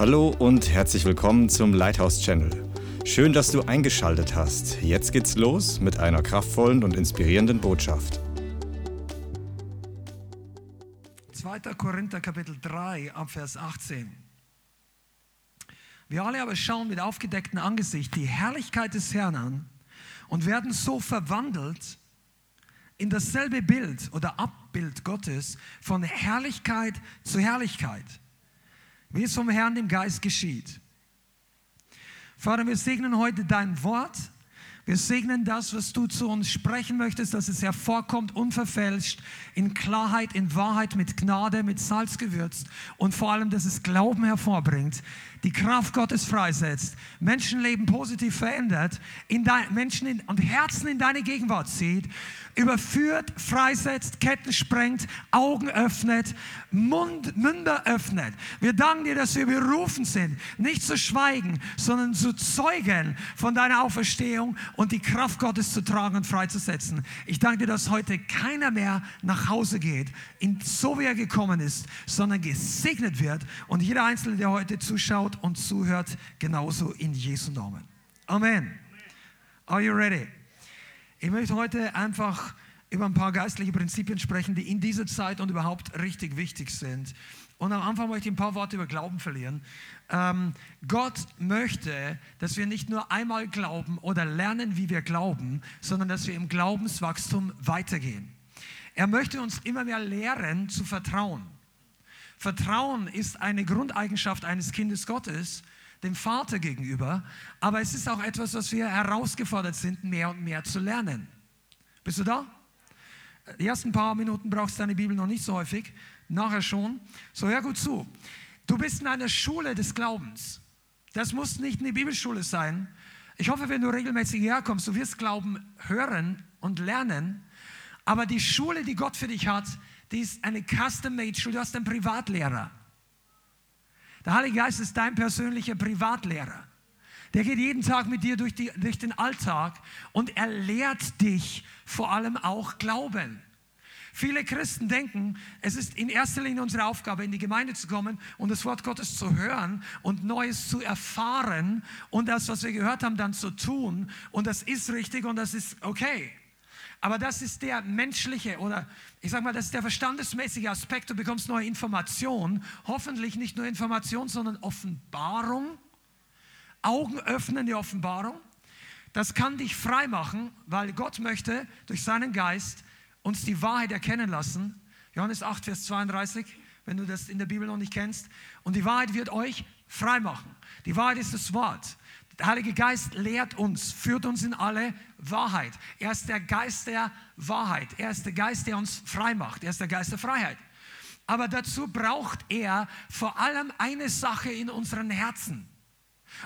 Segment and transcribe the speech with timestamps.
[0.00, 2.50] Hallo und herzlich willkommen zum Lighthouse Channel.
[3.04, 4.80] Schön, dass du eingeschaltet hast.
[4.80, 8.18] Jetzt geht's los mit einer kraftvollen und inspirierenden Botschaft.
[11.32, 11.74] 2.
[11.74, 14.10] Korinther Kapitel 3 ab Vers 18.
[16.08, 19.68] Wir alle aber schauen mit aufgedecktem Angesicht die Herrlichkeit des Herrn an
[20.28, 21.98] und werden so verwandelt
[22.96, 28.06] in dasselbe Bild oder Abbild Gottes von Herrlichkeit zu Herrlichkeit,
[29.10, 30.80] wie es vom Herrn im Geist geschieht.
[32.36, 34.16] Vater, wir segnen heute dein Wort.
[34.86, 39.20] Wir segnen das, was du zu uns sprechen möchtest, dass es hervorkommt, unverfälscht,
[39.54, 42.66] in Klarheit, in Wahrheit, mit Gnade, mit Salz gewürzt
[42.96, 45.02] und vor allem, dass es Glauben hervorbringt,
[45.44, 51.22] die Kraft Gottes freisetzt, Menschenleben positiv verändert, in dein, Menschen in, und Herzen in deine
[51.22, 52.08] Gegenwart zieht,
[52.54, 56.34] überführt, freisetzt, Ketten sprengt, Augen öffnet,
[56.70, 58.34] Mund, Münder öffnet.
[58.60, 63.82] Wir danken dir, dass wir berufen sind, nicht zu schweigen, sondern zu zeugen von deiner
[63.82, 67.04] Auferstehung und die Kraft Gottes zu tragen und freizusetzen.
[67.26, 71.60] Ich danke dir, dass heute keiner mehr nach Hause geht, in, so wie er gekommen
[71.60, 77.52] ist, sondern gesegnet wird und jeder Einzelne, der heute zuschaut, und zuhört, genauso in Jesu
[77.52, 77.84] Namen.
[78.26, 78.72] Amen.
[79.66, 80.26] Are you ready?
[81.18, 82.54] Ich möchte heute einfach
[82.88, 87.12] über ein paar geistliche Prinzipien sprechen, die in dieser Zeit und überhaupt richtig wichtig sind.
[87.58, 89.60] Und am Anfang möchte ich ein paar Worte über Glauben verlieren.
[90.10, 90.54] Ähm,
[90.86, 96.26] Gott möchte, dass wir nicht nur einmal glauben oder lernen, wie wir glauben, sondern dass
[96.26, 98.34] wir im Glaubenswachstum weitergehen.
[98.94, 101.46] Er möchte uns immer mehr lehren zu vertrauen.
[102.38, 105.62] Vertrauen ist eine Grundeigenschaft eines Kindes Gottes,
[106.02, 107.22] dem Vater gegenüber,
[107.60, 111.28] aber es ist auch etwas, was wir herausgefordert sind, mehr und mehr zu lernen.
[112.02, 112.46] Bist du da?
[113.58, 115.92] Die ersten paar Minuten brauchst du deine Bibel noch nicht so häufig,
[116.28, 117.00] nachher schon.
[117.32, 118.06] So, hör gut zu.
[118.70, 120.60] Du bist in einer Schule des Glaubens.
[121.12, 122.86] Das muss nicht eine Bibelschule sein.
[123.36, 127.42] Ich hoffe, wenn du regelmäßig herkommst, du wirst Glauben hören und lernen.
[128.04, 129.64] Aber die Schule, die Gott für dich hat,
[130.12, 131.54] die ist eine Custom-Made-Schule.
[131.54, 132.70] Du hast einen Privatlehrer.
[134.24, 136.62] Der Heilige Geist ist dein persönlicher Privatlehrer.
[137.34, 139.80] Der geht jeden Tag mit dir durch, die, durch den Alltag
[140.12, 143.42] und er lehrt dich vor allem auch Glauben.
[144.12, 148.18] Viele Christen denken, es ist in erster Linie unsere Aufgabe, in die Gemeinde zu kommen
[148.38, 153.02] und das Wort Gottes zu hören und Neues zu erfahren und das, was wir gehört
[153.02, 154.10] haben, dann zu tun.
[154.30, 156.32] Und das ist richtig und das ist okay.
[157.00, 158.86] Aber das ist der menschliche oder
[159.20, 161.08] ich sage mal, das ist der verstandesmäßige Aspekt.
[161.08, 165.78] Du bekommst neue Informationen, hoffentlich nicht nur Information, sondern Offenbarung,
[166.82, 168.38] augenöffnende Offenbarung.
[169.12, 172.84] Das kann dich frei machen, weil Gott möchte durch seinen Geist
[173.22, 174.80] uns die Wahrheit erkennen lassen.
[175.14, 176.46] Johannes 8, Vers 32,
[176.84, 178.28] wenn du das in der Bibel noch nicht kennst.
[178.62, 180.54] Und die Wahrheit wird euch frei machen.
[180.86, 181.96] Die Wahrheit ist das Wort.
[182.38, 185.72] Der Heilige Geist lehrt uns, führt uns in alle Wahrheit.
[185.98, 187.88] Er ist der Geist der Wahrheit.
[187.98, 189.62] Er ist der Geist, der uns frei macht.
[189.62, 190.56] Er ist der Geist der Freiheit.
[191.26, 195.68] Aber dazu braucht er vor allem eine Sache in unseren Herzen.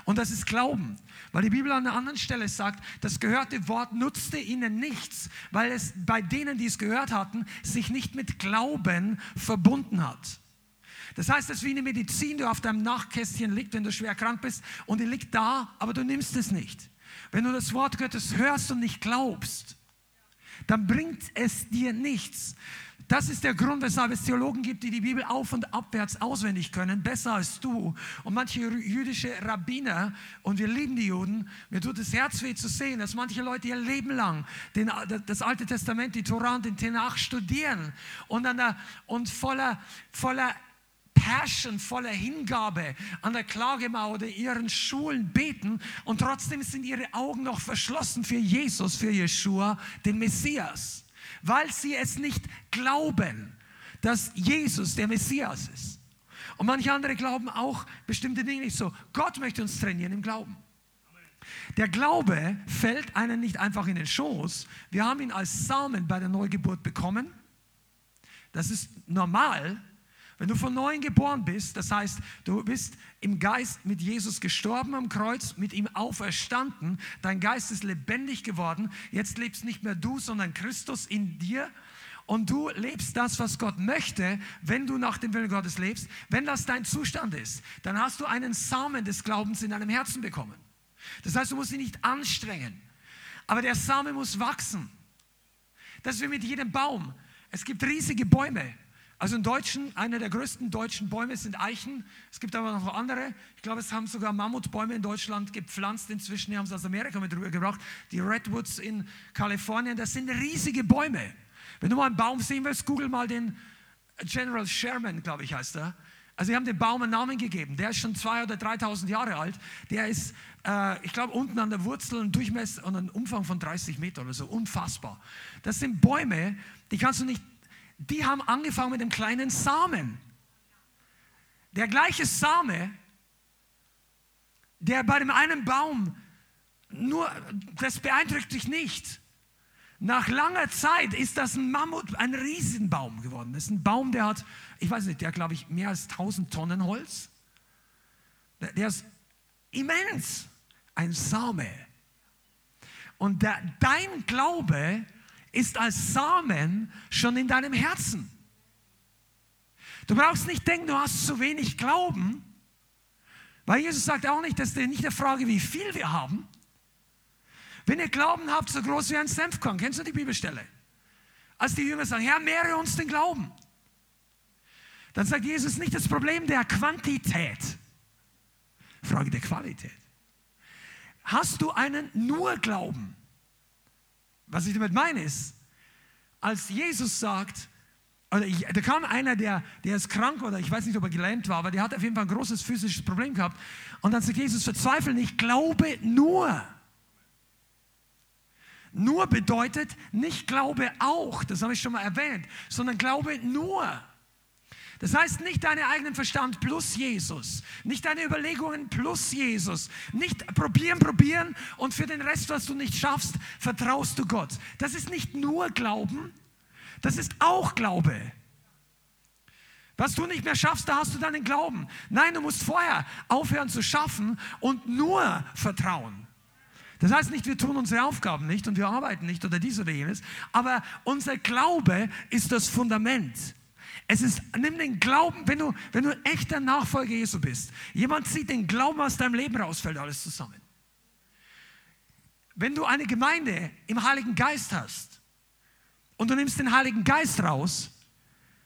[0.05, 0.97] Und das ist Glauben.
[1.33, 5.73] Weil die Bibel an einer anderen Stelle sagt, das gehörte Wort nutzte ihnen nichts, weil
[5.73, 10.41] es bei denen, die es gehört hatten, sich nicht mit Glauben verbunden hat.
[11.15, 14.15] Das heißt, es ist wie eine Medizin, die auf deinem Nachtkästchen liegt, wenn du schwer
[14.15, 16.91] krank bist und die liegt da, aber du nimmst es nicht.
[17.31, 19.77] Wenn du das Wort Gottes hörst und nicht glaubst,
[20.67, 22.55] dann bringt es dir nichts.
[23.07, 26.73] Das ist der Grund, weshalb es Theologen gibt, die die Bibel auf und abwärts auswendig
[26.73, 27.95] können, besser als du.
[28.23, 32.69] Und manche jüdische Rabbiner, und wir lieben die Juden, mir tut das Herz weh zu
[32.69, 34.91] sehen, dass manche Leute ihr Leben lang den,
[35.27, 37.93] das Alte Testament, die Torah und den Tenach studieren
[38.29, 38.77] und, an der,
[39.07, 39.79] und voller,
[40.11, 40.55] voller
[41.13, 47.43] Passion, voller Hingabe an der Klagemauer oder ihren Schulen beten und trotzdem sind ihre Augen
[47.43, 51.04] noch verschlossen für Jesus, für Jeshua, den Messias,
[51.45, 53.57] weil sie es nicht glauben,
[54.01, 56.01] dass Jesus der Messias ist.
[56.57, 58.93] Und manche andere glauben auch bestimmte Dinge nicht so.
[59.13, 60.57] Gott möchte uns trainieren im Glauben.
[61.77, 64.67] Der Glaube fällt einen nicht einfach in den Schoß.
[64.91, 67.33] Wir haben ihn als Samen bei der Neugeburt bekommen.
[68.53, 69.83] Das ist normal,
[70.39, 74.95] wenn du von neuem geboren bist, das heißt, du bist im Geist mit Jesus gestorben
[74.95, 80.19] am Kreuz, mit ihm auferstanden, dein Geist ist lebendig geworden, jetzt lebst nicht mehr du,
[80.19, 81.71] sondern Christus in dir
[82.27, 86.45] und du lebst das, was Gott möchte, wenn du nach dem Willen Gottes lebst, wenn
[86.45, 90.55] das dein Zustand ist, dann hast du einen Samen des Glaubens in deinem Herzen bekommen.
[91.23, 92.81] Das heißt, du musst ihn nicht anstrengen,
[93.47, 94.91] aber der Same muss wachsen.
[96.03, 97.15] Das ist wie mit jedem Baum.
[97.51, 98.75] Es gibt riesige Bäume
[99.19, 102.05] Also in Deutschen, einer der größten deutschen Bäume sind Eichen.
[102.31, 103.33] Es gibt aber noch andere.
[103.57, 106.51] Ich glaube, es haben sogar Mammutbäume in Deutschland gepflanzt inzwischen.
[106.51, 107.81] Die haben es aus Amerika mit rübergebracht.
[108.11, 111.33] Die Redwoods in Kalifornien, das sind riesige Bäume.
[111.81, 113.57] Wenn du mal einen Baum sehen willst, google mal den
[114.19, 115.95] General Sherman, glaube ich, heißt er.
[116.37, 117.77] Also sie haben dem Baum einen Namen gegeben.
[117.77, 119.55] Der ist schon 2.000 oder 3.000 Jahre alt.
[119.91, 120.35] Der ist,
[120.67, 124.25] äh, ich glaube, unten an der Wurzel ein Durchmesser und einen Umfang von 30 Metern
[124.25, 124.47] oder so.
[124.47, 125.21] Unfassbar.
[125.63, 126.57] Das sind Bäume,
[126.91, 127.43] die kannst du nicht,
[127.99, 130.19] die haben angefangen mit einem kleinen Samen.
[131.73, 132.91] Der gleiche Same,
[134.79, 136.17] der bei dem einen Baum
[136.91, 137.31] nur,
[137.75, 139.21] das beeindruckt dich nicht.
[139.99, 143.53] Nach langer Zeit ist das ein Mammut, ein Riesenbaum geworden.
[143.53, 144.45] Das ist ein Baum, der hat,
[144.79, 147.31] ich weiß nicht, der glaube ich mehr als 1000 Tonnen Holz.
[148.61, 149.05] Der, der ist
[149.71, 150.47] immens,
[150.95, 151.69] ein Same.
[153.19, 155.05] Und der, dein Glaube
[155.55, 158.31] ist als Samen schon in deinem Herzen.
[160.07, 162.43] Du brauchst nicht denken, du hast zu wenig Glauben,
[163.67, 166.47] weil Jesus sagt auch nicht, dass ist nicht eine Frage, wie viel wir haben,
[167.87, 170.67] wenn ihr Glauben habt, so groß wie ein Senfkorn, kennst du die Bibelstelle?
[171.59, 173.53] Als die Jünger sagen, Herr, mehre uns den Glauben.
[175.13, 177.59] Dann sagt Jesus nicht das Problem der Quantität,
[179.03, 179.93] Frage der Qualität.
[181.25, 183.17] Hast du einen nur Glauben?
[184.55, 185.53] Was ich damit meine ist,
[186.41, 187.69] als Jesus sagt,
[188.31, 191.11] oder ich, da kam einer, der, der ist krank oder ich weiß nicht, ob er
[191.11, 193.59] gelähmt war, aber der hat auf jeden Fall ein großes physisches Problem gehabt.
[194.01, 196.63] Und dann sagt Jesus, verzweifle nicht, glaube nur.
[198.93, 203.85] Nur bedeutet nicht Glaube auch, das habe ich schon mal erwähnt, sondern Glaube nur.
[205.05, 210.99] Das heißt nicht deinen eigenen Verstand plus Jesus, nicht deine Überlegungen plus Jesus, nicht probieren,
[210.99, 214.49] probieren und für den Rest, was du nicht schaffst, vertraust du Gott.
[214.79, 216.33] Das ist nicht nur Glauben,
[217.03, 218.19] das ist auch Glaube.
[219.99, 221.87] Was du nicht mehr schaffst, da hast du deinen Glauben.
[222.09, 226.27] Nein, du musst vorher aufhören zu schaffen und nur vertrauen.
[227.01, 229.93] Das heißt nicht, wir tun unsere Aufgaben nicht und wir arbeiten nicht oder dies oder
[229.93, 230.23] jenes,
[230.53, 233.55] aber unser Glaube ist das Fundament.
[234.07, 237.73] Es ist, nimm den Glauben, wenn du, wenn du echter Nachfolger Jesu bist.
[237.93, 240.61] Jemand zieht den Glauben aus deinem Leben raus, fällt alles zusammen.
[242.55, 245.21] Wenn du eine Gemeinde im Heiligen Geist hast
[246.17, 247.91] und du nimmst den Heiligen Geist raus,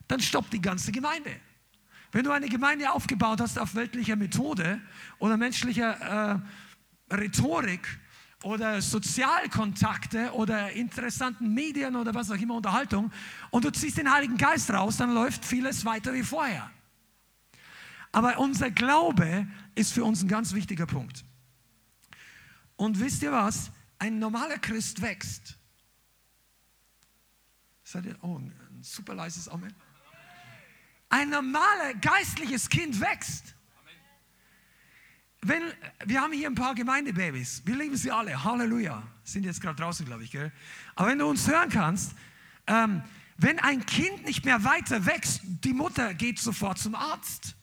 [0.07, 1.41] dann stoppt die ganze Gemeinde.
[2.13, 4.81] Wenn du eine Gemeinde aufgebaut hast auf weltlicher Methode
[5.19, 6.41] oder menschlicher
[7.11, 7.87] äh, Rhetorik,
[8.43, 13.11] oder Sozialkontakte oder interessanten Medien oder was auch immer, Unterhaltung,
[13.51, 16.71] und du ziehst den Heiligen Geist raus, dann läuft vieles weiter wie vorher.
[18.13, 21.25] Aber unser Glaube ist für uns ein ganz wichtiger Punkt.
[22.77, 23.71] Und wisst ihr was?
[23.99, 25.59] Ein normaler Christ wächst.
[27.83, 29.75] Seid ihr, oh, ein super leises Amen.
[31.09, 33.57] Ein normaler geistliches Kind wächst.
[35.41, 35.63] Wenn,
[36.05, 37.63] wir haben hier ein paar Gemeindebabys.
[37.65, 38.43] Wir lieben sie alle.
[38.43, 39.03] Halleluja.
[39.23, 40.31] Sind jetzt gerade draußen, glaube ich.
[40.31, 40.53] Gell?
[40.97, 42.13] Aber wenn du uns hören kannst,
[42.67, 43.03] ähm,
[43.37, 47.55] wenn ein Kind nicht mehr weiter wächst, die Mutter geht sofort zum Arzt.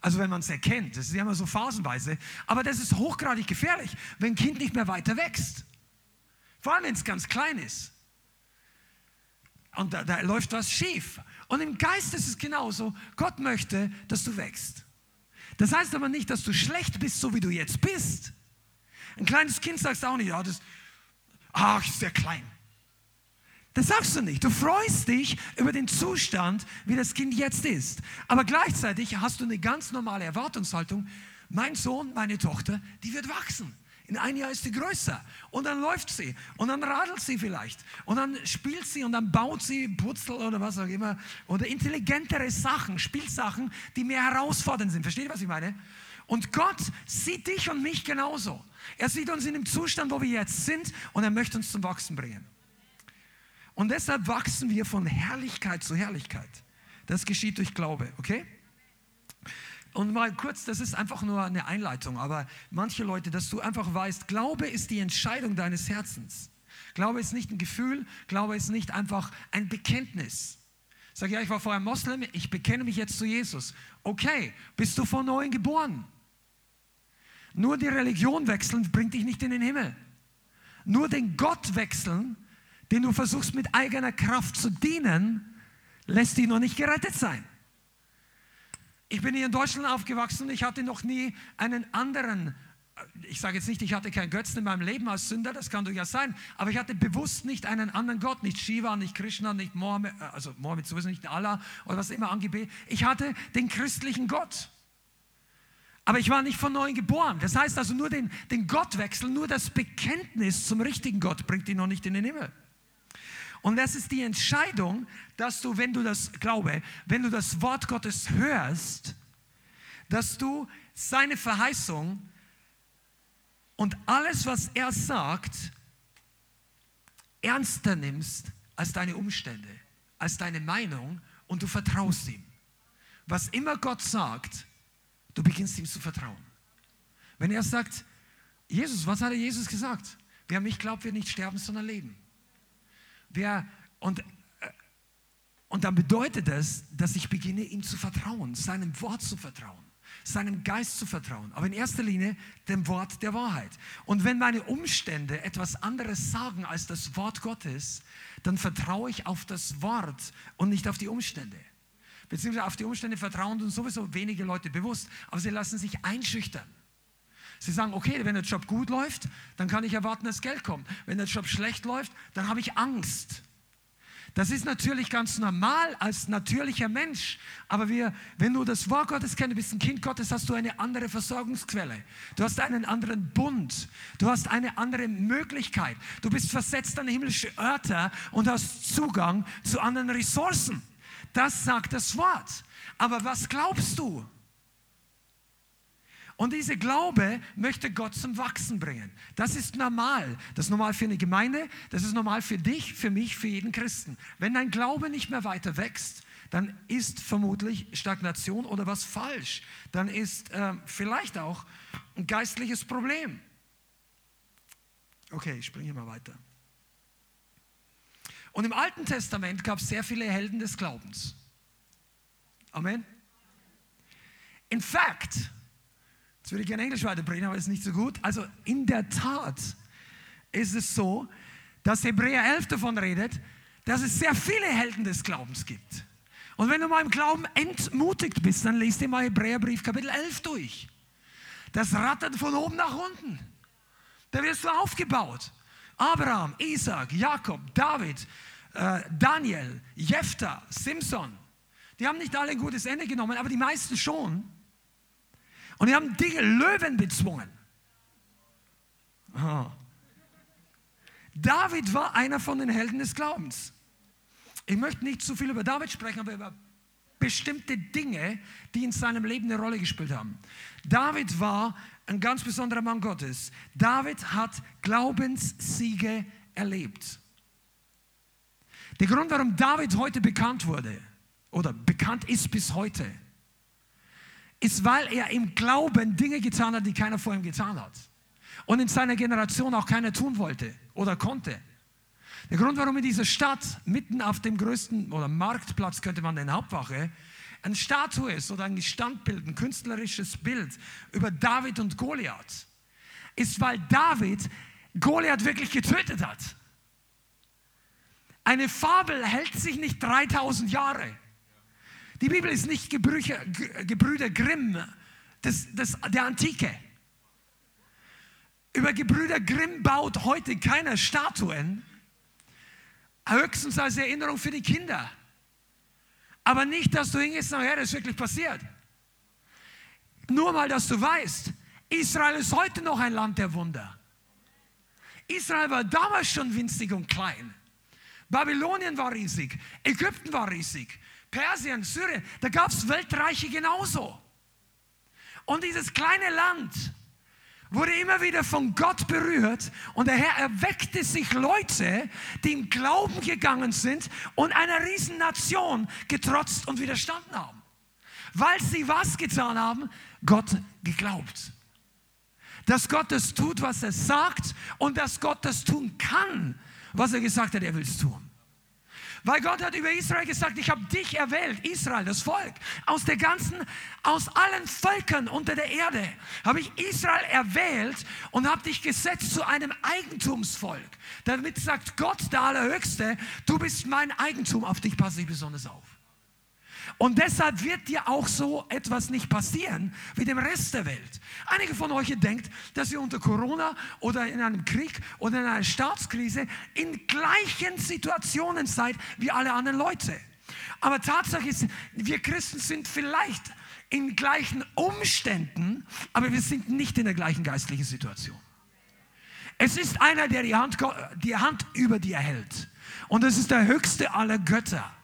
[0.00, 2.18] Also wenn man es erkennt, das ist ja immer so phasenweise.
[2.46, 5.64] Aber das ist hochgradig gefährlich, wenn ein Kind nicht mehr weiter wächst.
[6.60, 7.92] Vor allem, wenn es ganz klein ist.
[9.74, 11.20] Und da, da läuft was schief.
[11.48, 12.94] Und im Geist ist es genauso.
[13.16, 14.85] Gott möchte, dass du wächst.
[15.56, 18.32] Das heißt aber nicht, dass du schlecht bist, so wie du jetzt bist.
[19.18, 20.60] Ein kleines Kind sagst auch nicht, ja, das,
[21.52, 22.42] ach, ist sehr klein.
[23.72, 24.42] Das sagst du nicht.
[24.42, 28.00] Du freust dich über den Zustand, wie das Kind jetzt ist.
[28.26, 31.06] Aber gleichzeitig hast du eine ganz normale Erwartungshaltung.
[31.50, 33.74] Mein Sohn, meine Tochter, die wird wachsen.
[34.08, 35.20] In einem Jahr ist sie größer
[35.50, 39.32] und dann läuft sie und dann radelt sie vielleicht und dann spielt sie und dann
[39.32, 45.02] baut sie Putzel oder was auch immer oder intelligentere Sachen, Spielsachen, die mehr herausfordernd sind.
[45.02, 45.74] Versteht ihr, was ich meine?
[46.26, 48.64] Und Gott sieht dich und mich genauso.
[48.98, 51.82] Er sieht uns in dem Zustand, wo wir jetzt sind und er möchte uns zum
[51.82, 52.44] Wachsen bringen.
[53.74, 56.48] Und deshalb wachsen wir von Herrlichkeit zu Herrlichkeit.
[57.06, 58.44] Das geschieht durch Glaube, okay?
[59.96, 63.94] Und mal kurz, das ist einfach nur eine Einleitung, aber manche Leute, dass du einfach
[63.94, 66.50] weißt, Glaube ist die Entscheidung deines Herzens.
[66.92, 70.58] Glaube ist nicht ein Gefühl, Glaube ist nicht einfach ein Bekenntnis.
[71.14, 73.72] Sag ja, ich war vorher Moslem, ich bekenne mich jetzt zu Jesus.
[74.02, 76.04] Okay, bist du von neuem geboren?
[77.54, 79.96] Nur die Religion wechseln bringt dich nicht in den Himmel.
[80.84, 82.36] Nur den Gott wechseln,
[82.92, 85.54] den du versuchst mit eigener Kraft zu dienen,
[86.04, 87.42] lässt dich noch nicht gerettet sein.
[89.08, 92.54] Ich bin hier in Deutschland aufgewachsen und ich hatte noch nie einen anderen
[93.28, 95.84] ich sage jetzt nicht, ich hatte keinen Götzen in meinem Leben als Sünder, das kann
[95.84, 99.74] durchaus sein, aber ich hatte bewusst nicht einen anderen Gott, nicht Shiva, nicht Krishna, nicht
[99.74, 102.70] Mohammed, äh, also Mohammed sowieso nicht Allah oder was immer angebetet.
[102.86, 104.70] Ich hatte den christlichen Gott.
[106.04, 107.38] Aber ich war nicht von neuem geboren.
[107.40, 111.74] Das heißt also nur den, den Gottwechsel, nur das Bekenntnis zum richtigen Gott bringt dich
[111.74, 112.52] noch nicht in den Himmel.
[113.66, 117.88] Und das ist die Entscheidung, dass du, wenn du das glaube, wenn du das Wort
[117.88, 119.16] Gottes hörst,
[120.08, 122.28] dass du seine Verheißung
[123.74, 125.72] und alles, was er sagt,
[127.42, 129.80] ernster nimmst als deine Umstände,
[130.16, 132.44] als deine Meinung und du vertraust ihm.
[133.26, 134.64] Was immer Gott sagt,
[135.34, 136.44] du beginnst ihm zu vertrauen.
[137.38, 138.04] Wenn er sagt,
[138.68, 140.18] Jesus, was hat er Jesus gesagt?
[140.46, 142.16] Wer mich glaubt, wird nicht sterben, sondern leben.
[143.36, 143.66] Wer,
[144.00, 144.22] und, äh,
[145.68, 149.86] und dann bedeutet das, dass ich beginne, ihm zu vertrauen, seinem Wort zu vertrauen
[150.24, 152.36] seinem Geist zu vertrauen, aber in erster Linie
[152.68, 153.70] dem Wort der Wahrheit.
[154.06, 158.02] Und wenn meine Umstände etwas anderes sagen als das Wort Gottes,
[158.42, 161.58] dann vertraue ich auf das Wort und nicht auf die Umstände.
[162.28, 166.66] Beziehungsweise auf die Umstände vertrauen uns sowieso wenige Leute bewusst, aber sie lassen sich einschüchtern.
[167.58, 170.86] Sie sagen, okay, wenn der Job gut läuft, dann kann ich erwarten, dass Geld kommt.
[171.06, 173.42] Wenn der Job schlecht läuft, dann habe ich Angst.
[174.36, 177.38] Das ist natürlich ganz normal als natürlicher Mensch.
[177.68, 180.52] Aber wir, wenn du das Wort Gottes kennst, du bist ein Kind Gottes, hast du
[180.52, 182.04] eine andere Versorgungsquelle.
[182.36, 183.88] Du hast einen anderen Bund.
[184.18, 185.96] Du hast eine andere Möglichkeit.
[186.20, 190.82] Du bist versetzt an himmlische Örter und hast Zugang zu anderen Ressourcen.
[191.32, 192.62] Das sagt das Wort.
[192.98, 194.22] Aber was glaubst du?
[196.36, 199.10] Und diese Glaube möchte Gott zum Wachsen bringen.
[199.36, 200.36] Das ist normal.
[200.54, 203.72] Das ist normal für eine Gemeinde, das ist normal für dich, für mich, für jeden
[203.72, 204.18] Christen.
[204.38, 209.62] Wenn dein Glaube nicht mehr weiter wächst, dann ist vermutlich Stagnation oder was falsch.
[209.92, 211.64] Dann ist äh, vielleicht auch
[212.16, 213.40] ein geistliches Problem.
[215.30, 216.34] Okay, ich springe mal weiter.
[218.52, 221.34] Und im Alten Testament gab es sehr viele Helden des Glaubens.
[222.72, 223.04] Amen.
[224.68, 225.50] In fact,
[226.46, 228.20] Jetzt würde ich gerne Englisch weiterbringen, aber ist nicht so gut.
[228.22, 229.60] Also in der Tat
[230.52, 231.26] ist es so,
[231.82, 233.32] dass Hebräer 11 davon redet,
[233.84, 236.04] dass es sehr viele Helden des Glaubens gibt.
[236.56, 240.40] Und wenn du mal im Glauben entmutigt bist, dann lest dir mal Hebräerbrief Kapitel 11
[240.42, 240.88] durch.
[241.72, 243.40] Das rattert von oben nach unten.
[244.30, 245.50] Da wirst du aufgebaut.
[245.96, 248.24] Abraham, Isaac, Jakob, David,
[248.74, 251.36] äh, Daniel, Jephthah, Simson.
[251.98, 254.55] Die haben nicht alle ein gutes Ende genommen, aber die meisten schon.
[255.78, 257.50] Und die haben Dinge, Löwen bezwungen.
[259.34, 259.66] Oh.
[261.34, 263.72] David war einer von den Helden des Glaubens.
[264.64, 266.54] Ich möchte nicht zu viel über David sprechen, aber über
[267.18, 268.38] bestimmte Dinge,
[268.74, 270.38] die in seinem Leben eine Rolle gespielt haben.
[270.84, 273.52] David war ein ganz besonderer Mann Gottes.
[273.74, 277.18] David hat Glaubenssiege erlebt.
[279.00, 281.00] Der Grund, warum David heute bekannt wurde
[281.50, 283.04] oder bekannt ist bis heute,
[284.60, 287.92] ist, weil er im Glauben Dinge getan hat, die keiner vor ihm getan hat.
[288.64, 291.60] Und in seiner Generation auch keiner tun wollte oder konnte.
[292.50, 296.52] Der Grund, warum in dieser Stadt, mitten auf dem größten oder Marktplatz könnte man den
[296.52, 297.10] Hauptwache,
[297.62, 300.78] eine Statue ist oder ein Standbild, ein künstlerisches Bild
[301.12, 302.66] über David und Goliath,
[303.34, 304.48] ist, weil David
[304.98, 306.38] Goliath wirklich getötet hat.
[308.44, 311.16] Eine Fabel hält sich nicht 3000 Jahre.
[312.20, 313.38] Die Bibel ist nicht Gebrüche,
[313.84, 314.82] Gebrüder Grimm
[315.44, 316.74] des, des, der Antike.
[318.72, 321.82] Über Gebrüder Grimm baut heute keiner Statuen,
[323.28, 325.10] höchstens als Erinnerung für die Kinder.
[326.44, 328.60] Aber nicht, dass du hingehst und sagst, ja, das ist wirklich passiert.
[330.28, 331.52] Nur mal, dass du weißt,
[331.88, 333.98] Israel ist heute noch ein Land der Wunder.
[335.28, 337.54] Israel war damals schon winzig und klein.
[338.28, 340.98] Babylonien war riesig, Ägypten war riesig,
[341.30, 344.18] Persien, Syrien, da gab es Weltreiche genauso.
[345.44, 346.92] Und dieses kleine Land
[347.70, 352.08] wurde immer wieder von Gott berührt und der Herr erweckte sich Leute,
[352.44, 357.62] die im Glauben gegangen sind und einer riesen Nation getrotzt und widerstanden haben.
[358.34, 359.90] Weil sie was getan haben?
[360.24, 361.52] Gott geglaubt.
[362.66, 366.58] Dass Gott das tut, was er sagt und dass Gott das tun kann,
[366.92, 368.25] was er gesagt hat, er will es tun.
[369.26, 372.54] Weil Gott hat über Israel gesagt, ich habe dich erwählt, Israel, das Volk,
[372.86, 373.56] aus der ganzen,
[374.04, 376.08] aus allen Völkern unter der Erde
[376.44, 377.96] habe ich Israel erwählt
[378.30, 380.78] und habe dich gesetzt zu einem Eigentumsvolk.
[381.24, 383.16] Damit sagt Gott, der Allerhöchste,
[383.46, 385.95] du bist mein Eigentum, auf dich passe ich besonders auf.
[386.98, 391.20] Und deshalb wird dir auch so etwas nicht passieren wie dem Rest der Welt.
[391.46, 395.64] Einige von euch denkt, dass ihr unter Corona oder in einem Krieg oder in einer
[395.64, 400.18] Staatskrise in gleichen Situationen seid wie alle anderen Leute.
[400.80, 403.42] Aber Tatsache ist, wir Christen sind vielleicht
[403.90, 408.38] in gleichen Umständen, aber wir sind nicht in der gleichen geistlichen Situation.
[409.58, 410.76] Es ist einer, der die Hand,
[411.22, 412.68] die Hand über dir hält.
[413.08, 414.95] Und es ist der höchste aller Götter.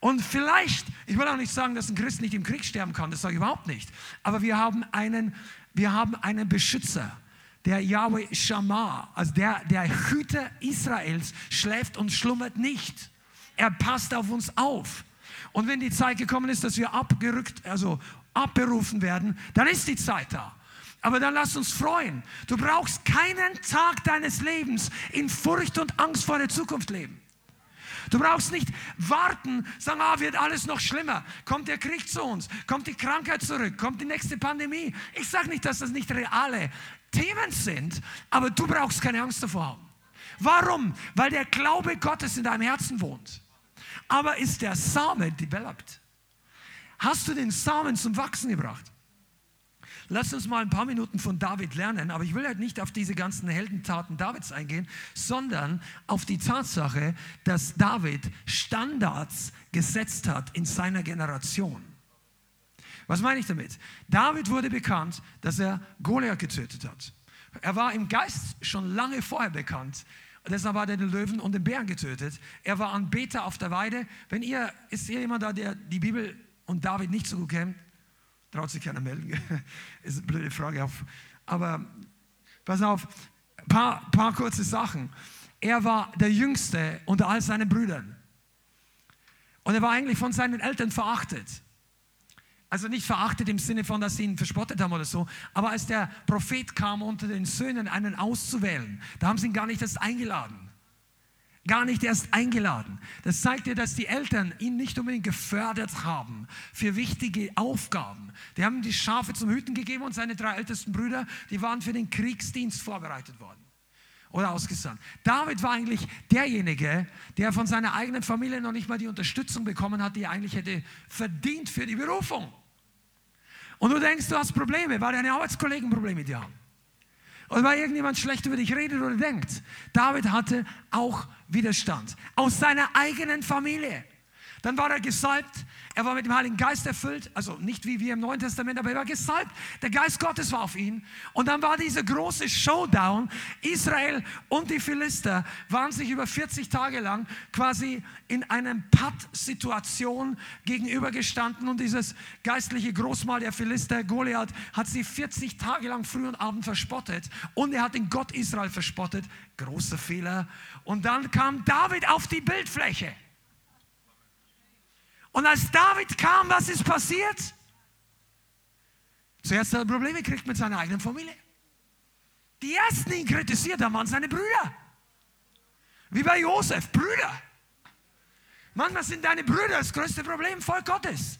[0.00, 3.10] Und vielleicht, ich will auch nicht sagen, dass ein Christ nicht im Krieg sterben kann,
[3.10, 3.88] das sage ich überhaupt nicht.
[4.22, 5.34] Aber wir haben einen,
[5.74, 7.16] wir haben einen Beschützer,
[7.64, 13.10] der Yahweh Shammah, also der, der Hüter Israels, schläft und schlummert nicht.
[13.56, 15.04] Er passt auf uns auf.
[15.52, 17.98] Und wenn die Zeit gekommen ist, dass wir abgerückt, also
[18.34, 20.54] abberufen werden, dann ist die Zeit da.
[21.00, 22.22] Aber dann lass uns freuen.
[22.46, 27.20] Du brauchst keinen Tag deines Lebens in Furcht und Angst vor der Zukunft leben.
[28.10, 31.24] Du brauchst nicht warten, sagen, ah, wird alles noch schlimmer.
[31.44, 32.48] Kommt der Krieg zu uns?
[32.66, 33.76] Kommt die Krankheit zurück?
[33.78, 34.94] Kommt die nächste Pandemie?
[35.14, 36.70] Ich sage nicht, dass das nicht reale
[37.10, 39.88] Themen sind, aber du brauchst keine Angst davor haben.
[40.38, 40.94] Warum?
[41.14, 43.40] Weil der Glaube Gottes in deinem Herzen wohnt.
[44.08, 46.00] Aber ist der Same developed?
[46.98, 48.92] Hast du den Samen zum Wachsen gebracht?
[50.08, 52.92] Lass uns mal ein paar Minuten von David lernen, aber ich will halt nicht auf
[52.92, 60.64] diese ganzen Heldentaten Davids eingehen, sondern auf die Tatsache, dass David Standards gesetzt hat in
[60.64, 61.82] seiner Generation.
[63.08, 63.78] Was meine ich damit?
[64.08, 67.12] David wurde bekannt, dass er Goliath getötet hat.
[67.62, 70.04] Er war im Geist schon lange vorher bekannt.
[70.48, 72.38] Deshalb hat er den Löwen und den Bären getötet.
[72.62, 74.06] Er war Anbeter auf der Weide.
[74.28, 76.36] Wenn ihr, ist hier jemand da, der die Bibel
[76.66, 77.76] und David nicht so gut kennt?
[78.50, 79.32] Traut sich keiner melden.
[80.02, 80.88] ist eine blöde Frage.
[81.46, 81.84] Aber
[82.64, 83.06] pass auf,
[83.68, 85.10] paar, paar kurze Sachen.
[85.60, 88.16] Er war der Jüngste unter all seinen Brüdern.
[89.64, 91.62] Und er war eigentlich von seinen Eltern verachtet.
[92.68, 95.86] Also nicht verachtet im Sinne von, dass sie ihn verspottet haben oder so, aber als
[95.86, 100.00] der Prophet kam, unter den Söhnen einen auszuwählen, da haben sie ihn gar nicht erst
[100.00, 100.65] eingeladen
[101.66, 102.98] gar nicht erst eingeladen.
[103.24, 108.32] Das zeigt dir, dass die Eltern ihn nicht unbedingt gefördert haben für wichtige Aufgaben.
[108.56, 111.92] Die haben die Schafe zum Hüten gegeben und seine drei ältesten Brüder, die waren für
[111.92, 113.66] den Kriegsdienst vorbereitet worden
[114.30, 115.00] oder ausgesandt.
[115.24, 120.02] David war eigentlich derjenige, der von seiner eigenen Familie noch nicht mal die Unterstützung bekommen
[120.02, 122.52] hat, die er eigentlich hätte verdient für die Berufung.
[123.78, 126.65] Und du denkst, du hast Probleme, weil deine Arbeitskollegen Probleme mit dir haben.
[127.48, 129.62] Oder weil irgendjemand schlecht über dich redet oder denkt.
[129.92, 134.04] David hatte auch Widerstand aus seiner eigenen Familie.
[134.66, 138.14] Dann war er gesalbt, er war mit dem Heiligen Geist erfüllt, also nicht wie wir
[138.14, 139.52] im Neuen Testament, aber er war gesalbt.
[139.80, 141.06] Der Geist Gottes war auf ihn.
[141.34, 143.30] Und dann war dieser große Showdown.
[143.62, 151.68] Israel und die Philister waren sich über 40 Tage lang quasi in einer Patt-Situation gegenübergestanden.
[151.68, 156.64] Und dieses geistliche Großmal der Philister, Goliath, hat sie 40 Tage lang früh und abend
[156.64, 157.30] verspottet.
[157.54, 159.24] Und er hat den Gott Israel verspottet.
[159.58, 160.48] Großer Fehler.
[160.82, 163.12] Und dann kam David auf die Bildfläche.
[165.36, 167.54] Und als David kam, was ist passiert?
[169.42, 171.36] Zuerst hat er Probleme gekriegt mit seiner eigenen Familie.
[172.62, 174.74] Die ersten, die ihn kritisiert haben, waren seine Brüder.
[176.08, 177.42] Wie bei Josef, Brüder.
[178.72, 181.38] Manchmal sind deine Brüder das größte Problem, Volk Gottes.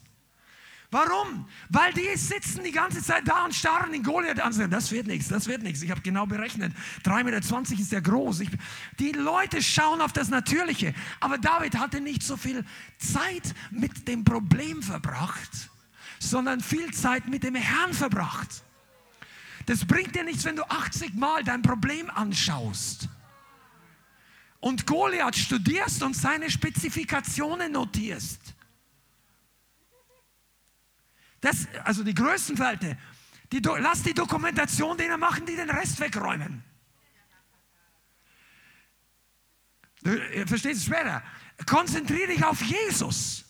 [0.89, 1.47] Warum?
[1.69, 4.69] Weil die sitzen die ganze Zeit da und starren den Goliath an.
[4.69, 5.81] Das wird nichts, das wird nichts.
[5.81, 6.73] Ich habe genau berechnet.
[7.03, 8.39] 3,20 Meter ist der groß.
[8.39, 8.49] Ich,
[8.97, 10.93] die Leute schauen auf das Natürliche.
[11.19, 12.63] Aber David hatte nicht so viel
[12.99, 15.51] Zeit mit dem Problem verbracht,
[16.19, 18.63] sondern viel Zeit mit dem Herrn verbracht.
[19.65, 23.09] Das bringt dir nichts, wenn du 80 Mal dein Problem anschaust
[24.61, 28.55] und Goliath studierst und seine Spezifikationen notierst.
[31.41, 32.97] Das, also die Größenverhältnisse.
[33.51, 36.63] Die, lass die Dokumentation denen machen, die den Rest wegräumen.
[40.01, 41.23] Du verstehst es später.
[41.65, 43.45] Konzentriere dich auf Jesus.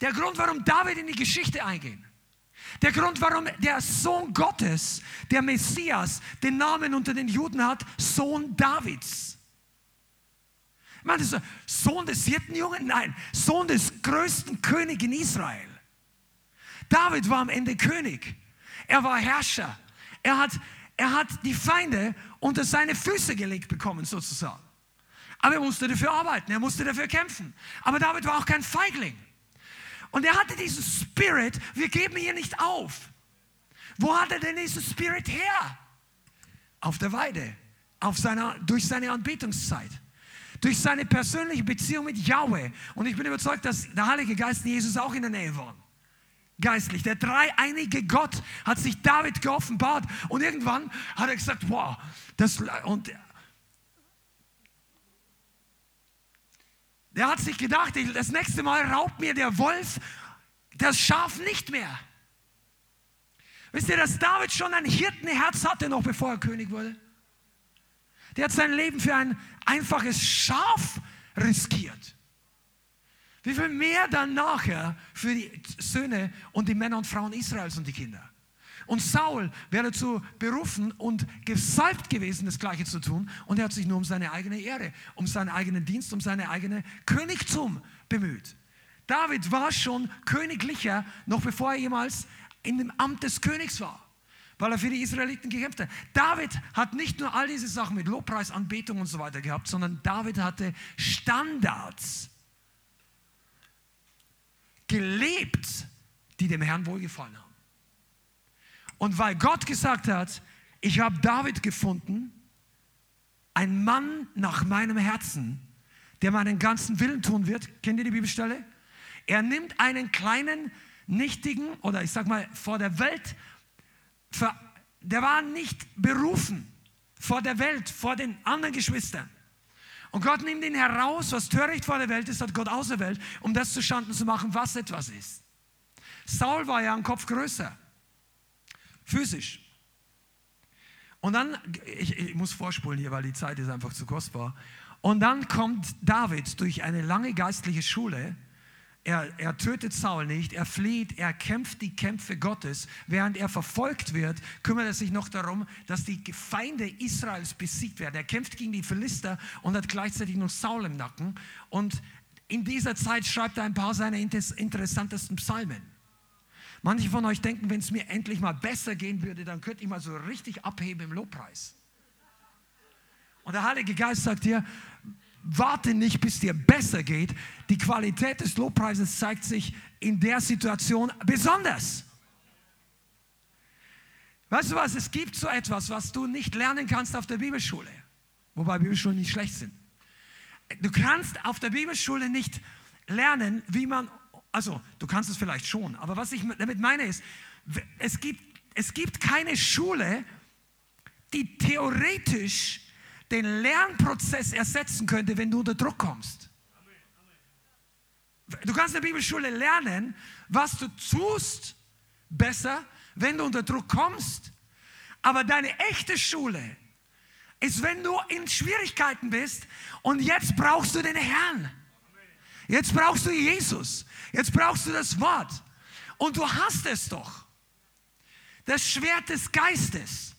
[0.00, 1.98] Der Grund, warum David in die Geschichte eingeht.
[2.80, 8.56] Der Grund, warum der Sohn Gottes, der Messias, den Namen unter den Juden hat, Sohn
[8.56, 9.38] Davids.
[10.98, 11.24] Ich meine,
[11.66, 12.86] Sohn des Hirtenjungen?
[12.86, 15.68] Nein, Sohn des größten Königs in Israel.
[16.92, 18.36] David war am Ende König.
[18.86, 19.78] Er war Herrscher.
[20.22, 20.52] Er hat,
[20.96, 24.62] er hat die Feinde unter seine Füße gelegt bekommen, sozusagen.
[25.38, 27.54] Aber er musste dafür arbeiten, er musste dafür kämpfen.
[27.82, 29.16] Aber David war auch kein Feigling.
[30.10, 33.10] Und er hatte diesen Spirit, wir geben hier nicht auf.
[33.98, 35.78] Wo hat er denn diesen Spirit her?
[36.80, 37.56] Auf der Weide,
[38.00, 39.90] auf seiner, durch seine Anbetungszeit.
[40.60, 42.70] durch seine persönliche Beziehung mit Yahweh.
[42.94, 45.81] Und ich bin überzeugt, dass der Heilige Geist und Jesus auch in der Nähe waren.
[46.62, 47.02] Geistlich.
[47.02, 51.96] Der dreieinige Gott hat sich David geoffenbart und irgendwann hat er gesagt, wow,
[52.36, 53.12] das, und
[57.10, 59.98] der hat sich gedacht, das nächste Mal raubt mir der Wolf
[60.78, 61.98] das Schaf nicht mehr.
[63.72, 66.96] Wisst ihr, dass David schon ein Hirtenherz hatte, noch bevor er König wurde?
[68.36, 71.00] Der hat sein Leben für ein einfaches Schaf
[71.36, 72.16] riskiert.
[73.42, 77.86] Wie viel mehr dann nachher für die Söhne und die Männer und Frauen Israels und
[77.86, 78.22] die Kinder?
[78.86, 83.30] Und Saul wäre dazu berufen und gesalbt gewesen, das Gleiche zu tun.
[83.46, 86.48] Und er hat sich nur um seine eigene Ehre, um seinen eigenen Dienst, um seine
[86.50, 88.56] eigene Königtum bemüht.
[89.06, 92.26] David war schon königlicher, noch bevor er jemals
[92.62, 94.06] in dem Amt des Königs war,
[94.58, 95.88] weil er für die Israeliten gekämpft hat.
[96.12, 100.00] David hat nicht nur all diese Sachen mit Lobpreis, Anbetung und so weiter gehabt, sondern
[100.02, 102.30] David hatte Standards
[104.92, 105.86] gelebt,
[106.38, 107.54] die dem Herrn wohlgefallen haben.
[108.98, 110.42] Und weil Gott gesagt hat,
[110.82, 112.30] ich habe David gefunden,
[113.54, 115.60] ein Mann nach meinem Herzen,
[116.20, 117.82] der meinen ganzen Willen tun wird.
[117.82, 118.62] Kennt ihr die Bibelstelle?
[119.26, 120.70] Er nimmt einen kleinen
[121.06, 123.34] nichtigen oder ich sag mal vor der Welt,
[125.00, 126.70] der war nicht berufen
[127.18, 129.28] vor der Welt, vor den anderen Geschwistern.
[130.12, 133.54] Und Gott nimmt ihn heraus, was töricht vor der Welt ist, hat Gott auserwählt, um
[133.54, 135.42] das zustande zu machen, was etwas ist.
[136.26, 137.76] Saul war ja ein Kopf größer,
[139.04, 139.58] physisch.
[141.20, 144.54] Und dann, ich, ich muss vorspulen hier, weil die Zeit ist einfach zu kostbar.
[145.00, 148.36] Und dann kommt David durch eine lange geistliche Schule
[149.04, 152.86] er, er tötet Saul nicht, er flieht, er kämpft die Kämpfe Gottes.
[153.08, 158.14] Während er verfolgt wird, kümmert er sich noch darum, dass die Feinde Israels besiegt werden.
[158.14, 161.34] Er kämpft gegen die Philister und hat gleichzeitig noch Saul im Nacken.
[161.68, 162.00] Und
[162.46, 165.82] in dieser Zeit schreibt er ein paar seiner interessantesten Psalmen.
[166.82, 169.88] Manche von euch denken, wenn es mir endlich mal besser gehen würde, dann könnte ich
[169.88, 171.74] mal so richtig abheben im Lobpreis.
[173.44, 174.64] Und der Heilige Geist sagt dir,
[175.42, 177.34] warte nicht, bis dir besser geht.
[177.68, 182.04] Die Qualität des Lobpreises zeigt sich in der Situation besonders.
[184.50, 187.90] Weißt du was, es gibt so etwas, was du nicht lernen kannst auf der Bibelschule.
[188.54, 189.72] Wobei Bibelschulen nicht schlecht sind.
[190.80, 192.60] Du kannst auf der Bibelschule nicht
[193.06, 194.10] lernen, wie man,
[194.52, 197.22] also du kannst es vielleicht schon, aber was ich damit meine ist,
[197.98, 198.42] es gibt,
[198.74, 200.24] es gibt keine Schule,
[201.32, 202.81] die theoretisch
[203.32, 206.50] den Lernprozess ersetzen könnte, wenn du unter Druck kommst.
[208.64, 210.14] Du kannst in der Bibelschule lernen,
[210.48, 211.74] was du tust,
[212.28, 214.52] besser, wenn du unter Druck kommst.
[215.22, 216.76] Aber deine echte Schule
[217.60, 219.66] ist, wenn du in Schwierigkeiten bist
[220.02, 221.70] und jetzt brauchst du den Herrn.
[222.68, 224.04] Jetzt brauchst du Jesus.
[224.32, 225.50] Jetzt brauchst du das Wort.
[226.18, 227.46] Und du hast es doch.
[228.64, 230.31] Das Schwert des Geistes.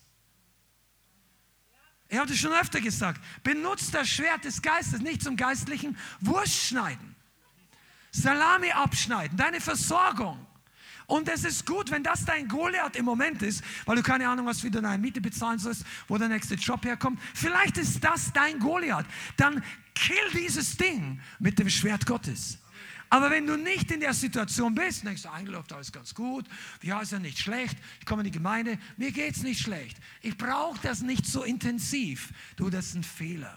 [2.14, 3.20] Ich habe das schon öfter gesagt.
[3.42, 7.16] Benutzt das Schwert des Geistes nicht zum geistlichen Wurst schneiden.
[8.12, 10.46] Salami abschneiden, deine Versorgung.
[11.06, 14.46] Und es ist gut, wenn das dein Goliath im Moment ist, weil du keine Ahnung
[14.46, 17.18] hast, wie du deine Miete bezahlen sollst, wo der nächste Job herkommt.
[17.34, 19.06] Vielleicht ist das dein Goliath.
[19.36, 19.64] Dann
[19.96, 22.58] kill dieses Ding mit dem Schwert Gottes.
[23.14, 26.48] Aber wenn du nicht in der Situation bist, denkst du, eigentlich läuft alles ganz gut,
[26.82, 29.96] ja, ist ja nicht schlecht, ich komme in die Gemeinde, mir geht es nicht schlecht.
[30.20, 32.32] Ich brauche das nicht so intensiv.
[32.56, 33.56] Du, das ist ein Fehler.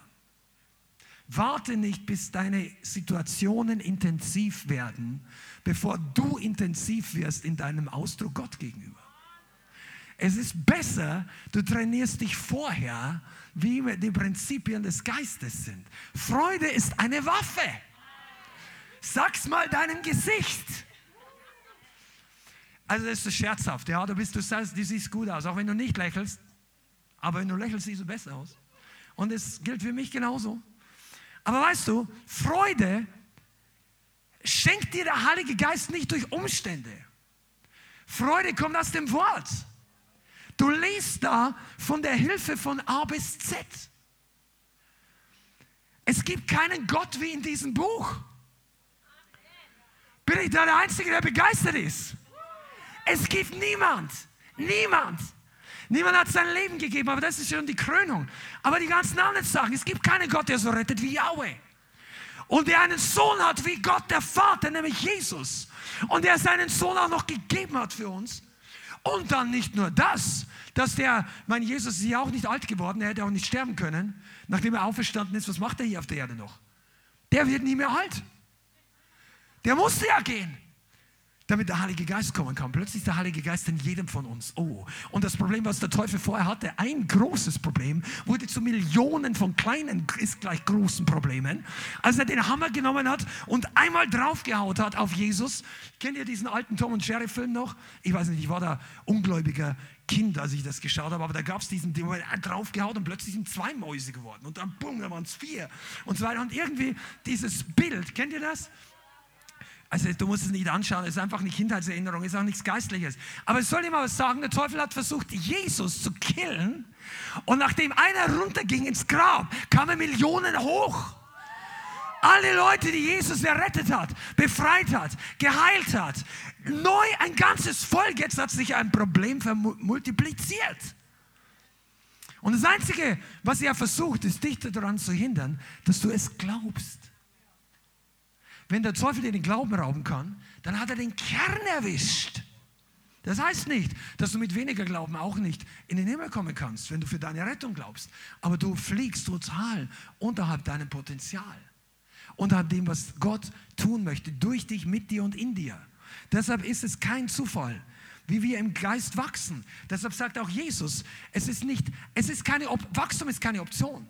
[1.27, 5.25] Warte nicht, bis deine Situationen intensiv werden,
[5.63, 9.01] bevor du intensiv wirst in deinem Ausdruck Gott gegenüber.
[10.19, 13.23] Es ist besser, du trainierst dich vorher,
[13.55, 15.83] wie die Prinzipien des Geistes sind.
[16.15, 17.67] Freude ist eine Waffe.
[19.01, 20.65] Sag's mal deinem Gesicht.
[22.87, 24.05] Also das ist scherzhaft, ja.
[24.05, 26.39] Du bist, du sagst, du siehst gut aus, auch wenn du nicht lächelst.
[27.17, 28.55] Aber wenn du lächelst, siehst du besser aus.
[29.15, 30.61] Und es gilt für mich genauso.
[31.43, 33.05] Aber weißt du, Freude
[34.43, 36.91] schenkt dir der Heilige Geist nicht durch Umstände.
[38.05, 39.49] Freude kommt aus dem Wort.
[40.55, 43.65] Du liest da von der Hilfe von A bis Z.
[46.05, 48.15] Es gibt keinen Gott wie in diesem Buch.
[50.27, 52.13] Bin ich da der Einzige, der begeistert ist?
[53.05, 54.11] Es gibt niemand,
[54.57, 55.21] niemand.
[55.87, 58.27] Niemand hat sein Leben gegeben, aber das ist schon die Krönung.
[58.61, 61.55] Aber die ganzen anderen Sachen, es gibt keinen Gott, der so rettet wie Yahweh.
[62.49, 65.69] Und der einen Sohn hat wie Gott der Vater, nämlich Jesus.
[66.09, 68.43] Und der seinen Sohn auch noch gegeben hat für uns.
[69.03, 72.99] Und dann nicht nur das, dass der, mein Jesus ist ja auch nicht alt geworden,
[72.99, 75.47] er hätte auch nicht sterben können, nachdem er auferstanden ist.
[75.47, 76.59] Was macht er hier auf der Erde noch?
[77.31, 78.21] Der wird nie mehr alt.
[79.65, 80.57] Der musste ja gehen
[81.47, 82.71] damit der Heilige Geist kommen kann.
[82.71, 84.53] Plötzlich ist der Heilige Geist in jedem von uns.
[84.55, 84.85] Oh.
[85.11, 89.55] Und das Problem, was der Teufel vorher hatte, ein großes Problem, wurde zu Millionen von
[89.55, 91.65] kleinen, ist gleich großen Problemen.
[92.01, 95.63] Als er den Hammer genommen hat und einmal draufgehaut hat auf Jesus.
[95.99, 97.75] Kennt ihr diesen alten Tom und Jerry Film noch?
[98.03, 101.41] Ich weiß nicht, ich war da ungläubiger Kind, als ich das geschaut habe, aber da
[101.41, 102.07] gab es diesen, den
[102.41, 104.45] draufgehaut und plötzlich sind zwei Mäuse geworden.
[104.45, 105.69] Und dann, bumm, da waren es vier
[106.05, 106.41] und so weiter.
[106.41, 108.69] Und irgendwie dieses Bild, kennt ihr das?
[109.89, 112.63] Also du musst es nicht anschauen, es ist einfach eine Kindheitserinnerung, es ist auch nichts
[112.63, 113.17] Geistliches.
[113.45, 116.85] Aber ich soll dir mal was sagen, der Teufel hat versucht, Jesus zu killen.
[117.45, 121.15] Und nachdem einer runterging ins Grab, kamen Millionen hoch.
[122.21, 126.15] Alle Leute, die Jesus errettet hat, befreit hat, geheilt hat.
[126.65, 130.95] Neu ein ganzes Volk, jetzt hat sich ein Problem vermultipliziert.
[132.41, 136.96] Und das Einzige, was er versucht, ist dich daran zu hindern, dass du es glaubst.
[138.69, 142.41] Wenn der Teufel dir den Glauben rauben kann, dann hat er den Kern erwischt.
[143.23, 146.91] Das heißt nicht, dass du mit weniger Glauben auch nicht in den Himmel kommen kannst,
[146.91, 148.09] wenn du für deine Rettung glaubst.
[148.39, 151.43] Aber du fliegst total unterhalb deinem Potenzial.
[152.37, 155.77] Unterhalb dem, was Gott tun möchte, durch dich, mit dir und in dir.
[156.31, 157.81] Deshalb ist es kein Zufall,
[158.27, 159.65] wie wir im Geist wachsen.
[159.89, 161.03] Deshalb sagt auch Jesus,
[161.33, 164.09] es ist nicht, es ist keine, Wachstum ist keine Option.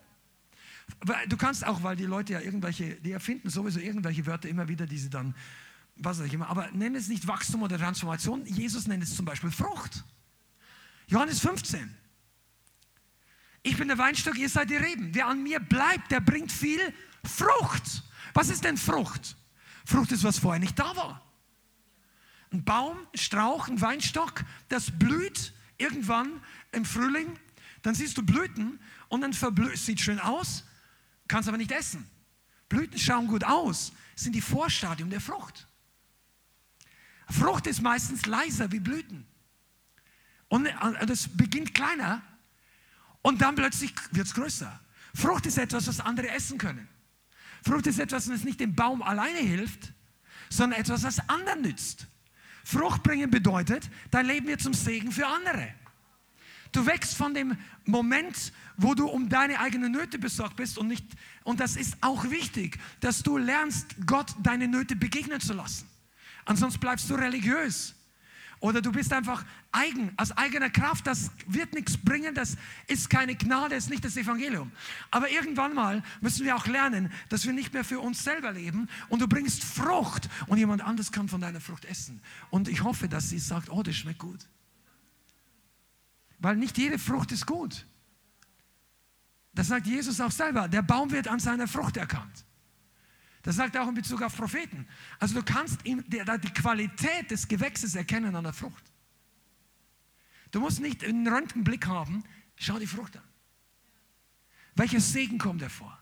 [1.27, 4.85] Du kannst auch, weil die Leute ja irgendwelche, die erfinden sowieso irgendwelche Wörter immer wieder,
[4.85, 5.35] die sie dann,
[5.95, 8.45] was weiß ich immer, aber nenn es nicht Wachstum oder Transformation.
[8.45, 10.03] Jesus nennt es zum Beispiel Frucht.
[11.07, 11.95] Johannes 15.
[13.63, 15.13] Ich bin der Weinstock, ihr seid die Reben.
[15.13, 16.79] Wer an mir bleibt, der bringt viel
[17.23, 18.03] Frucht.
[18.33, 19.35] Was ist denn Frucht?
[19.85, 21.21] Frucht ist, was vorher nicht da war.
[22.51, 27.37] Ein Baum, ein Strauch, ein Weinstock, das blüht irgendwann im Frühling.
[27.81, 30.65] Dann siehst du Blüten und dann verblüht, sieht schön aus,
[31.27, 32.09] kannst aber nicht essen.
[32.69, 35.67] Blüten schauen gut aus, sind die Vorstadium der Frucht.
[37.29, 39.25] Frucht ist meistens leiser wie Blüten.
[40.49, 42.21] Und äh, das beginnt kleiner
[43.21, 44.79] und dann plötzlich wird es größer.
[45.13, 46.87] Frucht ist etwas, was andere essen können.
[47.63, 49.93] Frucht ist etwas, was nicht dem Baum alleine hilft,
[50.49, 52.07] sondern etwas, was anderen nützt.
[52.63, 55.73] Frucht bringen bedeutet, dein Leben wird zum Segen für andere.
[56.71, 61.05] Du wächst von dem Moment, wo du um deine eigenen Nöte besorgt bist und nicht,
[61.43, 65.87] und das ist auch wichtig, dass du lernst, Gott deine Nöte begegnen zu lassen.
[66.45, 67.93] Ansonsten bleibst du religiös.
[68.59, 71.05] Oder du bist einfach eigen, aus eigener Kraft.
[71.05, 74.71] Das wird nichts bringen, das ist keine Gnade, das ist nicht das Evangelium.
[75.11, 78.89] Aber irgendwann mal müssen wir auch lernen, dass wir nicht mehr für uns selber leben
[79.09, 82.19] und du bringst Frucht und jemand anderes kann von deiner Frucht essen.
[82.49, 84.47] Und ich hoffe, dass sie sagt, oh, das schmeckt gut.
[86.39, 87.85] Weil nicht jede Frucht ist gut.
[89.57, 90.67] Das sagt Jesus auch selber.
[90.67, 92.45] Der Baum wird an seiner Frucht erkannt.
[93.41, 94.87] Das sagt er auch in Bezug auf Propheten.
[95.17, 98.83] Also du kannst die Qualität des Gewächses erkennen an der Frucht.
[100.51, 102.23] Du musst nicht einen Röntgenblick haben,
[102.55, 103.23] schau die Frucht an.
[104.75, 105.97] Welcher Segen kommt hervor?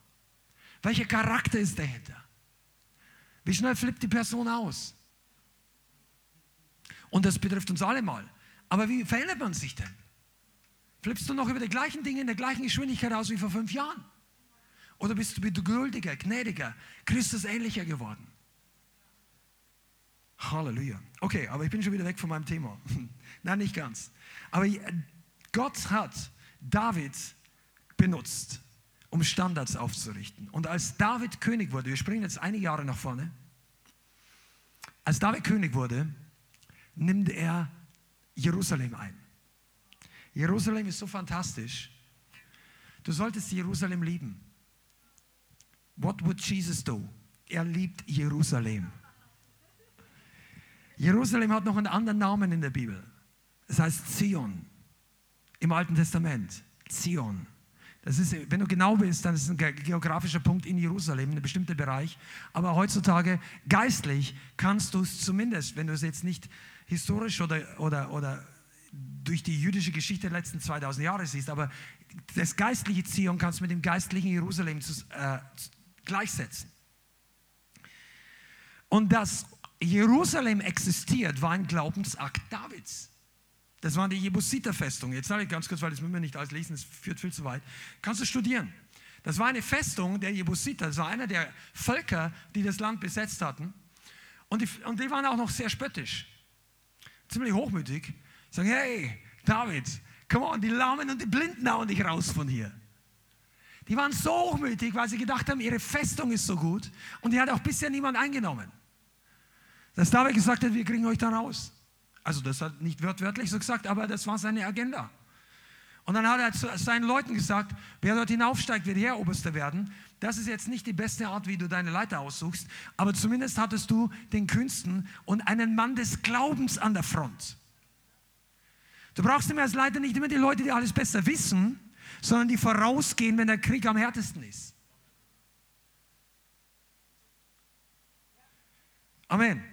[0.81, 2.21] Welcher Charakter ist dahinter?
[3.45, 4.93] Wie schnell flippt die Person aus?
[7.09, 8.29] Und das betrifft uns alle mal.
[8.67, 9.95] Aber wie verändert man sich denn?
[11.05, 13.71] Flippst du noch über die gleichen Dinge in der gleichen Geschwindigkeit aus wie vor fünf
[13.71, 14.03] Jahren?
[14.97, 18.25] Oder bist du geduldiger, gnädiger, Christus ähnlicher geworden?
[20.39, 20.99] Halleluja.
[21.19, 22.81] Okay, aber ich bin schon wieder weg von meinem Thema.
[23.43, 24.09] Nein, nicht ganz.
[24.49, 24.65] Aber
[25.51, 27.13] Gott hat David
[27.97, 28.59] benutzt,
[29.11, 30.49] um Standards aufzurichten.
[30.49, 33.29] Und als David König wurde, wir springen jetzt einige Jahre nach vorne,
[35.03, 36.11] als David König wurde,
[36.95, 37.69] nimmt er
[38.33, 39.24] Jerusalem ein.
[40.35, 41.89] Jerusalem ist so fantastisch.
[43.03, 44.39] Du solltest Jerusalem lieben.
[45.95, 47.01] What would Jesus do?
[47.47, 48.91] Er liebt Jerusalem.
[50.97, 53.01] Jerusalem hat noch einen anderen Namen in der Bibel.
[53.67, 54.65] Es heißt Zion.
[55.59, 56.63] Im Alten Testament.
[56.89, 57.47] Zion.
[58.01, 61.41] Das ist, wenn du genau bist, dann ist es ein geografischer Punkt in Jerusalem, ein
[61.41, 62.17] bestimmter Bereich.
[62.53, 66.49] Aber heutzutage geistlich kannst du es zumindest, wenn du es jetzt nicht
[66.85, 68.45] historisch oder, oder, oder
[69.23, 71.71] durch die jüdische Geschichte der letzten 2000 Jahre siehst, aber
[72.35, 74.79] das geistliche Zion kannst du mit dem geistlichen Jerusalem
[75.09, 75.39] äh,
[76.05, 76.71] gleichsetzen.
[78.89, 79.45] Und dass
[79.81, 83.09] Jerusalem existiert, war ein Glaubensakt Davids.
[83.81, 85.13] Das war die Jebusiter-Festung.
[85.13, 87.33] Jetzt sage ich ganz kurz, weil das müssen wir nicht alles lesen, das führt viel
[87.33, 87.61] zu weit.
[88.01, 88.73] Kannst du studieren.
[89.23, 90.87] Das war eine Festung der Jebusiter.
[90.87, 93.73] Das war einer der Völker, die das Land besetzt hatten.
[94.49, 96.27] Und die, und die waren auch noch sehr spöttisch.
[97.27, 98.13] Ziemlich hochmütig.
[98.55, 99.11] Sagen, hey,
[99.43, 99.83] David,
[100.29, 102.71] come on, die Lahmen und die Blinden hauen dich raus von hier.
[103.85, 106.89] Die waren so hochmütig, weil sie gedacht haben, ihre Festung ist so gut
[107.19, 108.71] und die hat auch bisher niemand eingenommen.
[109.93, 111.73] Dass David gesagt hat, wir kriegen euch da raus.
[112.23, 115.09] Also das hat nicht wörtlich so gesagt, aber das war seine Agenda.
[116.05, 119.91] Und dann hat er zu seinen Leuten gesagt, wer dort hinaufsteigt, wird Heeroberster werden.
[120.21, 123.91] Das ist jetzt nicht die beste Art, wie du deine Leiter aussuchst, aber zumindest hattest
[123.91, 127.57] du den Künsten und einen Mann des Glaubens an der Front.
[129.15, 131.79] Du brauchst nämlich als Leiter nicht immer die Leute, die alles besser wissen,
[132.21, 134.75] sondern die vorausgehen, wenn der Krieg am härtesten ist.
[139.27, 139.63] Amen.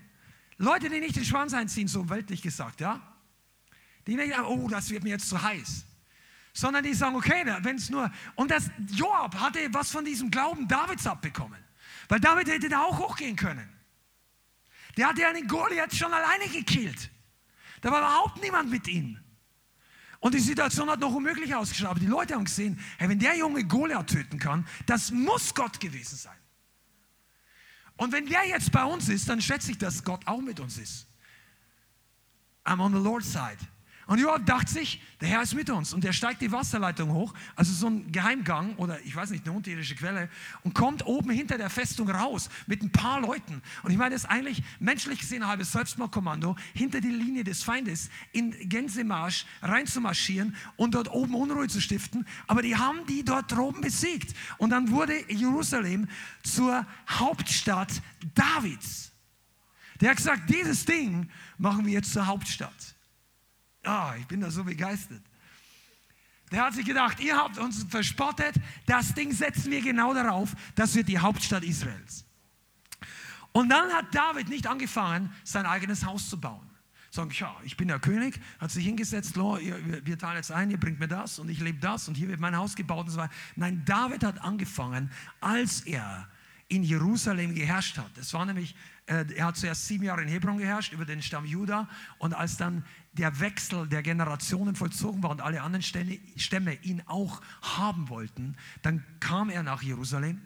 [0.58, 3.00] Leute, die nicht den Schwanz einziehen, so weltlich gesagt, ja?
[4.06, 5.84] Die nicht, oh, das wird mir jetzt zu heiß.
[6.52, 8.10] Sondern die sagen, okay, wenn es nur.
[8.36, 11.62] Und das, Joab hatte was von diesem Glauben Davids abbekommen.
[12.08, 13.68] Weil David hätte da auch hochgehen können.
[14.96, 17.10] Der hatte ja den Goliath schon alleine gekillt.
[17.80, 19.21] Da war überhaupt niemand mit ihm.
[20.22, 21.90] Und die Situation hat noch unmöglich ausgeschaut.
[21.90, 25.80] Aber die Leute haben gesehen, hey, wenn der Junge Goliath töten kann, das muss Gott
[25.80, 26.36] gewesen sein.
[27.96, 30.78] Und wenn der jetzt bei uns ist, dann schätze ich, dass Gott auch mit uns
[30.78, 31.08] ist.
[32.64, 33.58] I'm on the Lord's side.
[34.12, 35.94] Und Joab dachte sich, der Herr ist mit uns.
[35.94, 39.56] Und er steigt die Wasserleitung hoch, also so ein Geheimgang oder ich weiß nicht, eine
[39.56, 40.28] unterirdische Quelle,
[40.64, 43.62] und kommt oben hinter der Festung raus mit ein paar Leuten.
[43.82, 47.62] Und ich meine, das ist eigentlich menschlich gesehen ein halbes Selbstmordkommando, hinter die Linie des
[47.62, 52.26] Feindes in Gänsemarsch reinzumarschieren und dort oben Unruhe zu stiften.
[52.48, 54.36] Aber die haben die dort oben besiegt.
[54.58, 56.06] Und dann wurde Jerusalem
[56.42, 58.02] zur Hauptstadt
[58.34, 59.10] Davids.
[60.02, 62.94] Der hat gesagt, dieses Ding machen wir jetzt zur Hauptstadt.
[63.84, 65.22] Ah, ich bin da so begeistert.
[66.50, 68.54] Der hat sich gedacht, ihr habt uns verspottet,
[68.86, 72.26] das Ding setzen wir genau darauf, das wird die Hauptstadt Israels.
[73.52, 76.68] Und dann hat David nicht angefangen, sein eigenes Haus zu bauen.
[77.10, 81.00] Sagen, ja, ich bin der König, hat sich hingesetzt, wir teilen jetzt ein, ihr bringt
[81.00, 83.32] mir das und ich lebe das und hier wird mein Haus gebaut und so weiter.
[83.56, 86.28] Nein, David hat angefangen, als er
[86.68, 88.10] in Jerusalem geherrscht hat.
[88.16, 88.74] Das war nämlich,
[89.06, 91.88] er hat zuerst sieben Jahre in Hebron geherrscht, über den Stamm Juda.
[92.18, 97.42] Und als dann der Wechsel der Generationen vollzogen war und alle anderen Stämme ihn auch
[97.62, 100.40] haben wollten, dann kam er nach Jerusalem.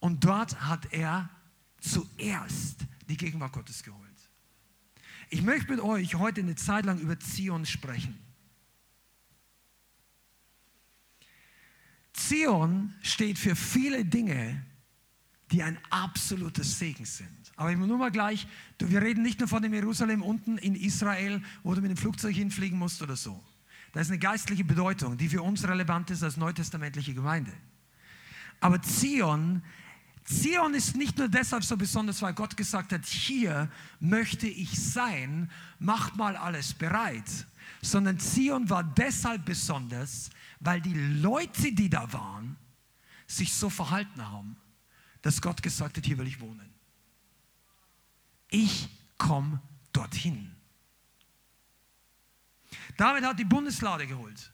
[0.00, 1.28] Und dort hat er
[1.80, 4.02] zuerst die Gegenwart Gottes geholt.
[5.28, 8.18] Ich möchte mit euch heute eine Zeit lang über Zion sprechen.
[12.12, 14.64] Zion steht für viele Dinge,
[15.52, 17.28] die ein absolutes Segen sind.
[17.56, 18.46] Aber ich muss nur mal gleich,
[18.78, 22.34] wir reden nicht nur von dem Jerusalem unten in Israel, wo du mit dem Flugzeug
[22.34, 23.42] hinfliegen musst oder so.
[23.92, 27.52] Da ist eine geistliche Bedeutung, die für uns relevant ist als neutestamentliche Gemeinde.
[28.60, 29.62] Aber Zion,
[30.24, 35.50] Zion ist nicht nur deshalb so besonders, weil Gott gesagt hat, hier möchte ich sein,
[35.78, 37.46] macht mal alles bereit,
[37.80, 40.30] sondern Zion war deshalb besonders,
[40.60, 42.56] weil die Leute, die da waren,
[43.26, 44.56] sich so verhalten haben
[45.26, 46.72] dass Gott gesagt hat, hier will ich wohnen.
[48.48, 49.60] Ich komme
[49.92, 50.54] dorthin.
[52.96, 54.52] David hat die Bundeslade geholt.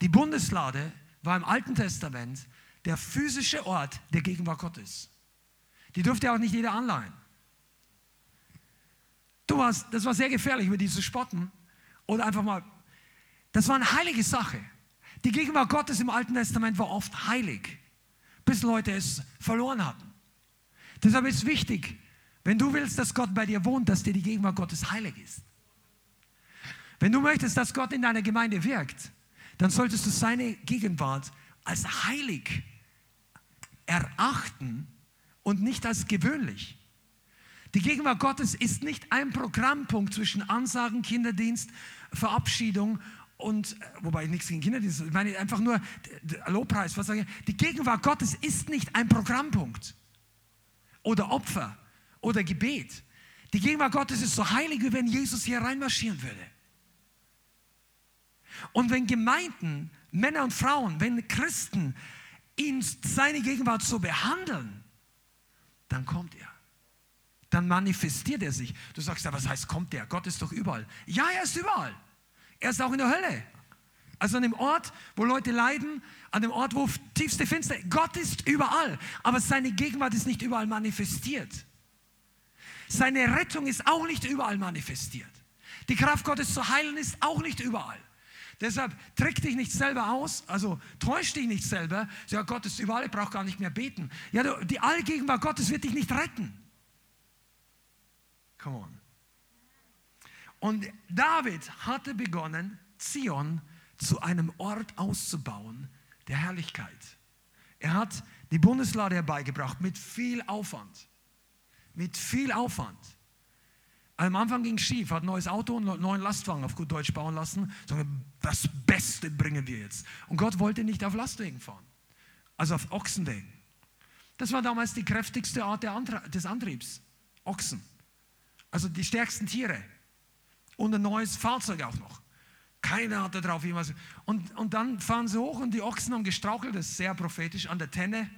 [0.00, 0.90] Die Bundeslade
[1.22, 2.48] war im Alten Testament
[2.86, 5.10] der physische Ort der Gegenwart Gottes.
[5.96, 7.12] Die durfte auch nicht jeder anleihen.
[9.46, 11.52] Du warst, das war sehr gefährlich, über die zu spotten
[12.06, 12.64] oder einfach mal.
[13.52, 14.64] Das war eine heilige Sache.
[15.26, 17.80] Die Gegenwart Gottes im Alten Testament war oft heilig
[18.46, 20.14] bis Leute es verloren hatten.
[21.02, 21.98] Deshalb ist wichtig,
[22.44, 25.42] wenn du willst, dass Gott bei dir wohnt, dass dir die Gegenwart Gottes heilig ist.
[26.98, 29.10] Wenn du möchtest, dass Gott in deiner Gemeinde wirkt,
[29.58, 31.30] dann solltest du seine Gegenwart
[31.64, 32.62] als heilig
[33.84, 34.86] erachten
[35.42, 36.78] und nicht als gewöhnlich.
[37.74, 41.70] Die Gegenwart Gottes ist nicht ein Programmpunkt zwischen Ansagen, Kinderdienst,
[42.12, 43.00] Verabschiedung
[43.36, 45.80] und, äh, wobei ich nichts gegen Kinderdienst, ich meine einfach nur
[46.46, 47.44] Lobpreis, was sage ich?
[47.46, 49.94] Die Gegenwart Gottes ist nicht ein Programmpunkt
[51.02, 51.76] oder Opfer
[52.20, 53.02] oder Gebet.
[53.52, 56.50] Die Gegenwart Gottes ist so heilig, wie wenn Jesus hier reinmarschieren würde.
[58.72, 61.94] Und wenn Gemeinden, Männer und Frauen, wenn Christen
[62.56, 64.82] ihn seine Gegenwart so behandeln,
[65.88, 66.48] dann kommt er.
[67.50, 68.74] Dann manifestiert er sich.
[68.94, 70.06] Du sagst ja, was heißt kommt er?
[70.06, 70.86] Gott ist doch überall.
[71.06, 71.94] Ja, er ist überall.
[72.60, 73.42] Er ist auch in der Hölle.
[74.18, 77.76] Also an dem Ort, wo Leute leiden, an dem Ort, wo tiefste Finster.
[77.90, 81.50] Gott ist überall, aber seine Gegenwart ist nicht überall manifestiert.
[82.88, 85.30] Seine Rettung ist auch nicht überall manifestiert.
[85.88, 87.98] Die Kraft Gottes zu heilen ist auch nicht überall.
[88.60, 92.08] Deshalb trick dich nicht selber aus, also täusch dich nicht selber.
[92.28, 94.10] Ja, Gott ist überall, ich brauche gar nicht mehr beten.
[94.32, 96.56] Ja, die Allgegenwart Gottes wird dich nicht retten.
[98.58, 99.05] Come on.
[100.66, 103.60] Und David hatte begonnen, Zion
[103.98, 105.88] zu einem Ort auszubauen
[106.26, 107.18] der Herrlichkeit.
[107.78, 111.08] Er hat die Bundeslade herbeigebracht mit viel Aufwand.
[111.94, 112.98] Mit viel Aufwand.
[114.16, 116.90] Am Anfang ging es schief, hat ein neues Auto und einen neuen Lastwagen auf gut
[116.90, 117.72] Deutsch bauen lassen.
[117.88, 120.04] Sagen, das Beste bringen wir jetzt.
[120.26, 121.86] Und Gott wollte nicht auf Lastwagen fahren,
[122.56, 123.52] also auf Ochsenwegen.
[124.36, 125.84] Das war damals die kräftigste Art
[126.34, 127.02] des Antriebs.
[127.44, 127.80] Ochsen.
[128.72, 129.80] Also die stärksten Tiere.
[130.76, 132.22] Und ein neues Fahrzeug auch noch.
[132.82, 133.92] Keiner hatte drauf jemals.
[134.26, 137.66] Und, und dann fahren sie hoch und die Ochsen haben gestrauchelt, das ist sehr prophetisch,
[137.66, 138.30] an der Tenne.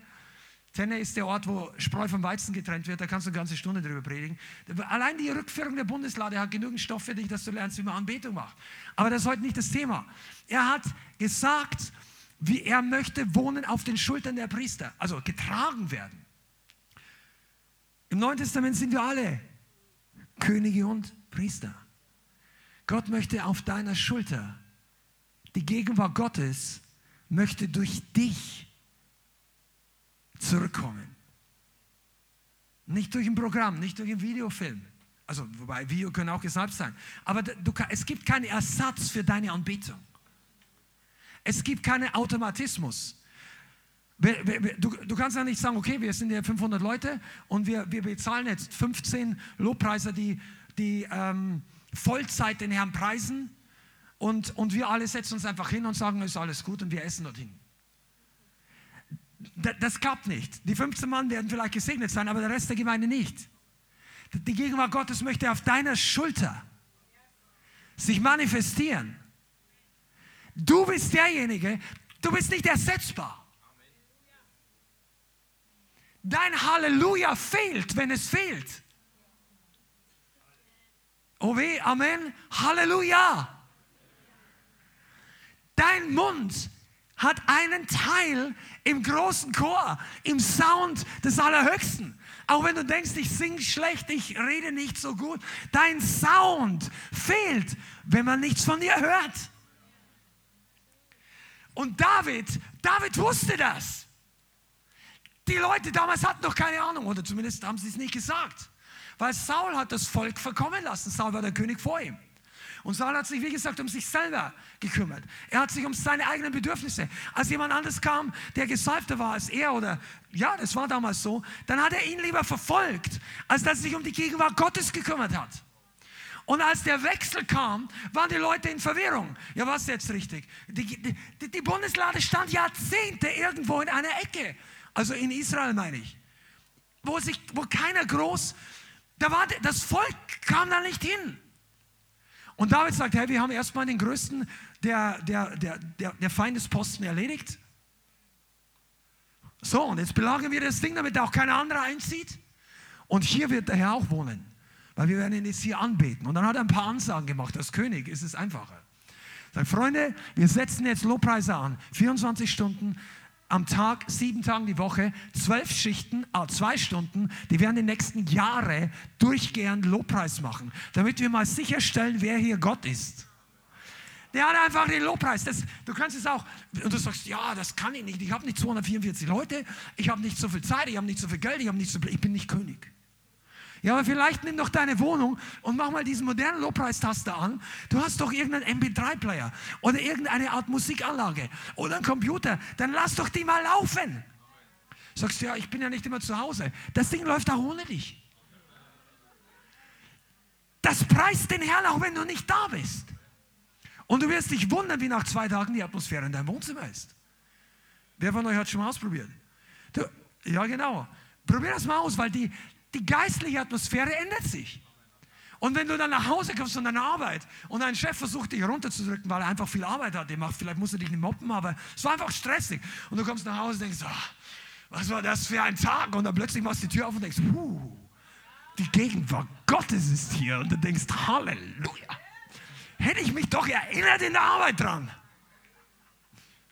[0.73, 3.01] Tenne ist der Ort, wo Spreu vom Weizen getrennt wird.
[3.01, 4.39] Da kannst du eine ganze Stunde drüber predigen.
[4.89, 7.97] Allein die Rückführung der Bundeslade hat genügend Stoff für dich, dass du lernst, wie man
[7.97, 8.57] Anbetung macht.
[8.95, 10.07] Aber das ist heute nicht das Thema.
[10.47, 10.83] Er hat
[11.19, 11.93] gesagt,
[12.41, 16.25] wie er möchte wohnen auf den Schultern der Priester, also getragen werden.
[18.11, 19.41] Im Neuen Testament sind wir alle
[20.39, 21.75] Könige und Priester.
[22.89, 24.59] Gott möchte auf deiner Schulter,
[25.55, 26.81] die Gegenwart Gottes
[27.29, 28.67] möchte durch dich
[30.39, 31.07] zurückkommen.
[32.87, 34.81] Nicht durch ein Programm, nicht durch einen Videofilm.
[35.27, 36.97] Also, wobei Video können auch gesalbt sein.
[37.27, 39.99] Aber du, es gibt keinen Ersatz für deine Anbetung.
[41.45, 43.21] Es gibt keinen Automatismus.
[44.79, 48.01] Du, du, kannst ja nicht sagen, okay, wir sind hier 500 Leute und wir, wir
[48.01, 50.41] bezahlen jetzt 15 Lobpreiser, die,
[50.79, 51.63] die ähm,
[51.95, 53.55] Vollzeit den Herrn preisen
[54.19, 57.05] und, und wir alle setzen uns einfach hin und sagen, ist alles gut und wir
[57.05, 57.59] essen dorthin.
[59.81, 60.69] Das klappt nicht.
[60.69, 63.49] Die 15 Mann werden vielleicht gesegnet sein, aber der Rest der Gemeinde nicht.
[64.33, 66.63] Die Gegenwart Gottes möchte auf deiner Schulter
[67.97, 69.17] sich manifestieren.
[70.55, 71.79] Du bist derjenige,
[72.21, 73.47] du bist nicht ersetzbar.
[76.23, 78.83] Dein Halleluja fehlt, wenn es fehlt.
[81.41, 83.49] Oh weh, Amen, Halleluja.
[85.77, 86.71] Dein Mund
[87.17, 92.19] hat einen Teil im großen Chor, im Sound des Allerhöchsten.
[92.47, 97.77] Auch wenn du denkst, ich singe schlecht, ich rede nicht so gut, dein Sound fehlt,
[98.05, 99.51] wenn man nichts von dir hört.
[101.75, 102.47] Und David,
[102.83, 104.07] David wusste das.
[105.47, 108.71] Die Leute damals hatten doch keine Ahnung, oder zumindest haben sie es nicht gesagt.
[109.19, 111.11] Weil Saul hat das Volk verkommen lassen.
[111.11, 112.17] Saul war der König vor ihm.
[112.85, 115.23] Und Saul hat sich, wie gesagt, um sich selber gekümmert.
[115.51, 117.09] Er hat sich um seine eigenen Bedürfnisse.
[117.35, 119.99] Als jemand anderes kam, der gesalbter war als er, oder
[120.33, 123.95] ja, das war damals so, dann hat er ihn lieber verfolgt, als dass er sich
[123.97, 125.51] um die Gegenwart Gottes gekümmert hat.
[126.47, 129.37] Und als der Wechsel kam, waren die Leute in Verwirrung.
[129.55, 130.49] Ja, was jetzt richtig?
[130.69, 134.57] Die, die, die Bundeslade stand Jahrzehnte irgendwo in einer Ecke.
[134.95, 136.17] Also in Israel meine ich.
[137.03, 138.55] Wo, sich, wo keiner groß,
[139.19, 141.39] da war, das Volk kam da nicht hin.
[142.57, 144.49] Und David sagt, hey, wir haben erstmal den größten
[144.83, 147.59] der, der, der, der, der Feindesposten erledigt.
[149.63, 152.39] So, und jetzt belagern wir das Ding, damit auch keiner andere einzieht.
[153.07, 154.49] Und hier wird der Herr auch wohnen
[154.99, 156.27] weil wir werden ihn jetzt hier anbeten.
[156.27, 157.57] Und dann hat er ein paar Ansagen gemacht.
[157.57, 158.83] Als König ist es einfacher.
[159.55, 161.79] Sagt, Freunde, wir setzen jetzt Lobpreise an.
[161.93, 162.97] 24 Stunden
[163.49, 167.31] am Tag, sieben Tage die Woche, zwölf Schichten, ah, zwei Stunden.
[167.51, 172.85] Die werden die nächsten Jahre durchgehend Lobpreis machen, damit wir mal sicherstellen, wer hier Gott
[172.85, 173.27] ist.
[174.35, 175.45] Der hat einfach den Lobpreis.
[175.45, 176.45] Das, du kannst es auch,
[176.85, 178.21] und du sagst, ja, das kann ich nicht.
[178.21, 179.65] Ich habe nicht 244 Leute,
[179.97, 181.99] ich habe nicht so viel Zeit, ich habe nicht so viel Geld, ich, nicht so,
[182.07, 182.93] ich bin nicht König.
[183.83, 187.63] Ja, aber vielleicht nimm doch deine Wohnung und mach mal diesen modernen Lobpreistaster an.
[187.89, 192.59] Du hast doch irgendeinen MP3-Player oder irgendeine Art Musikanlage oder einen Computer.
[192.77, 194.25] Dann lass doch die mal laufen.
[195.15, 196.73] Sagst du, ja, ich bin ja nicht immer zu Hause.
[196.95, 198.23] Das Ding läuft auch ohne dich.
[200.83, 203.07] Das preist den Herrn, auch wenn du nicht da bist.
[204.07, 207.15] Und du wirst dich wundern, wie nach zwei Tagen die Atmosphäre in deinem Wohnzimmer ist.
[208.17, 209.29] Wer von euch hat schon mal ausprobiert?
[209.93, 210.05] Du,
[210.45, 211.07] ja, genau.
[211.47, 212.51] Probier das mal aus, weil die,
[212.95, 214.81] die geistliche Atmosphäre ändert sich.
[215.61, 218.63] Und wenn du dann nach Hause kommst von deiner Arbeit und dein Chef versucht dich
[218.63, 221.75] runterzudrücken, weil er einfach viel Arbeit hat, macht, vielleicht musst du dich nicht moppen, aber
[221.97, 222.81] es war einfach stressig.
[223.11, 224.47] Und du kommst nach Hause und denkst, oh,
[224.91, 226.15] was war das für ein Tag?
[226.15, 227.97] Und dann plötzlich machst du die Tür auf und denkst, uh,
[228.79, 230.61] die Gegenwart Gottes ist hier.
[230.61, 232.19] Und du denkst, Halleluja.
[232.99, 235.11] Hätte ich mich doch erinnert in der Arbeit dran.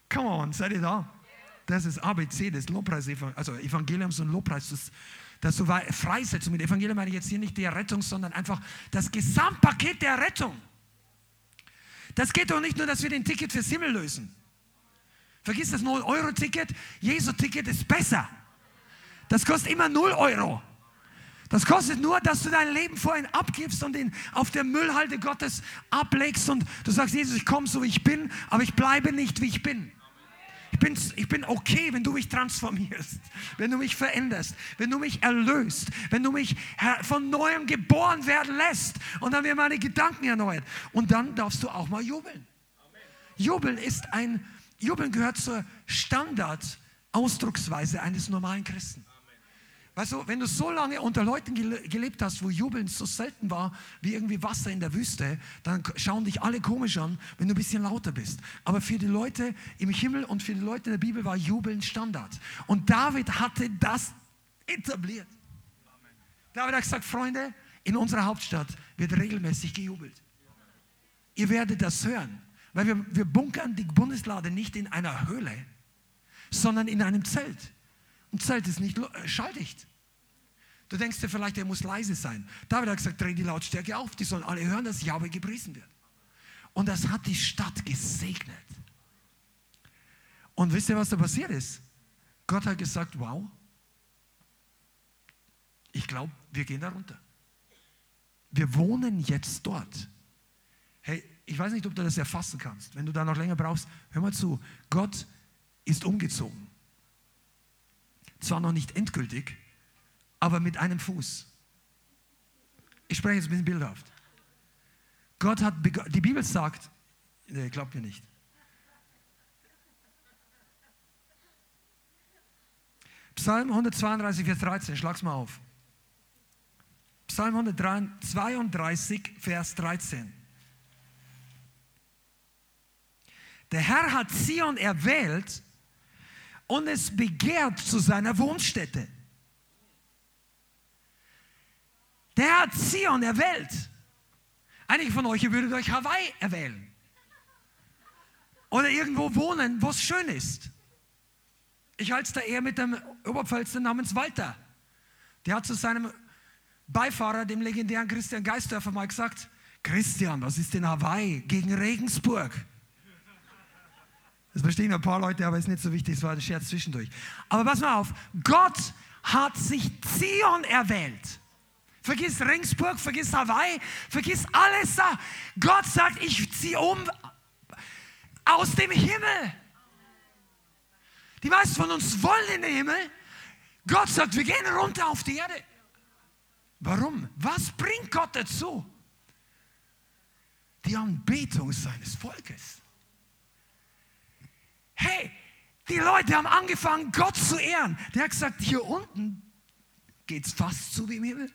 [0.08, 1.08] Come on, seid ihr da?
[1.66, 4.70] Das ist ABC des Lobpreis, also Evangeliums und Lobpreis.
[4.70, 4.92] Das,
[5.41, 8.61] dass du Freisetzung mit Evangelium meine ich jetzt hier nicht die Errettung, sondern einfach
[8.91, 10.57] das Gesamtpaket der Rettung.
[12.14, 14.34] Das geht doch nicht nur, dass wir den Ticket fürs Himmel lösen.
[15.43, 16.70] Vergiss das 0-Euro-Ticket.
[17.01, 18.28] Jesu-Ticket ist besser.
[19.28, 20.62] Das kostet immer 0 Euro.
[21.49, 25.18] Das kostet nur, dass du dein Leben vor ihn abgibst und ihn auf der Müllhalde
[25.18, 29.12] Gottes ablegst und du sagst, Jesus, ich komme so wie ich bin, aber ich bleibe
[29.12, 29.93] nicht wie ich bin.
[30.72, 33.18] Ich bin, ich bin okay, wenn du mich transformierst,
[33.56, 36.54] wenn du mich veränderst, wenn du mich erlöst, wenn du mich
[37.02, 40.64] von neuem geboren werden lässt und dann werden meine Gedanken erneuert.
[40.92, 42.46] Und dann darfst du auch mal jubeln.
[43.36, 44.44] Jubeln ist ein,
[44.78, 49.05] Jubeln gehört zur Standard-Ausdrucksweise eines normalen Christen.
[49.97, 53.74] Weißt du, wenn du so lange unter Leuten gelebt hast, wo Jubeln so selten war
[54.03, 57.57] wie irgendwie Wasser in der Wüste, dann schauen dich alle komisch an, wenn du ein
[57.57, 58.40] bisschen lauter bist.
[58.64, 61.80] Aber für die Leute im Himmel und für die Leute in der Bibel war Jubeln
[61.80, 62.38] Standard.
[62.66, 64.12] Und David hatte das
[64.66, 65.28] etabliert.
[66.53, 68.68] David hat gesagt, Freunde, in unserer Hauptstadt
[68.99, 70.22] wird regelmäßig gejubelt.
[71.36, 72.42] Ihr werdet das hören,
[72.74, 75.57] weil wir, wir bunkern die Bundeslade nicht in einer Höhle,
[76.51, 77.72] sondern in einem Zelt.
[78.39, 79.87] Zelt ist nicht äh, schalldicht.
[80.89, 82.49] Du denkst dir vielleicht, er muss leise sein.
[82.68, 85.89] David hat gesagt, dreh die Lautstärke auf, die sollen alle hören, dass Jahwe gepriesen wird.
[86.74, 88.57] Und das hat die Stadt gesegnet.
[90.55, 91.80] Und wisst ihr, was da passiert ist?
[92.47, 93.45] Gott hat gesagt, wow,
[95.93, 97.18] ich glaube, wir gehen da runter.
[98.51, 100.09] Wir wohnen jetzt dort.
[101.01, 102.95] Hey, ich weiß nicht, ob du das erfassen kannst.
[102.95, 104.61] Wenn du da noch länger brauchst, hör mal zu.
[104.91, 105.26] Gott
[105.84, 106.65] ist umgezogen.
[108.41, 109.57] Zwar noch nicht endgültig,
[110.41, 111.47] aber mit einem Fuß.
[113.09, 114.12] Ich spreche jetzt ein bisschen bildhaft.
[115.39, 115.74] Gott hat,
[116.09, 116.91] die Bibel sagt,
[117.49, 118.24] nee, glaubt mir nicht.
[123.34, 125.61] Psalm 132, Vers 13, schlag's mal auf.
[127.28, 130.32] Psalm 132, Vers 13.
[133.72, 135.62] Der Herr hat Zion erwählt
[136.66, 139.08] und es begehrt zu seiner Wohnstätte.
[142.36, 143.90] Der hat Zion erwählt.
[144.86, 146.92] Einige von euch würdet euch Hawaii erwählen.
[148.70, 150.70] Oder irgendwo wohnen, wo es schön ist.
[151.96, 154.56] Ich halte es da eher mit dem Oberpfälzer namens Walter.
[155.46, 156.12] Der hat zu seinem
[156.88, 159.48] Beifahrer, dem legendären Christian Geisdörfer, mal gesagt,
[159.82, 162.52] Christian, was ist denn Hawaii gegen Regensburg?
[164.57, 167.11] Das verstehen ein paar Leute, aber ist nicht so wichtig, es war ein Scherz zwischendurch.
[167.50, 171.40] Aber pass mal auf, Gott hat sich Zion erwählt.
[172.00, 173.78] Vergiss Ringsburg, vergiss Hawaii,
[174.09, 175.18] vergiss alles da.
[175.61, 176.98] Gott sagt, ich ziehe um
[178.46, 179.52] aus dem Himmel.
[181.42, 183.11] Die meisten von uns wollen in den Himmel.
[183.86, 185.62] Gott sagt, wir gehen runter auf die Erde.
[186.80, 187.28] Warum?
[187.36, 188.86] Was bringt Gott dazu?
[190.86, 192.76] Die Anbetung seines Volkes.
[194.97, 195.30] Hey,
[195.88, 197.97] die Leute haben angefangen, Gott zu ehren.
[198.14, 199.42] Der hat gesagt, hier unten
[200.26, 201.51] geht es fast so wie im Himmel.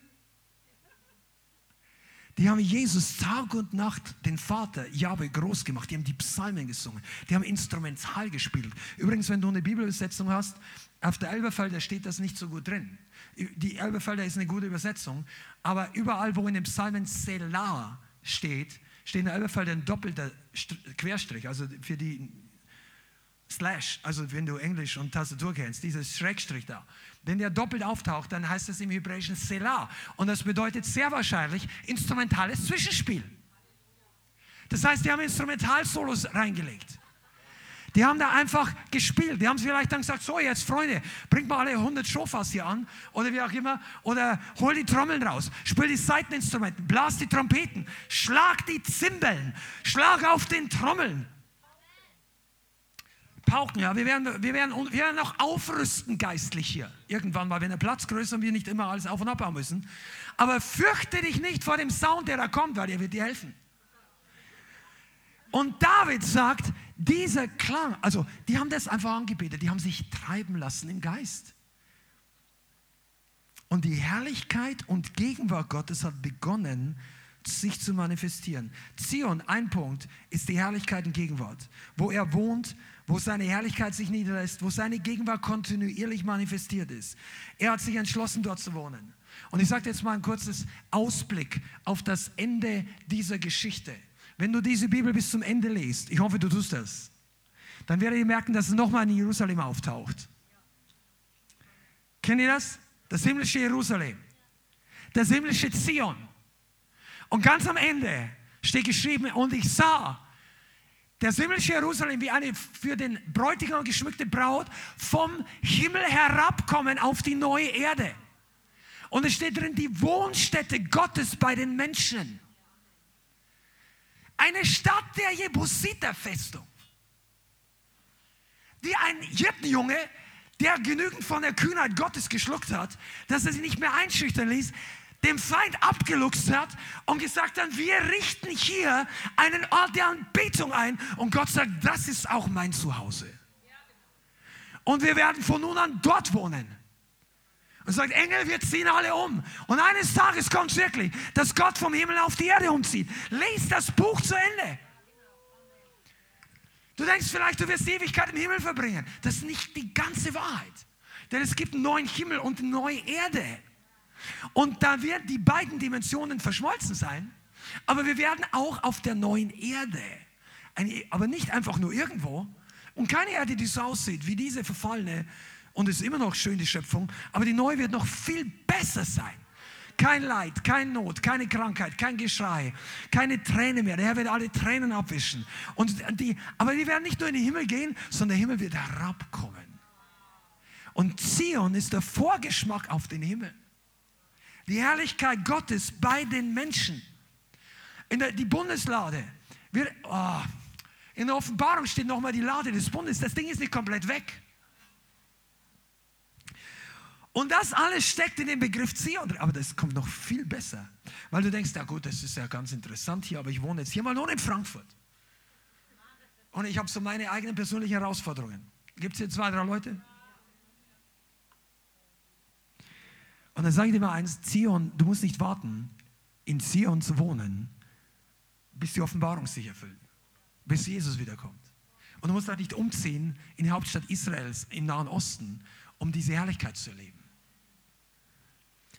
[2.38, 5.90] Die haben Jesus Tag und Nacht, den Vater Jahwe, groß gemacht.
[5.90, 7.02] Die haben die Psalmen gesungen.
[7.28, 8.72] Die haben instrumental gespielt.
[8.96, 10.56] Übrigens, wenn du eine Bibelübersetzung hast,
[11.02, 12.96] auf der Elberfelder steht das nicht so gut drin.
[13.36, 15.26] Die Elberfelder ist eine gute Übersetzung,
[15.62, 20.30] aber überall, wo in den Psalmen Selah steht, steht in der Elberfelder ein doppelter
[20.96, 21.48] Querstrich.
[21.48, 22.30] Also für die
[23.52, 26.84] Slash, also wenn du Englisch und Tastatur kennst, dieses Schrägstrich da.
[27.22, 29.88] Wenn der doppelt auftaucht, dann heißt das im Hebräischen Selah.
[30.16, 33.22] Und das bedeutet sehr wahrscheinlich instrumentales Zwischenspiel.
[34.68, 36.98] Das heißt, die haben Instrumentalsolos reingelegt.
[37.94, 39.40] Die haben da einfach gespielt.
[39.40, 42.88] Die haben vielleicht dann gesagt, so jetzt Freunde, bringt mal alle 100 Schofas hier an
[43.12, 43.80] oder wie auch immer.
[44.02, 50.24] Oder hol die Trommeln raus, spiel die Seiteninstrumente, blas die Trompeten, schlag die Zimbeln, schlag
[50.24, 51.26] auf den Trommeln.
[53.52, 56.90] Pauken, ja, wir werden, wir, werden, wir werden auch aufrüsten geistlich hier.
[57.06, 59.86] Irgendwann mal, wenn der Platz größer und wir nicht immer alles auf- und abbauen müssen.
[60.38, 63.54] Aber fürchte dich nicht vor dem Sound, der da kommt, weil der wird dir helfen.
[65.50, 70.56] Und David sagt, dieser Klang, also die haben das einfach angebetet, die haben sich treiben
[70.56, 71.54] lassen im Geist.
[73.68, 76.96] Und die Herrlichkeit und Gegenwart Gottes hat begonnen,
[77.46, 78.72] sich zu manifestieren.
[78.96, 81.68] Zion, ein Punkt, ist die Herrlichkeit und Gegenwart.
[81.98, 82.76] Wo er wohnt,
[83.06, 87.16] wo seine Herrlichkeit sich niederlässt, wo seine Gegenwart kontinuierlich manifestiert ist.
[87.58, 89.12] Er hat sich entschlossen, dort zu wohnen.
[89.50, 93.94] Und ich sage jetzt mal ein kurzes Ausblick auf das Ende dieser Geschichte.
[94.38, 97.10] Wenn du diese Bibel bis zum Ende liest, ich hoffe, du tust das,
[97.86, 100.28] dann werdet ihr merken, dass es nochmal in Jerusalem auftaucht.
[102.22, 102.78] Kennt ihr das?
[103.08, 104.16] Das himmlische Jerusalem.
[105.12, 106.16] Das himmlische Zion.
[107.28, 108.30] Und ganz am Ende
[108.62, 110.20] steht geschrieben, und ich sah
[111.22, 114.66] das himmlische Jerusalem wie eine für den Bräutigam geschmückte Braut
[114.96, 118.12] vom Himmel herabkommen auf die neue Erde.
[119.08, 122.40] Und es steht drin, die Wohnstätte Gottes bei den Menschen.
[124.36, 126.66] Eine Stadt der Jebusiterfestung.
[128.82, 129.98] Die ein Hirtenjunge,
[130.58, 132.98] der genügend von der Kühnheit Gottes geschluckt hat,
[133.28, 134.72] dass er sich nicht mehr einschüchtern ließ,
[135.24, 136.68] dem Feind abgeluchst hat
[137.06, 139.06] und gesagt hat, wir richten hier
[139.36, 140.98] einen Ort der Anbetung ein.
[141.16, 143.32] Und Gott sagt, das ist auch mein Zuhause.
[144.84, 146.66] Und wir werden von nun an dort wohnen.
[147.84, 149.42] Und sagt, Engel, wir ziehen alle um.
[149.66, 153.08] Und eines Tages kommt es wirklich, dass Gott vom Himmel auf die Erde umzieht.
[153.30, 154.78] Lest das Buch zu Ende.
[156.96, 159.06] Du denkst vielleicht, du wirst die Ewigkeit im Himmel verbringen.
[159.22, 160.72] Das ist nicht die ganze Wahrheit.
[161.32, 163.58] Denn es gibt einen neuen Himmel und eine neue Erde.
[164.52, 167.32] Und da werden die beiden Dimensionen verschmolzen sein.
[167.86, 170.02] Aber wir werden auch auf der neuen Erde,
[170.74, 172.46] eine, aber nicht einfach nur irgendwo,
[172.94, 175.24] und keine Erde, die so aussieht wie diese verfallene,
[175.74, 179.04] und es ist immer noch schön, die Schöpfung, aber die neue wird noch viel besser
[179.04, 179.34] sein.
[179.96, 182.74] Kein Leid, kein Not, keine Krankheit, kein Geschrei,
[183.10, 183.96] keine Träne mehr.
[183.96, 185.46] Der Herr wird alle Tränen abwischen.
[185.74, 188.74] Und die, aber die werden nicht nur in den Himmel gehen, sondern der Himmel wird
[188.74, 189.78] herabkommen.
[190.94, 193.54] Und Zion ist der Vorgeschmack auf den Himmel.
[194.66, 197.02] Die Herrlichkeit Gottes bei den Menschen.
[198.08, 199.24] In der, die Bundeslade.
[199.72, 200.42] Wir, oh,
[201.14, 203.18] in der Offenbarung steht nochmal die Lade des Bundes.
[203.18, 204.42] Das Ding ist nicht komplett weg.
[207.32, 209.36] Und das alles steckt in dem Begriff Zion.
[209.38, 210.88] Aber das kommt noch viel besser.
[211.30, 213.92] Weil du denkst, ja gut, das ist ja ganz interessant hier, aber ich wohne jetzt
[213.92, 214.86] hier mal nur in Frankfurt.
[216.50, 218.70] Und ich habe so meine eigenen persönlichen Herausforderungen.
[218.96, 219.98] Gibt es hier zwei, drei Leute?
[223.54, 225.90] Und dann sage ich dir mal eins, Zion, du musst nicht warten,
[226.44, 227.68] in Zion zu wohnen,
[228.72, 230.00] bis die Offenbarung sich erfüllt,
[230.64, 231.60] bis Jesus wiederkommt.
[232.20, 235.62] Und du musst auch nicht umziehen in die Hauptstadt Israels im Nahen Osten,
[235.98, 237.18] um diese Herrlichkeit zu erleben.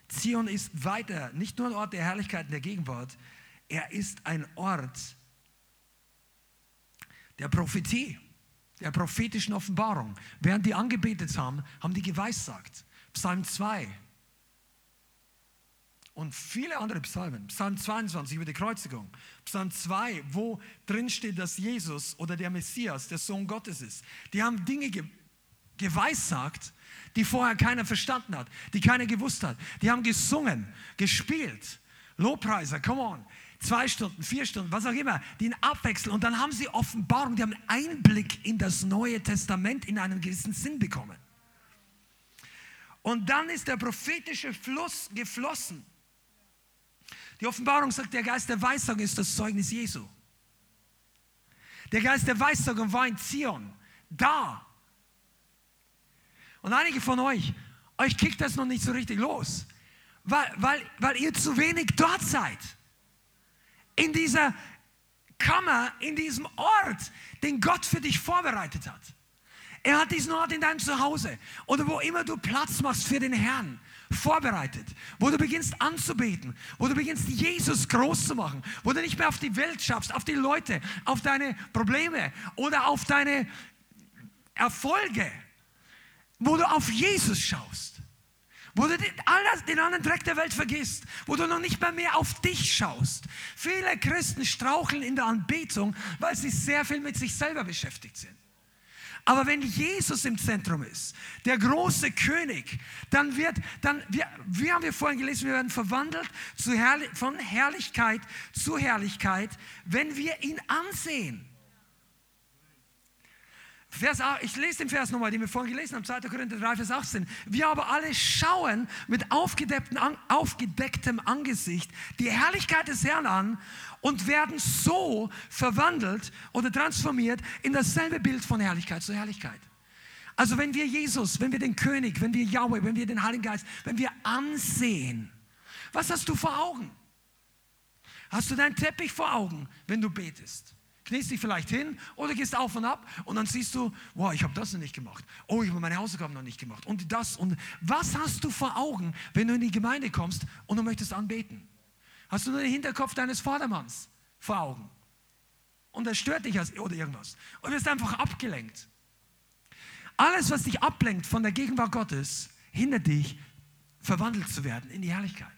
[0.08, 3.18] Zion ist weiter nicht nur ein Ort der Herrlichkeit und der Gegenwart,
[3.70, 5.16] er ist ein Ort
[7.40, 8.20] der Prophetie,
[8.80, 10.16] der prophetischen Offenbarung.
[10.40, 12.86] Während die angebetet haben, haben die geweissagt.
[13.14, 13.88] Psalm 2
[16.14, 17.48] und viele andere Psalmen.
[17.48, 19.10] Psalm 22 über die Kreuzigung.
[19.46, 24.04] Psalm 2, wo drin steht, dass Jesus oder der Messias der Sohn Gottes ist.
[24.32, 25.04] Die haben Dinge ge
[25.76, 26.72] geweissagt,
[27.16, 29.58] die vorher keiner verstanden hat, die keiner gewusst hat.
[29.82, 31.80] Die haben gesungen, gespielt,
[32.18, 33.26] Lobpreiser, come on,
[33.60, 37.36] zwei Stunden, vier Stunden, was auch immer, die in Abwechsel und dann haben sie Offenbarung,
[37.36, 41.18] die haben Einblick in das Neue Testament in einem gewissen Sinn bekommen.
[43.02, 45.84] Und dann ist der prophetische Fluss geflossen.
[47.44, 50.08] Die Offenbarung sagt, der Geist der Weissagung ist das Zeugnis Jesu.
[51.92, 53.74] Der Geist der Weissagung war in Zion,
[54.10, 54.66] da,
[56.62, 57.54] und einige von euch,
[57.98, 59.66] euch kickt das noch nicht so richtig los,
[60.24, 62.60] weil, weil, weil ihr zu wenig dort seid.
[63.98, 64.54] In dieser
[65.38, 67.12] Kammer, in diesem Ort,
[67.44, 69.02] den Gott für dich vorbereitet hat.
[69.84, 73.34] Er hat diesen Ort in deinem Zuhause oder wo immer du Platz machst für den
[73.34, 73.82] Herrn
[74.14, 74.86] vorbereitet,
[75.20, 79.30] wo du beginnst anzubeten, wo du beginnst Jesus groß zu machen, wo du nicht mehr
[79.30, 83.48] auf die Welt schaffst, auf die Leute, auf deine Probleme oder auf deine
[84.56, 85.32] Erfolge,
[86.40, 88.02] wo du auf Jesus schaust,
[88.76, 91.92] wo du den, alles, den anderen Dreck der Welt vergisst, wo du noch nicht mal
[91.92, 93.26] mehr auf dich schaust.
[93.56, 98.43] Viele Christen straucheln in der Anbetung, weil sie sehr viel mit sich selber beschäftigt sind.
[99.26, 101.16] Aber wenn Jesus im Zentrum ist,
[101.46, 102.78] der große König,
[103.10, 106.30] dann wird, dann, wir, wie haben wir vorhin gelesen, wir werden verwandelt
[106.66, 108.22] Herrlich, von Herrlichkeit
[108.52, 109.50] zu Herrlichkeit,
[109.86, 111.46] wenn wir ihn ansehen.
[113.94, 116.22] Vers, ich lese den Vers nochmal, den wir vorhin gelesen haben, 2.
[116.22, 117.28] Korinther 3, Vers 18.
[117.46, 123.60] Wir aber alle schauen mit aufgedecktem Angesicht die Herrlichkeit des Herrn an
[124.04, 129.60] und werden so verwandelt oder transformiert in dasselbe Bild von Herrlichkeit zu Herrlichkeit.
[130.36, 133.44] Also wenn wir Jesus, wenn wir den König, wenn wir Yahweh, wenn wir den Heiligen
[133.44, 135.32] Geist, wenn wir ansehen,
[135.94, 136.92] was hast du vor Augen?
[138.30, 140.76] Hast du deinen Teppich vor Augen, wenn du betest?
[141.06, 144.42] kniest dich vielleicht hin oder gehst auf und ab und dann siehst du, wow, ich
[144.42, 145.24] habe das noch nicht gemacht.
[145.48, 146.86] Oh, ich habe meine Hausaufgaben noch nicht gemacht.
[146.86, 150.78] Und das und was hast du vor Augen, wenn du in die Gemeinde kommst und
[150.78, 151.68] du möchtest anbeten?
[152.34, 154.10] Hast du nur den Hinterkopf deines Vatermanns
[154.40, 154.90] vor Augen?
[155.92, 157.38] Und das stört dich oder irgendwas.
[157.62, 158.90] Und du wirst einfach abgelenkt.
[160.18, 163.38] Alles, was dich ablenkt von der Gegenwart Gottes, hindert dich,
[164.02, 165.52] verwandelt zu werden in die Herrlichkeit.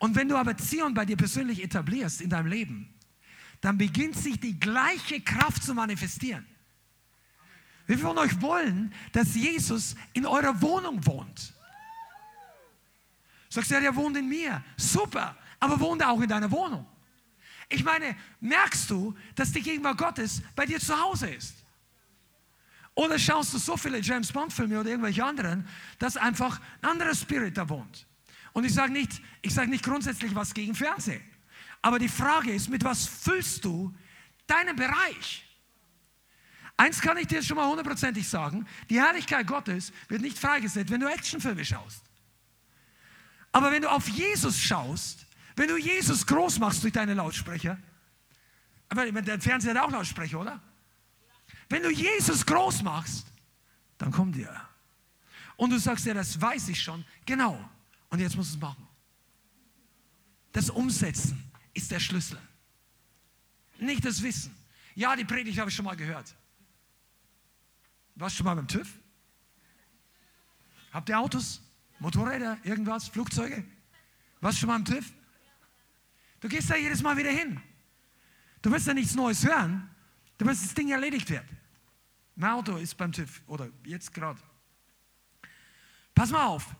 [0.00, 2.92] Und wenn du aber Zion bei dir persönlich etablierst in deinem Leben,
[3.60, 6.44] dann beginnt sich die gleiche Kraft zu manifestieren.
[7.86, 11.54] Wir von euch wollen, dass Jesus in eurer Wohnung wohnt.
[13.48, 14.64] Sagst du, der wohnt in mir.
[14.76, 15.36] Super.
[15.64, 16.86] Aber wohnt er auch in deiner Wohnung?
[17.70, 21.54] Ich meine, merkst du, dass die Gegenwart Gottes bei dir zu Hause ist?
[22.94, 25.66] Oder schaust du so viele James Bond-Filme oder irgendwelche anderen,
[25.98, 28.06] dass einfach ein anderer Spirit da wohnt?
[28.52, 31.22] Und ich sage nicht, ich sage nicht grundsätzlich was gegen Fernsehen.
[31.80, 33.94] Aber die Frage ist, mit was füllst du
[34.46, 35.46] deinen Bereich?
[36.76, 41.00] Eins kann ich dir schon mal hundertprozentig sagen, die Herrlichkeit Gottes wird nicht freigesetzt, wenn
[41.00, 42.02] du Actionfilme schaust.
[43.50, 45.24] Aber wenn du auf Jesus schaust,
[45.56, 47.78] wenn du Jesus groß machst durch deine Lautsprecher,
[48.88, 50.60] aber der Fernseher hat auch Lautsprecher, oder?
[51.68, 53.26] Wenn du Jesus groß machst,
[53.98, 54.68] dann kommt er.
[55.56, 57.04] Und du sagst ja, das weiß ich schon.
[57.26, 57.58] Genau.
[58.10, 58.86] Und jetzt musst du es machen.
[60.52, 62.38] Das Umsetzen ist der Schlüssel.
[63.78, 64.54] Nicht das Wissen.
[64.94, 66.34] Ja, die Predigt habe ich schon mal gehört.
[68.14, 68.88] Warst du schon mal beim TÜV?
[70.92, 71.60] Habt ihr Autos,
[71.98, 73.64] Motorräder, irgendwas, Flugzeuge?
[74.40, 75.12] Warst du schon mal beim TÜV?
[76.44, 77.58] Du gehst da jedes Mal wieder hin.
[78.60, 79.88] Du willst ja nichts Neues hören.
[80.36, 81.46] Du dass das Ding erledigt wird.
[82.36, 84.38] Mein Auto ist beim TÜV oder jetzt gerade.
[86.14, 86.76] Pass mal auf.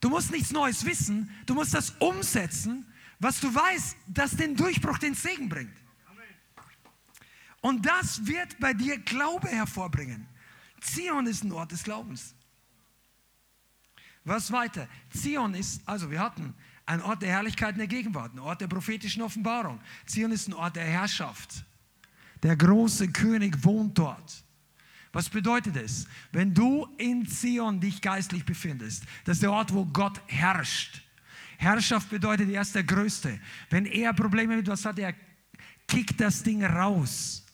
[0.00, 1.28] Du musst nichts Neues wissen.
[1.44, 5.76] Du musst das umsetzen, was du weißt, das den Durchbruch, den Segen bringt.
[7.60, 10.26] Und das wird bei dir Glaube hervorbringen.
[10.80, 12.34] Zion ist ein Ort des Glaubens.
[14.24, 14.88] Was weiter?
[15.10, 16.54] Zion ist, also wir hatten
[16.86, 19.80] ein Ort der Herrlichkeit in der Gegenwart, ein Ort der prophetischen Offenbarung.
[20.06, 21.64] Zion ist ein Ort der Herrschaft.
[22.42, 24.44] Der große König wohnt dort.
[25.12, 26.06] Was bedeutet es?
[26.32, 31.02] Wenn du in Zion dich geistlich befindest, das ist der Ort, wo Gott herrscht.
[31.58, 33.38] Herrschaft bedeutet, er ist der Größte.
[33.70, 35.14] Wenn er Probleme mit was hat, er
[35.86, 37.44] kickt das Ding raus.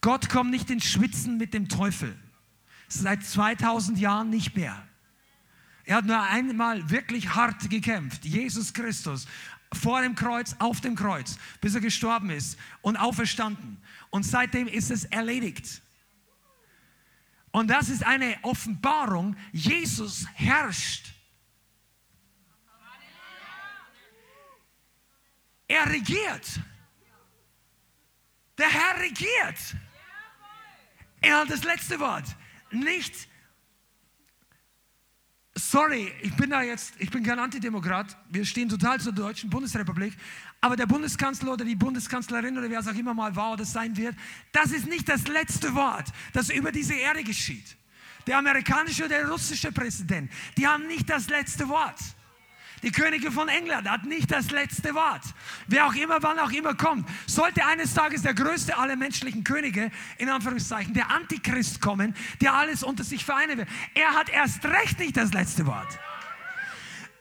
[0.00, 2.16] Gott kommt nicht ins Schwitzen mit dem Teufel.
[2.88, 4.86] Seit 2000 Jahren nicht mehr.
[5.86, 8.24] Er hat nur einmal wirklich hart gekämpft.
[8.24, 9.26] Jesus Christus
[9.72, 13.80] vor dem Kreuz, auf dem Kreuz, bis er gestorben ist und auferstanden.
[14.10, 15.80] Und seitdem ist es erledigt.
[17.52, 19.36] Und das ist eine Offenbarung.
[19.52, 21.12] Jesus herrscht.
[25.68, 26.60] Er regiert.
[28.58, 29.76] Der Herr regiert.
[31.20, 32.24] Er hat das letzte Wort.
[32.70, 33.28] Nicht
[35.56, 40.14] sorry, ich bin da jetzt, ich bin kein Antidemokrat, wir stehen total zur Deutschen Bundesrepublik,
[40.60, 43.96] aber der Bundeskanzler oder die Bundeskanzlerin oder wer es auch immer mal war oder sein
[43.96, 44.14] wird,
[44.52, 47.76] das ist nicht das letzte Wort, das über diese Erde geschieht.
[48.26, 51.98] Der amerikanische oder der russische Präsident, die haben nicht das letzte Wort.
[52.82, 55.22] Die Könige von England hat nicht das letzte Wort.
[55.66, 59.90] Wer auch immer, wann auch immer kommt, sollte eines Tages der größte aller menschlichen Könige,
[60.18, 63.66] in Anführungszeichen, der Antichrist kommen, der alles unter sich vereinen will.
[63.94, 65.98] Er hat erst recht nicht das letzte Wort.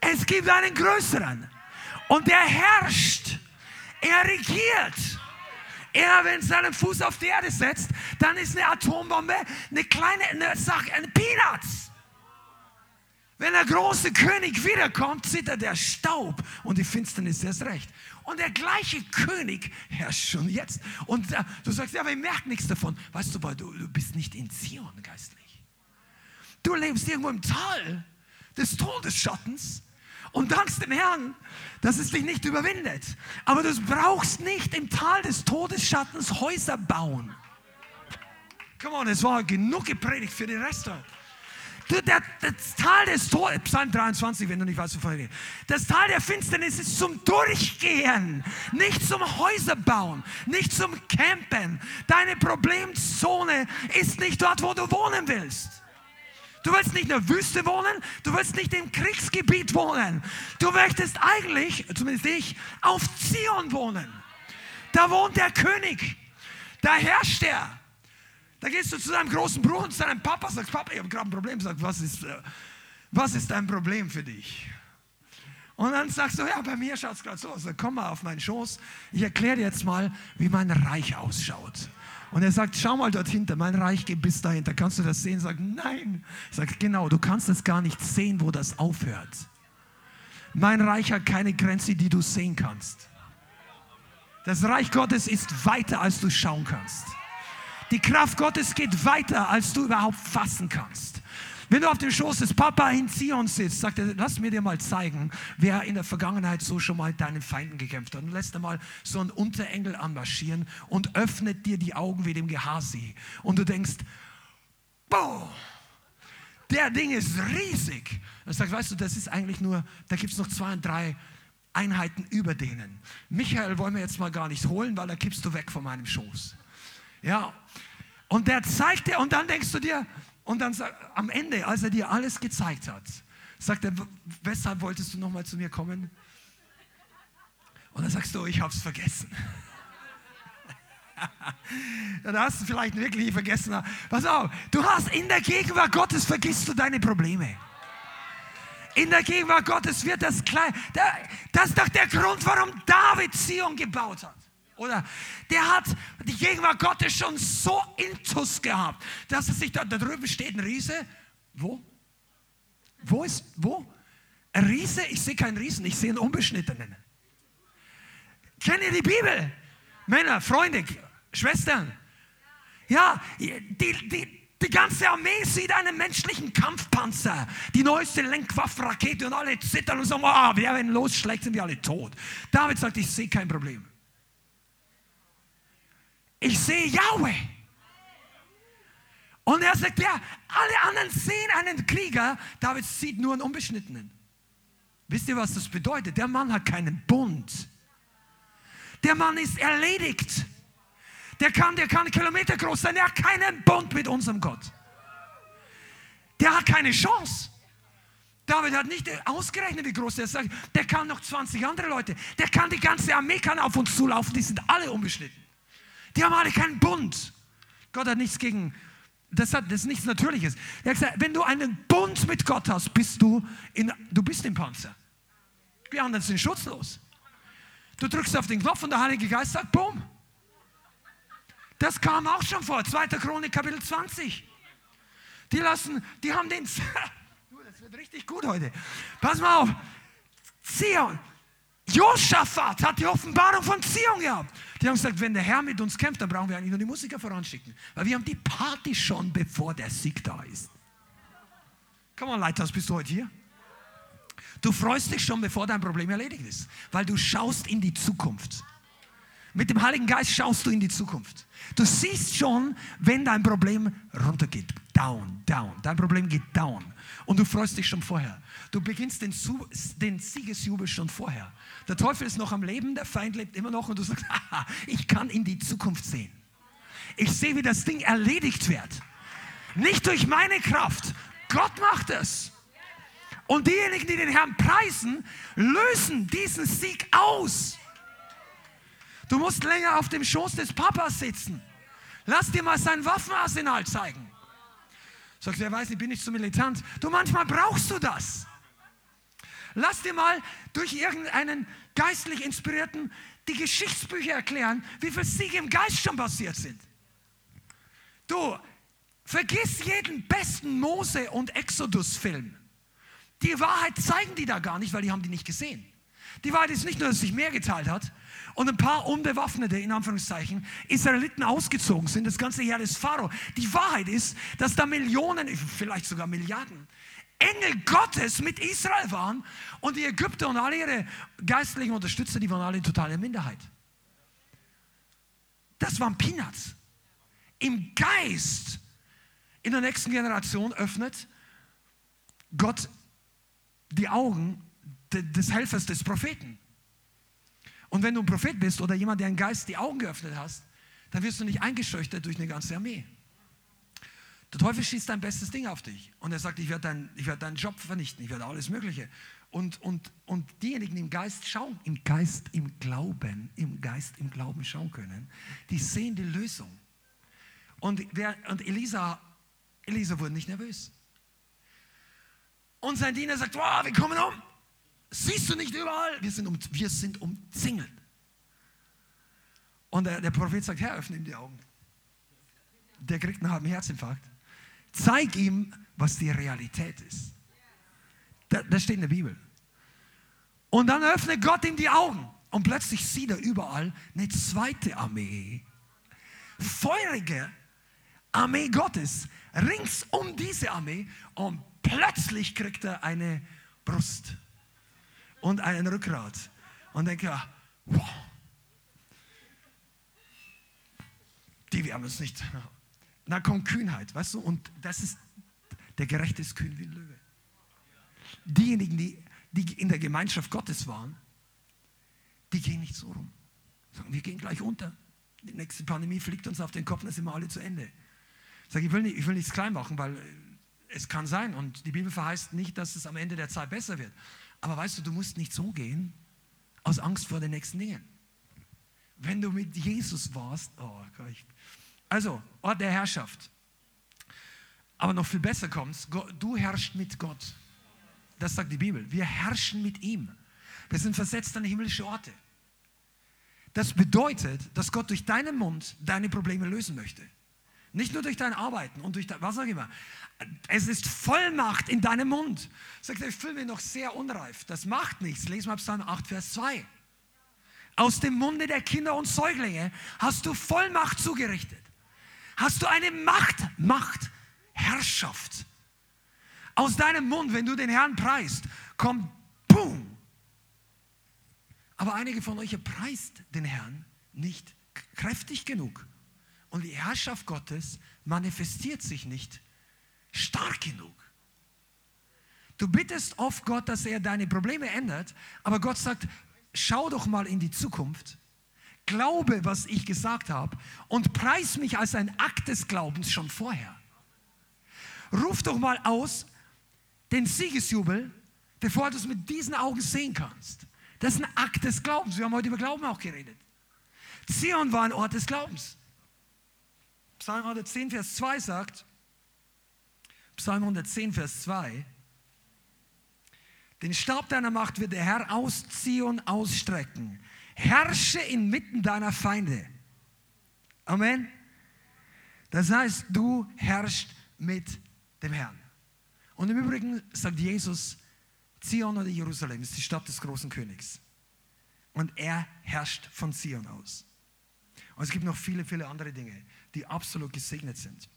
[0.01, 1.49] Es gibt einen größeren.
[2.09, 3.39] Und der herrscht.
[4.01, 5.19] Er regiert.
[5.93, 7.89] Er, wenn seinen Fuß auf die Erde setzt,
[8.19, 9.33] dann ist eine Atombombe
[9.71, 11.91] eine kleine eine Sache, ein Peanuts.
[13.37, 17.89] Wenn der große König wiederkommt, zittert der Staub und die Finsternis erst recht.
[18.23, 20.79] Und der gleiche König herrscht schon jetzt.
[21.05, 22.97] Und äh, du sagst, ja, aber ich merke nichts davon.
[23.11, 25.63] Weißt du, du, du bist nicht in Zion geistlich.
[26.63, 28.05] Du lebst irgendwo im Tal
[28.57, 29.83] des Todesschattens
[30.31, 31.35] und dankst dem Herrn,
[31.81, 33.03] dass es dich nicht überwindet.
[33.43, 37.35] Aber du brauchst nicht im Tal des Todesschattens Häuser bauen.
[38.81, 40.89] Come on, es war genug gepredigt für den Rest.
[41.89, 45.33] Der, das Tal des Todes, Psalm 23, wenn du nicht weißt, wovon ich rede.
[45.67, 51.79] Das Tal der Finsternis ist zum Durchgehen, nicht zum Häuserbauen, nicht zum Campen.
[52.07, 53.67] Deine Problemzone
[53.99, 55.83] ist nicht dort, wo du wohnen willst.
[56.63, 60.23] Du willst nicht in der Wüste wohnen, du willst nicht im Kriegsgebiet wohnen.
[60.57, 64.11] Du möchtest eigentlich, zumindest ich, auf Zion wohnen.
[64.91, 66.17] Da wohnt der König,
[66.81, 67.79] da herrscht er.
[68.59, 71.09] Da gehst du zu deinem großen Bruder und zu deinem Papa, sagst, Papa, ich habe
[71.09, 71.59] gerade ein Problem.
[71.59, 72.37] Sagt, was ist, äh,
[73.11, 74.67] was ist dein Problem für dich?
[75.75, 77.65] Und dann sagst du, ja, bei mir schaut es gerade so aus.
[77.65, 78.79] Also, komm mal auf meinen Schoß.
[79.11, 81.89] Ich erkläre dir jetzt mal, wie mein Reich ausschaut.
[82.31, 84.73] Und er sagt, schau mal dort hinter, mein Reich geht bis dahinter.
[84.73, 85.39] Kannst du das sehen?
[85.39, 86.23] Sagt, nein.
[86.51, 89.29] Sagt, genau, du kannst es gar nicht sehen, wo das aufhört.
[90.53, 93.09] Mein Reich hat keine Grenze, die du sehen kannst.
[94.45, 97.05] Das Reich Gottes ist weiter, als du schauen kannst.
[97.91, 101.21] Die Kraft Gottes geht weiter, als du überhaupt fassen kannst.
[101.69, 104.61] Wenn du auf dem Schoß des Papa in Zion sitzt, sagt er, lass mir dir
[104.61, 108.23] mal zeigen, wer in der Vergangenheit so schon mal deinen Feinden gekämpft hat.
[108.23, 112.47] Und lässt er mal so einen Unterengel anmarschieren und öffnet dir die Augen wie dem
[112.47, 113.15] Gehasi.
[113.41, 113.97] Und du denkst,
[115.09, 115.51] boah,
[116.69, 118.21] der Ding ist riesig.
[118.45, 121.15] Er sagt, weißt du, das ist eigentlich nur, da gibt es noch zwei und drei
[121.73, 122.99] Einheiten über denen.
[123.29, 126.05] Michael wollen wir jetzt mal gar nicht holen, weil da kippst du weg von meinem
[126.05, 126.55] Schoß.
[127.21, 127.53] Ja,
[128.27, 130.05] und der zeigt dir, und dann denkst du dir,
[130.43, 130.75] und dann
[131.15, 133.03] am Ende, als er dir alles gezeigt hat,
[133.59, 133.93] sagt er,
[134.43, 136.11] weshalb wolltest du nochmal zu mir kommen?
[137.93, 139.29] Und dann sagst du, ich hab's vergessen.
[142.23, 143.81] dann hast du vielleicht wirklich vergessen.
[144.09, 147.55] Pass auf, du hast in der Gegenwart Gottes vergisst du deine Probleme.
[148.95, 150.73] In der Gegenwart Gottes wird das klein.
[151.51, 154.44] Das ist doch der Grund, warum David Zion gebaut hat.
[154.77, 155.05] Oder
[155.49, 155.85] der hat
[156.23, 160.59] die Gegenwart Gottes schon so intus gehabt, dass er sich da, da drüben steht ein
[160.59, 161.05] Riese.
[161.53, 161.81] Wo?
[163.03, 163.85] Wo ist, wo?
[164.51, 165.05] Ein Riese?
[165.07, 166.95] Ich sehe keinen Riesen, ich sehe einen Unbeschnittenen.
[168.59, 169.51] Kennt ihr die Bibel?
[170.07, 170.83] Männer, Freunde,
[171.31, 171.91] Schwestern.
[172.87, 173.59] Ja, die,
[174.07, 180.05] die, die ganze Armee sieht einen menschlichen Kampfpanzer, die neueste Lenkwaffenrakete und alle zittern und
[180.05, 182.13] sagen, oh, wer wenn losschlägt, sind wir alle tot.
[182.51, 183.85] David sagt, ich sehe kein Problem.
[186.39, 187.35] Ich sehe Yahweh.
[189.43, 194.11] Und er sagt, ja, alle anderen sehen einen Krieger, David sieht nur einen Unbeschnittenen.
[195.07, 196.17] Wisst ihr, was das bedeutet?
[196.17, 197.69] Der Mann hat keinen Bund.
[199.03, 200.45] Der Mann ist erledigt.
[201.39, 204.71] Der kann, der kann Kilometer groß sein, der hat keinen Bund mit unserem Gott.
[206.39, 207.49] Der hat keine Chance.
[208.47, 210.37] David hat nicht ausgerechnet, wie groß der ist.
[210.73, 212.15] Der kann noch 20 andere Leute.
[212.37, 214.33] Der kann die ganze Armee kann auf uns zulaufen.
[214.33, 215.44] Die sind alle unbeschnitten.
[216.15, 217.33] Die haben alle keinen Bund.
[217.91, 218.73] Gott hat nichts gegen.
[219.31, 220.55] Das, hat, das ist nichts Natürliches.
[220.83, 224.45] Er hat gesagt, wenn du einen Bund mit Gott hast, bist du in, du bist
[224.45, 224.95] im Panzer.
[225.91, 226.99] Die anderen sind schutzlos.
[227.97, 230.01] Du drückst auf den Knopf und der Heilige Geist sagt, boom.
[231.79, 233.07] Das kam auch schon vor, 2.
[233.07, 234.47] Chronik Kapitel 20.
[235.51, 236.63] Die lassen, die haben den,
[237.65, 238.71] das wird richtig gut heute.
[239.21, 239.69] Pass mal auf,
[240.63, 241.19] Zion,
[241.87, 244.53] Josaphat hat die Offenbarung von Zion gehabt.
[244.81, 246.85] Die haben gesagt, wenn der Herr mit uns kämpft, dann brauchen wir eigentlich nur die
[246.85, 247.75] Musiker voranschicken.
[247.93, 250.69] Weil wir haben die Party schon, bevor der Sieg da ist.
[252.15, 253.29] Komm mal, Leithaus, bist du heute hier?
[254.61, 258.63] Du freust dich schon, bevor dein Problem erledigt ist, weil du schaust in die Zukunft.
[259.53, 261.45] Mit dem Heiligen Geist schaust du in die Zukunft.
[261.75, 263.93] Du siehst schon, wenn dein Problem
[264.25, 264.73] runtergeht.
[264.93, 265.73] Down, down.
[265.81, 266.83] Dein Problem geht down.
[267.25, 268.41] Und du freust dich schon vorher.
[268.71, 269.33] Du beginnst den,
[269.97, 271.51] den Siegesjubel schon vorher.
[271.87, 274.65] Der Teufel ist noch am Leben, der Feind lebt immer noch und du sagst, Haha,
[274.87, 276.31] ich kann in die Zukunft sehen.
[277.17, 278.89] Ich sehe, wie das Ding erledigt wird.
[279.75, 281.13] Nicht durch meine Kraft.
[281.49, 282.51] Gott macht es.
[283.47, 285.23] Und diejenigen, die den Herrn preisen,
[285.55, 287.77] lösen diesen Sieg aus.
[289.29, 291.61] Du musst länger auf dem Schoß des Papas sitzen.
[292.25, 294.24] Lass dir mal sein Waffenarsenal zeigen.
[295.45, 296.83] Sagst du, er weiß, ich bin nicht so militant.
[296.99, 298.47] Du, manchmal brauchst du das.
[299.75, 300.41] Lass dir mal
[300.73, 303.11] durch irgendeinen geistlich Inspirierten
[303.47, 306.81] die Geschichtsbücher erklären, wie viele Siege im Geist schon passiert sind.
[308.25, 308.57] Du,
[309.23, 312.57] vergiss jeden besten Mose- und Exodus-Film.
[313.43, 315.85] Die Wahrheit zeigen die da gar nicht, weil die haben die nicht gesehen.
[316.43, 318.11] Die Wahrheit ist nicht nur, dass sich mehr geteilt hat
[318.55, 323.29] und ein paar unbewaffnete, in Anführungszeichen, Israeliten ausgezogen sind, das ganze Heer des Pharao.
[323.55, 326.87] Die Wahrheit ist, dass da Millionen, vielleicht sogar Milliarden
[327.37, 329.43] Engel Gottes mit Israel waren
[329.81, 331.05] und die Ägypter und alle ihre
[331.45, 333.59] geistlichen Unterstützer, die waren alle in totaler Minderheit.
[335.77, 336.75] Das waren Peanuts.
[337.59, 338.79] Im Geist
[339.63, 341.27] in der nächsten Generation öffnet
[342.55, 342.89] Gott
[343.91, 344.61] die Augen
[345.11, 346.57] des Helfers des Propheten.
[347.89, 350.63] Und wenn du ein Prophet bist oder jemand, der einen Geist die Augen geöffnet hast,
[351.11, 353.05] dann wirst du nicht eingeschüchtert durch eine ganze Armee.
[354.51, 357.41] Der Teufel schießt dein bestes Ding auf dich und er sagt, ich werde dein, werd
[357.41, 359.09] deinen Job vernichten, ich werde alles Mögliche.
[359.51, 364.29] Und, und, und diejenigen, die im Geist schauen, im Geist, im Glauben, im Geist, im
[364.29, 365.29] Glauben schauen können,
[365.69, 366.71] die sehen die Lösung.
[367.79, 369.19] Und, wer, und Elisa,
[369.83, 370.91] Elisa wurde nicht nervös.
[372.79, 374.41] Und sein Diener sagt, wow, wir kommen um.
[375.11, 376.21] Siehst du nicht überall?
[376.21, 377.91] Wir sind, um, wir sind umzingelt.
[379.89, 381.57] Und der, der Prophet sagt, Herr, öffne ihm die Augen.
[382.99, 384.29] Der kriegt einen halben Herzinfarkt.
[384.91, 387.33] Zeig ihm, was die Realität ist.
[388.49, 389.35] Das, das steht in der Bibel.
[390.69, 392.29] Und dann öffnet Gott ihm die Augen.
[392.49, 395.63] Und plötzlich sieht er überall eine zweite Armee.
[396.59, 397.49] Feurige
[398.31, 399.27] Armee Gottes.
[399.53, 401.07] Rings um diese Armee.
[401.35, 403.41] Und plötzlich kriegt er eine
[403.85, 404.37] Brust
[405.41, 406.49] und ein Rückgrat.
[406.93, 407.41] Und denke,
[407.85, 408.09] wow,
[411.73, 412.43] die werden uns nicht.
[413.25, 414.39] Da kommt Kühnheit, weißt du?
[414.39, 415.17] Und das ist,
[415.97, 417.19] Der Gerechte ist kühn wie ein Löwe.
[418.45, 421.15] Diejenigen, die, die in der Gemeinschaft Gottes waren,
[422.53, 423.31] die gehen nicht so rum.
[423.91, 424.95] Sagen, wir gehen gleich unter.
[425.43, 427.89] Die nächste Pandemie fliegt uns auf den Kopf, dann sind wir alle zu Ende.
[428.67, 430.17] Sage, ich will, nicht, ich will nichts klein machen, weil
[430.89, 433.97] es kann sein und die Bibel verheißt nicht, dass es am Ende der Zeit besser
[433.97, 434.11] wird.
[434.65, 436.11] Aber weißt du, du musst nicht so gehen
[436.81, 438.03] aus Angst vor den nächsten Dingen.
[439.15, 441.35] Wenn du mit Jesus warst, oh Gott.
[442.09, 443.51] Also, Ort der Herrschaft.
[444.97, 446.07] Aber noch viel besser kommt's,
[446.39, 447.53] du herrschst mit Gott.
[448.39, 449.05] Das sagt die Bibel.
[449.11, 450.35] Wir herrschen mit ihm.
[450.89, 452.33] Wir sind versetzt an himmlische Orte.
[453.73, 457.21] Das bedeutet, dass Gott durch deinen Mund deine Probleme lösen möchte.
[457.95, 459.89] Nicht nur durch dein Arbeiten und durch dein, was auch immer.
[460.67, 462.69] Es ist Vollmacht in deinem Mund.
[463.01, 464.65] Sagt er, ich fühle mich noch sehr unreif.
[464.65, 465.47] Das macht nichts.
[465.47, 466.85] Lesen wir Psalm 8, Vers 2.
[467.95, 471.81] Aus dem Munde der Kinder und Säuglinge hast du Vollmacht zugerichtet.
[472.57, 474.29] Hast du eine Macht, Macht,
[474.73, 475.65] Herrschaft.
[476.75, 478.65] Aus deinem Mund, wenn du den Herrn preist,
[478.97, 479.29] kommt
[479.69, 480.17] Boom.
[481.95, 484.75] Aber einige von euch preist den Herrn nicht
[485.15, 486.05] kräftig genug.
[486.75, 489.61] Und die Herrschaft Gottes manifestiert sich nicht
[490.33, 491.13] stark genug.
[492.77, 496.27] Du bittest oft Gott, dass er deine Probleme ändert, aber Gott sagt,
[496.73, 498.37] schau doch mal in die Zukunft,
[499.05, 503.95] glaube, was ich gesagt habe und preis mich als ein Akt des Glaubens schon vorher.
[505.31, 506.45] Ruf doch mal aus
[507.31, 508.29] den Siegesjubel,
[508.81, 510.87] bevor du es mit diesen Augen sehen kannst.
[511.19, 512.35] Das ist ein Akt des Glaubens.
[512.35, 513.55] Wir haben heute über Glauben auch geredet.
[514.51, 515.97] Zion war ein Ort des Glaubens.
[517.45, 519.05] Psalm 110, Vers 2 sagt,
[520.55, 522.03] Psalm 110, Vers 2,
[524.01, 527.39] den Stab deiner Macht wird der Herr ausziehen und ausstrecken.
[527.75, 529.87] Herrsche inmitten deiner Feinde.
[531.05, 531.47] Amen.
[532.71, 534.99] Das heißt, du herrschst mit
[535.43, 535.79] dem Herrn.
[536.55, 538.17] Und im Übrigen sagt Jesus,
[538.81, 541.21] Zion oder Jerusalem ist die Stadt des großen Königs.
[542.11, 544.25] Und er herrscht von Zion aus.
[545.15, 546.65] Und es gibt noch viele, viele andere Dinge,
[546.95, 548.29] die absolut gesegnet sind.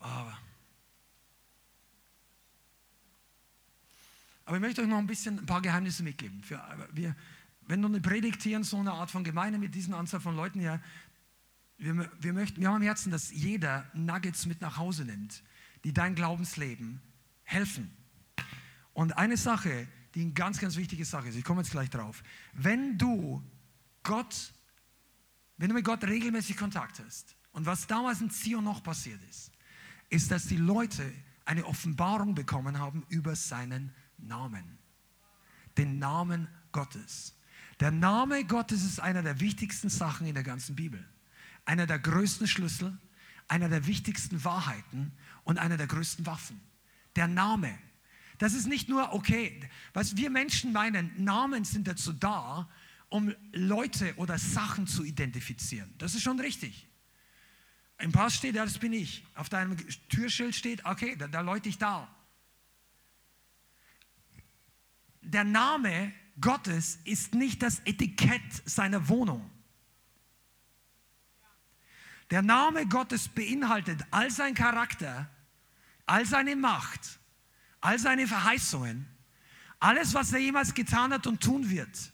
[0.00, 0.36] Aber
[4.48, 6.42] Aber ich möchte euch noch ein bisschen ein paar Geheimnisse mitgeben.
[6.42, 6.64] Für,
[6.94, 7.14] wir,
[7.66, 10.34] wenn du eine Predigt hier in so einer Art von Gemeinde mit diesen Anzahl von
[10.34, 10.80] Leuten hier,
[11.76, 15.42] wir, wir, möchten, wir haben am Herzen, dass jeder Nuggets mit nach Hause nimmt,
[15.84, 17.02] die dein Glaubensleben
[17.42, 17.94] helfen.
[18.94, 22.22] Und eine Sache, die eine ganz, ganz wichtige Sache ist, ich komme jetzt gleich drauf.
[22.54, 23.42] Wenn du
[24.02, 24.54] Gott,
[25.58, 29.50] wenn du mit Gott regelmäßig Kontakt hast, und was damals in Zion noch passiert ist,
[30.10, 31.12] ist, dass die Leute
[31.44, 34.78] eine Offenbarung bekommen haben über seinen Namen.
[35.76, 37.34] Den Namen Gottes.
[37.80, 41.04] Der Name Gottes ist einer der wichtigsten Sachen in der ganzen Bibel.
[41.64, 42.96] Einer der größten Schlüssel,
[43.48, 45.12] einer der wichtigsten Wahrheiten
[45.44, 46.60] und einer der größten Waffen.
[47.16, 47.76] Der Name.
[48.38, 49.60] Das ist nicht nur, okay,
[49.94, 52.68] was wir Menschen meinen, Namen sind dazu da,
[53.08, 55.94] um Leute oder Sachen zu identifizieren.
[55.98, 56.86] Das ist schon richtig.
[57.98, 59.24] Im Pass steht, ja, das bin ich.
[59.34, 59.76] Auf deinem
[60.08, 62.14] Türschild steht, okay, da, da läute ich da.
[65.28, 69.50] der Name Gottes ist nicht das Etikett seiner Wohnung.
[72.30, 75.30] Der Name Gottes beinhaltet all sein Charakter,
[76.06, 77.18] all seine Macht,
[77.80, 79.06] all seine Verheißungen,
[79.80, 82.12] alles, was er jemals getan hat und tun wird,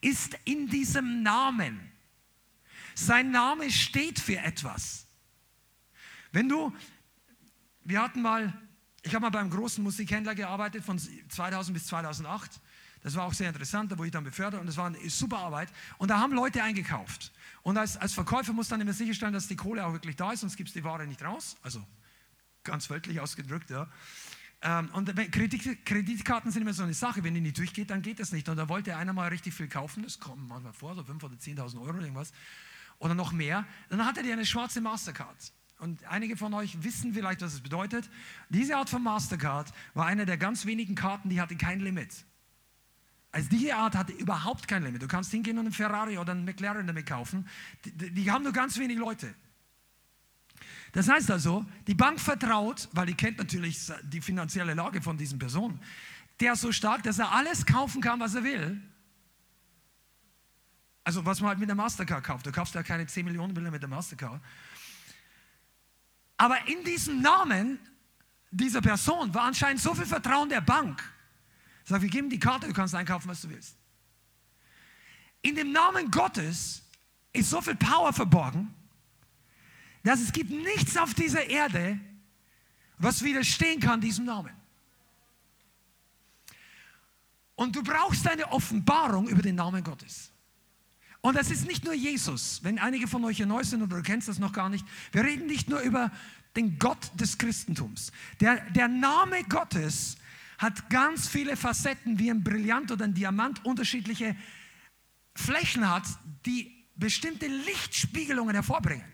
[0.00, 1.80] ist in diesem Namen.
[2.94, 5.06] Sein Name steht für etwas.
[6.32, 6.74] Wenn du,
[7.84, 8.52] wir hatten mal
[9.02, 12.60] ich habe mal beim großen Musikhändler gearbeitet von 2000 bis 2008.
[13.02, 15.38] Das war auch sehr interessant, da wurde ich dann befördert und das war eine super
[15.38, 15.72] Arbeit.
[15.96, 17.32] Und da haben Leute eingekauft.
[17.62, 20.40] Und als, als Verkäufer muss dann immer sicherstellen, dass die Kohle auch wirklich da ist,
[20.40, 21.56] sonst gibt es die Ware nicht raus.
[21.62, 21.82] Also
[22.62, 23.88] ganz wörtlich ausgedrückt, ja.
[24.62, 28.20] Ähm, und Kredit, Kreditkarten sind immer so eine Sache, wenn die nicht durchgeht, dann geht
[28.20, 28.48] das nicht.
[28.48, 31.34] Und da wollte einer mal richtig viel kaufen, das kommt manchmal vor, so 5.000 oder
[31.34, 32.32] 10.000 Euro oder irgendwas,
[32.98, 33.64] oder noch mehr.
[33.88, 38.10] Dann hatte der eine schwarze Mastercard und einige von euch wissen vielleicht, was es bedeutet.
[38.50, 42.26] Diese Art von Mastercard war eine der ganz wenigen Karten, die hatte kein Limit.
[43.32, 45.02] Also diese Art hatte überhaupt kein Limit.
[45.02, 47.48] Du kannst hingehen und einen Ferrari oder einen McLaren damit kaufen.
[47.84, 49.34] Die, die haben nur ganz wenig Leute.
[50.92, 55.38] Das heißt also, die Bank vertraut, weil die kennt natürlich die finanzielle Lage von diesen
[55.38, 55.80] Personen,
[56.40, 58.80] der ist so stark, dass er alles kaufen kann, was er will.
[61.04, 62.46] Also was man halt mit der Mastercard kauft.
[62.46, 64.40] Du kaufst ja keine 10 Millionen Bilder mit der Mastercard.
[66.36, 67.78] Aber in diesem Namen
[68.50, 71.02] dieser Person war anscheinend so viel Vertrauen der Bank.
[71.84, 73.76] Sag, wir geben die Karte, du kannst einkaufen, was du willst.
[75.42, 76.82] In dem Namen Gottes
[77.32, 78.74] ist so viel Power verborgen,
[80.02, 81.98] dass es gibt nichts auf dieser Erde,
[82.98, 84.52] was widerstehen kann diesem Namen.
[87.54, 90.32] Und du brauchst eine Offenbarung über den Namen Gottes.
[91.20, 92.60] Und das ist nicht nur Jesus.
[92.62, 95.24] Wenn einige von euch hier neu sind oder du kennst das noch gar nicht, wir
[95.24, 96.10] reden nicht nur über
[96.56, 98.12] den Gott des Christentums.
[98.40, 100.16] Der, der Name Gottes
[100.58, 104.36] hat ganz viele Facetten, wie ein Brillant oder ein Diamant unterschiedliche
[105.34, 106.04] Flächen hat,
[106.46, 109.04] die bestimmte Lichtspiegelungen hervorbringen.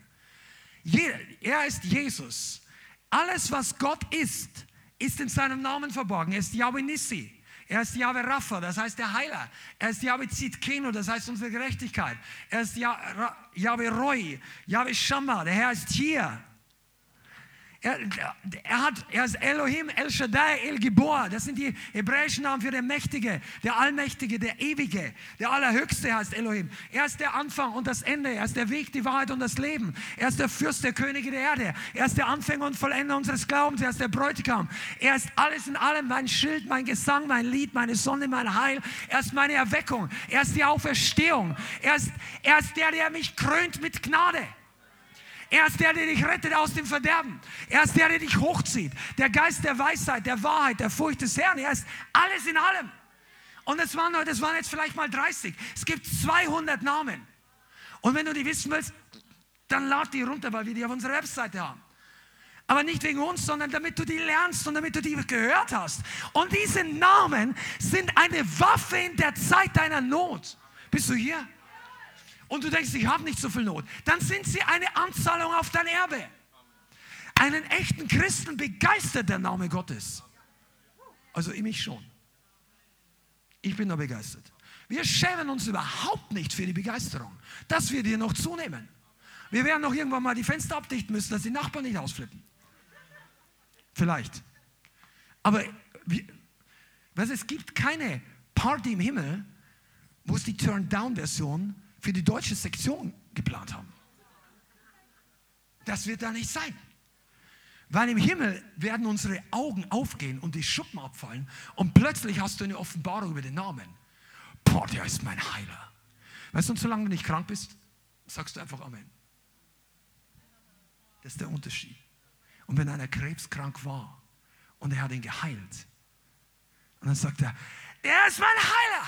[1.41, 2.62] Er ist Jesus.
[3.11, 4.66] Alles, was Gott ist,
[4.99, 6.32] ist in seinem Namen verborgen.
[6.32, 7.32] Er ist Yahweh Nissi.
[7.68, 9.51] Er ist Yahweh Rapha, das heißt der Heiler.
[9.78, 12.16] Er ist Yahweh Zitkeno, das heißt unsere Gerechtigkeit.
[12.49, 16.41] Er ist Yahweh Roy, Yahweh Shammah, der Herr ist hier.
[17.87, 18.01] Er,
[18.64, 21.28] er, hat, er ist Elohim, El Shaddai, El Gibor.
[21.30, 26.34] Das sind die hebräischen Namen für der Mächtige, der Allmächtige, der Ewige, der Allerhöchste heißt
[26.34, 26.68] Elohim.
[26.91, 28.34] Er ist der Anfang und das Ende.
[28.34, 29.95] Er ist der Weg, die Wahrheit und das Leben.
[30.16, 31.74] Er ist der Fürst der Könige der Erde.
[31.95, 33.80] Er ist der Anfänger und Vollender unseres Glaubens.
[33.80, 34.68] Er ist der Bräutigam.
[34.99, 38.80] Er ist alles in allem, mein Schild, mein Gesang, mein Lied, meine Sonne, mein Heil.
[39.07, 40.09] Er ist meine Erweckung.
[40.28, 41.55] Er ist die Auferstehung.
[41.82, 42.11] Er ist,
[42.43, 44.41] er ist der, der mich krönt mit Gnade.
[45.51, 47.40] Er ist der, der dich rettet aus dem Verderben.
[47.68, 48.92] Er ist der, der dich hochzieht.
[49.16, 51.59] Der Geist der Weisheit, der Wahrheit, der Furcht des Herrn.
[51.59, 52.90] Er ist alles in allem.
[53.64, 55.55] Und das waren, das waren jetzt vielleicht mal 30.
[55.74, 57.26] Es gibt 200 Namen.
[58.01, 58.92] Und wenn du die wissen willst,
[59.68, 61.82] dann lad die runter, weil wir die auf unserer Webseite haben.
[62.68, 66.01] Aber nicht wegen uns, sondern damit du die lernst und damit du die gehört hast.
[66.32, 70.57] Und diese Namen sind eine Waffe in der Zeit deiner Not.
[70.90, 71.47] Bist du hier?
[72.49, 75.70] Und du denkst, ich habe nicht so viel Not, dann sind sie eine Anzahlung auf
[75.70, 76.28] dein Erbe.
[77.34, 80.22] Einen echten Christen begeistert der Name Gottes.
[81.32, 82.03] Also ich mich schon.
[83.61, 84.53] Ich bin da begeistert.
[84.88, 87.36] Wir schämen uns überhaupt nicht für die Begeisterung.
[87.68, 88.88] Das wird hier noch zunehmen.
[89.51, 92.42] Wir werden noch irgendwann mal die Fenster abdichten müssen, dass die Nachbarn nicht ausflippen.
[93.92, 94.42] Vielleicht.
[95.42, 95.64] Aber
[96.07, 96.26] wie,
[97.14, 98.20] was, es gibt keine
[98.55, 99.44] Party im Himmel,
[100.24, 103.92] wo es die Turn-Down-Version für die deutsche Sektion geplant haben.
[105.84, 106.76] Das wird da nicht sein.
[107.88, 112.64] Weil im Himmel werden unsere Augen aufgehen und die Schuppen abfallen und plötzlich hast du
[112.64, 113.88] eine Offenbarung über den Namen.
[114.64, 115.92] Boah, der ist mein Heiler.
[116.53, 117.76] Weißt du, und solange du nicht krank bist,
[118.26, 119.09] sagst du einfach Amen.
[121.22, 121.97] Das ist der Unterschied.
[122.66, 124.20] Und wenn einer krebskrank war
[124.80, 125.86] und er hat ihn geheilt,
[127.01, 127.55] und dann sagt er,
[128.03, 129.07] er ist mein Heiler.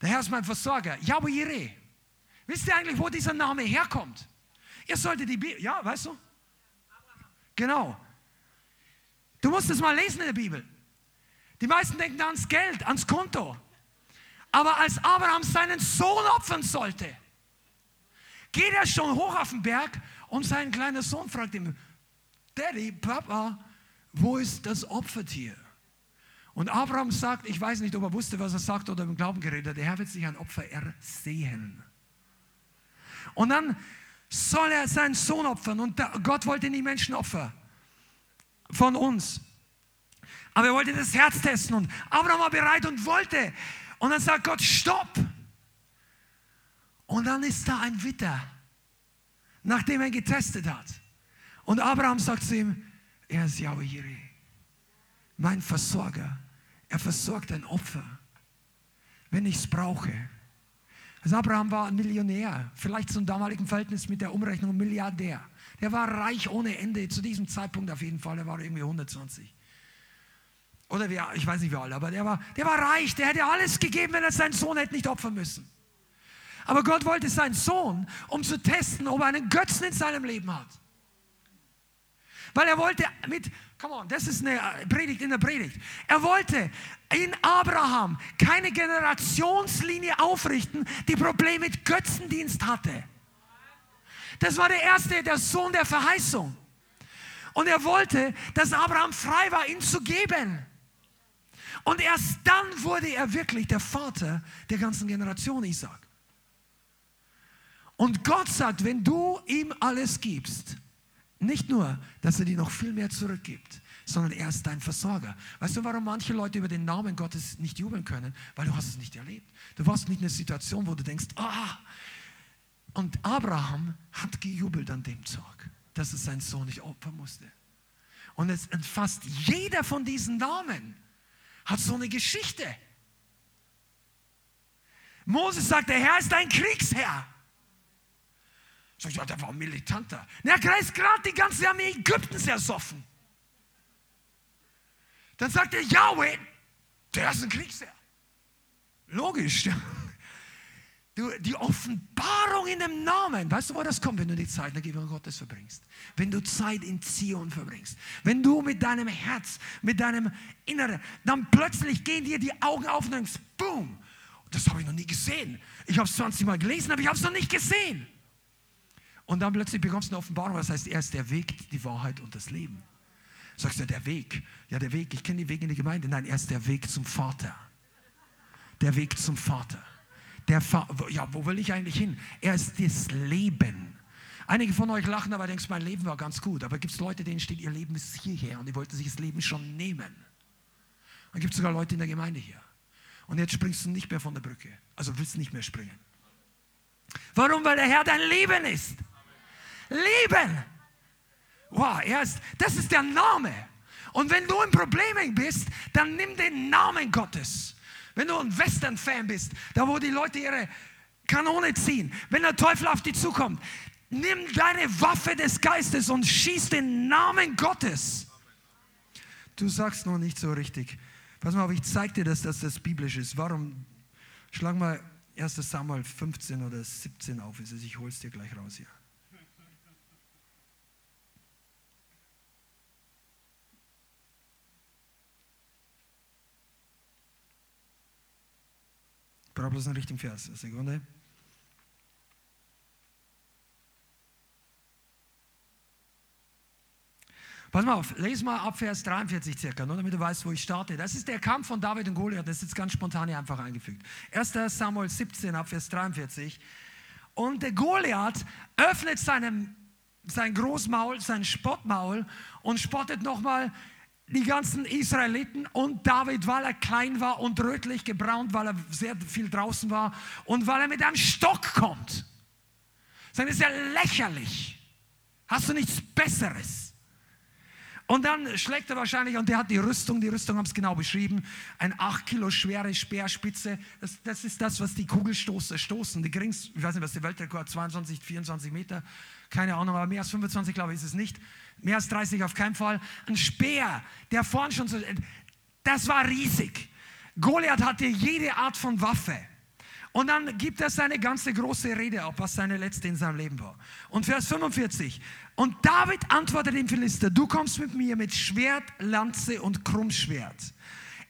[0.00, 0.96] Der Herr ist mein Versorger.
[1.00, 1.70] Yahweh Jireh.
[2.46, 4.28] Wisst ihr eigentlich, wo dieser Name herkommt?
[4.86, 6.18] Ihr solltet die Bibel, ja, weißt du?
[7.56, 7.98] Genau.
[9.40, 10.64] Du musst es mal lesen in der Bibel.
[11.60, 13.56] Die meisten denken ans Geld, ans Konto.
[14.52, 17.14] Aber als Abraham seinen Sohn opfern sollte,
[18.52, 21.76] geht er schon hoch auf den Berg und sein kleiner Sohn fragt ihm,
[22.54, 23.58] Daddy, Papa,
[24.12, 25.54] wo ist das Opfertier?
[26.58, 29.40] Und Abraham sagt, ich weiß nicht, ob er wusste, was er sagt oder im Glauben
[29.40, 31.84] geredet, der Herr wird sich ein Opfer ersehen.
[33.34, 33.76] Und dann
[34.28, 37.52] soll er seinen Sohn opfern und Gott wollte nie Menschen opfern
[38.72, 39.40] von uns.
[40.52, 43.52] Aber er wollte das Herz testen und Abraham war bereit und wollte.
[44.00, 45.16] Und dann sagt Gott, stopp.
[47.06, 48.42] Und dann ist da ein Witter,
[49.62, 50.86] nachdem er getestet hat.
[51.62, 52.84] Und Abraham sagt zu ihm,
[53.28, 54.28] er ist Yahweh Jireh,
[55.36, 56.36] mein Versorger.
[56.88, 58.04] Er versorgt ein Opfer,
[59.30, 60.12] wenn ich es brauche.
[61.22, 65.40] Also Abraham war ein Millionär, vielleicht zum damaligen Verhältnis mit der Umrechnung Milliardär.
[65.80, 69.54] Der war reich ohne Ende, zu diesem Zeitpunkt auf jeden Fall, er war irgendwie 120.
[70.88, 73.44] Oder wer, ich weiß nicht wie alt, aber der war, der war reich, der hätte
[73.44, 75.68] alles gegeben, wenn er seinen Sohn hätte nicht opfern müssen.
[76.64, 80.52] Aber Gott wollte seinen Sohn, um zu testen, ob er einen Götzen in seinem Leben
[80.54, 80.68] hat.
[82.54, 85.76] Weil er wollte mit, come on, das ist eine Predigt in der Predigt.
[86.06, 86.70] Er wollte
[87.14, 93.04] in Abraham keine Generationslinie aufrichten, die Probleme mit Götzendienst hatte.
[94.40, 96.56] Das war der erste, der Sohn der Verheißung.
[97.54, 100.64] Und er wollte, dass Abraham frei war, ihn zu geben.
[101.84, 106.06] Und erst dann wurde er wirklich der Vater der ganzen Generation Isaac.
[107.96, 110.76] Und Gott sagt, wenn du ihm alles gibst,
[111.40, 115.36] nicht nur, dass er dir noch viel mehr zurückgibt, sondern er ist dein Versorger.
[115.60, 118.34] Weißt du, warum manche Leute über den Namen Gottes nicht jubeln können?
[118.56, 119.48] Weil du hast es nicht erlebt.
[119.76, 121.78] Du warst nicht in einer Situation, wo du denkst, ah.
[122.94, 127.44] Und Abraham hat gejubelt an dem Tag, dass er seinen Sohn nicht opfern musste.
[128.34, 130.96] Und es fast jeder von diesen Namen
[131.64, 132.64] hat so eine Geschichte.
[135.24, 137.26] Moses sagt, der Herr ist ein Kriegsherr.
[138.98, 140.26] Sag ich, ja, der war militanter.
[140.42, 143.04] Na, ist gerade die ganze Armee Ägyptens ersoffen.
[145.36, 146.36] Dann sagt er, Yahweh,
[147.14, 147.92] der ist ein Kriegsherr.
[149.06, 149.68] Logisch.
[151.14, 154.68] Du, die Offenbarung in dem Namen, weißt du, wo das kommt, wenn du die Zeit
[154.68, 155.82] in der Gegenwart Gottes verbringst?
[156.16, 157.98] Wenn du Zeit in Zion verbringst.
[158.22, 160.30] Wenn du mit deinem Herz, mit deinem
[160.64, 163.98] Inneren, dann plötzlich gehen dir die Augen auf und denkst, boom,
[164.50, 165.60] das habe ich noch nie gesehen.
[165.86, 168.06] Ich habe es 20 Mal gelesen, aber ich habe es noch nicht gesehen.
[169.28, 172.18] Und dann plötzlich bekommst du eine Offenbarung, was heißt, er ist der Weg, die Wahrheit
[172.20, 172.82] und das Leben.
[173.58, 174.42] Sagst du, der Weg?
[174.70, 176.08] Ja, der Weg, ich kenne die Wege in die Gemeinde.
[176.08, 177.54] Nein, er ist der Weg zum Vater.
[178.80, 179.84] Der Weg zum Vater.
[180.48, 182.18] Der Fa ja, wo will ich eigentlich hin?
[182.40, 183.98] Er ist das Leben.
[184.46, 186.64] Einige von euch lachen, aber denkst, mein Leben war ganz gut.
[186.64, 189.18] Aber gibt es Leute, denen steht, ihr Leben ist hierher und die wollten sich das
[189.18, 190.16] Leben schon nehmen.
[191.32, 192.62] Dann gibt es sogar Leute in der Gemeinde hier.
[193.26, 194.70] Und jetzt springst du nicht mehr von der Brücke.
[194.96, 195.98] Also willst du nicht mehr springen.
[197.34, 197.62] Warum?
[197.62, 198.96] Weil der Herr dein Leben ist.
[199.88, 200.64] Leben.
[201.70, 203.52] Wow, er ist, das ist der Name.
[204.12, 207.74] Und wenn du in Problemen bist, dann nimm den Namen Gottes.
[208.14, 210.68] Wenn du ein Western-Fan bist, da wo die Leute ihre
[211.26, 213.62] Kanone ziehen, wenn der Teufel auf dich zukommt,
[214.10, 218.26] nimm deine Waffe des Geistes und schieß den Namen Gottes.
[219.56, 220.98] Du sagst noch nicht so richtig.
[221.40, 223.36] Pass mal auf, ich zeig dir, dass das, das biblisch ist.
[223.36, 223.84] Warum?
[224.50, 225.00] Schlag mal
[225.36, 225.54] 1.
[225.56, 227.60] Samuel 15 oder 17 auf.
[227.60, 228.86] Ich hol's dir gleich raus hier.
[239.58, 240.44] Brauche bloß einen richtigen Vers.
[240.54, 241.00] Sekunde.
[247.70, 250.62] Pass mal auf, lese mal ab Vers 43 circa, nur damit du weißt, wo ich
[250.62, 250.96] starte.
[250.96, 253.58] Das ist der Kampf von David und Goliath, das ist jetzt ganz spontan hier einfach
[253.58, 254.02] eingefügt.
[254.32, 254.52] 1.
[254.68, 256.58] Samuel 17 ab Vers 43.
[257.34, 259.74] Und der Goliath öffnet seinem,
[260.24, 262.24] sein Großmaul, sein Spottmaul
[262.62, 263.72] und spottet nochmal
[264.28, 269.16] die ganzen Israeliten und David, weil er klein war und rötlich gebraunt, weil er sehr
[269.16, 270.14] viel draußen war
[270.44, 272.26] und weil er mit einem Stock kommt.
[273.34, 274.78] Das ist ja lächerlich.
[275.46, 276.88] Hast du nichts Besseres?
[278.10, 280.94] Und dann schlägt er wahrscheinlich, und der hat die Rüstung, die Rüstung haben es genau
[280.94, 281.44] beschrieben,
[281.78, 283.78] ein 8 Kilo schwere Speerspitze.
[284.00, 286.22] Das, das ist das, was die Kugelstoßer stoßen.
[286.22, 289.02] Die Grings, ich weiß nicht, was der Weltrekord, 22, 24 Meter,
[289.50, 291.38] keine Ahnung, aber mehr als 25 glaube ich ist es nicht.
[291.80, 293.00] Mehr als 30 auf keinen Fall.
[293.26, 294.98] Ein Speer, der vorne schon so,
[295.82, 296.88] das war riesig.
[297.40, 299.38] Goliath hatte jede Art von Waffe.
[300.12, 303.60] Und dann gibt er seine ganze große Rede ab, was seine letzte in seinem Leben
[303.60, 303.78] war.
[304.08, 305.20] Und Vers 45.
[305.54, 310.74] Und David antwortet dem Philister, du kommst mit mir mit Schwert, Lanze und Krummschwert.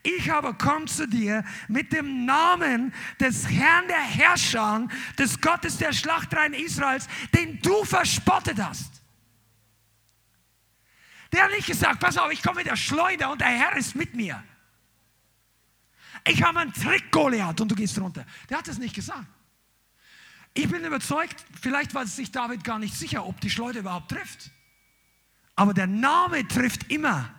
[0.02, 4.88] Ich aber komme zu dir mit dem Namen des Herrn der Herrscher,
[5.18, 8.97] des Gottes der Schlachtreihen Israels, den du verspottet hast.
[11.32, 13.94] Der hat nicht gesagt, pass auf, ich komme mit der Schleuder und der Herr ist
[13.94, 14.42] mit mir
[16.26, 18.24] ich habe einen Trick, Goliath, und du gehst runter.
[18.48, 19.26] Der hat das nicht gesagt.
[20.54, 24.50] Ich bin überzeugt, vielleicht war sich David gar nicht sicher, ob die Schleuder überhaupt trifft.
[25.54, 27.32] Aber der Name trifft immer.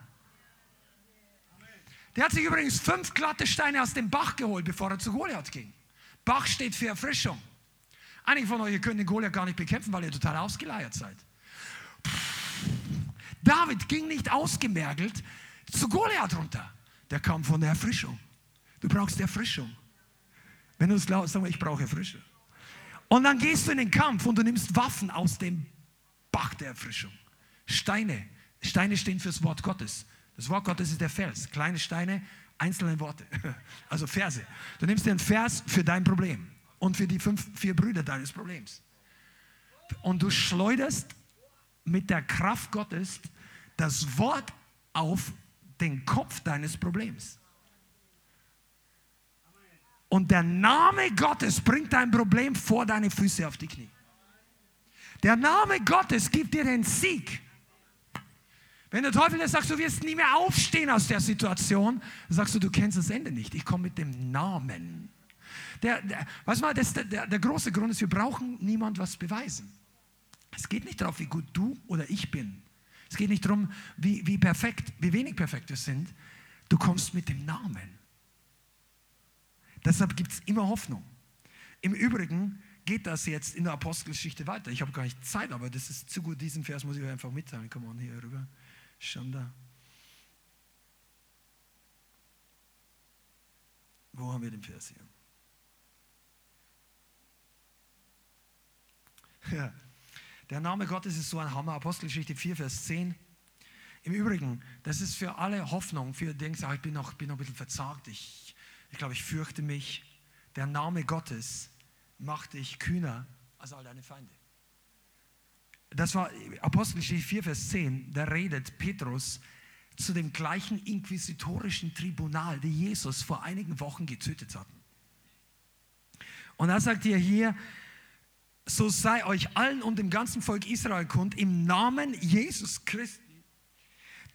[2.15, 5.51] Der hat sich übrigens fünf glatte Steine aus dem Bach geholt, bevor er zu Goliath
[5.51, 5.73] ging.
[6.25, 7.41] Bach steht für Erfrischung.
[8.25, 11.17] Einige von euch können den Goliath gar nicht bekämpfen, weil ihr total ausgeleiert seid.
[13.43, 15.23] David ging nicht ausgemergelt
[15.71, 16.71] zu Goliath runter.
[17.09, 18.19] Der kam von der Erfrischung.
[18.79, 19.75] Du brauchst Erfrischung.
[20.77, 22.21] Wenn du es glaubst, sag mal, ich brauche Erfrischung.
[23.07, 25.65] Und dann gehst du in den Kampf und du nimmst Waffen aus dem
[26.31, 27.11] Bach der Erfrischung.
[27.65, 28.25] Steine.
[28.61, 30.05] Steine stehen fürs Wort Gottes.
[30.35, 31.49] Das Wort Gottes ist der Vers.
[31.49, 32.21] Kleine Steine,
[32.57, 33.25] einzelne Worte.
[33.89, 34.45] Also Verse.
[34.79, 36.47] Du nimmst den Vers für dein Problem
[36.77, 38.81] und für die fünf, vier Brüder deines Problems.
[40.03, 41.07] Und du schleuderst
[41.85, 43.19] mit der Kraft Gottes
[43.77, 44.53] das Wort
[44.93, 45.31] auf
[45.80, 47.39] den Kopf deines Problems.
[50.10, 53.89] Und der Name Gottes bringt dein Problem vor deine Füße auf die Knie.
[55.22, 57.41] Der Name Gottes gibt dir den Sieg.
[58.91, 62.60] Wenn der Teufel dir sagt, du wirst nie mehr aufstehen aus der Situation, sagst du,
[62.60, 63.53] du kennst das Ende nicht.
[63.53, 65.10] Ich komme mit dem Namen.
[65.84, 69.15] Der, der, weißt du mal, das, der, der große Grund ist, wir brauchen niemand was
[69.15, 69.72] beweisen.
[70.55, 72.61] Es geht nicht darauf, wie gut du oder ich bin.
[73.09, 76.13] Es geht nicht darum, wie, wie perfekt, wie wenig perfekt wir sind.
[76.69, 77.97] Du kommst mit dem Namen.
[79.84, 81.03] Deshalb gibt es immer Hoffnung.
[81.81, 84.69] Im Übrigen geht das jetzt in der Apostelgeschichte weiter.
[84.71, 86.41] Ich habe gar nicht Zeit, aber das ist zu gut.
[86.41, 87.69] Diesen Vers muss ich euch einfach mitteilen.
[87.69, 88.47] Komm on, hier rüber.
[88.99, 89.53] Schon da.
[94.13, 94.97] Wo haben wir den Vers hier?
[99.57, 99.73] Ja.
[100.49, 101.73] Der Name Gottes ist so ein Hammer.
[101.73, 103.13] Apostelgeschichte 4, Vers 10.
[104.01, 107.35] Im Übrigen, das ist für alle Hoffnung, für die denken, ich bin noch, bin noch
[107.35, 108.55] ein bisschen verzagt, ich,
[108.91, 110.03] ich glaube, ich fürchte mich.
[110.55, 111.69] Der Name Gottes
[112.17, 113.27] macht dich kühner
[113.59, 114.34] als all deine Feinde.
[115.91, 116.31] Das war
[116.61, 118.13] Apostelgeschichte 4, Vers 10.
[118.13, 119.41] Da redet Petrus
[119.97, 124.81] zu dem gleichen inquisitorischen Tribunal, die Jesus vor einigen Wochen getötet hatten.
[126.57, 127.55] Und da sagt ihr hier,
[128.69, 133.19] so sei euch allen und dem ganzen Volk Israel kund, im Namen Jesus Christi,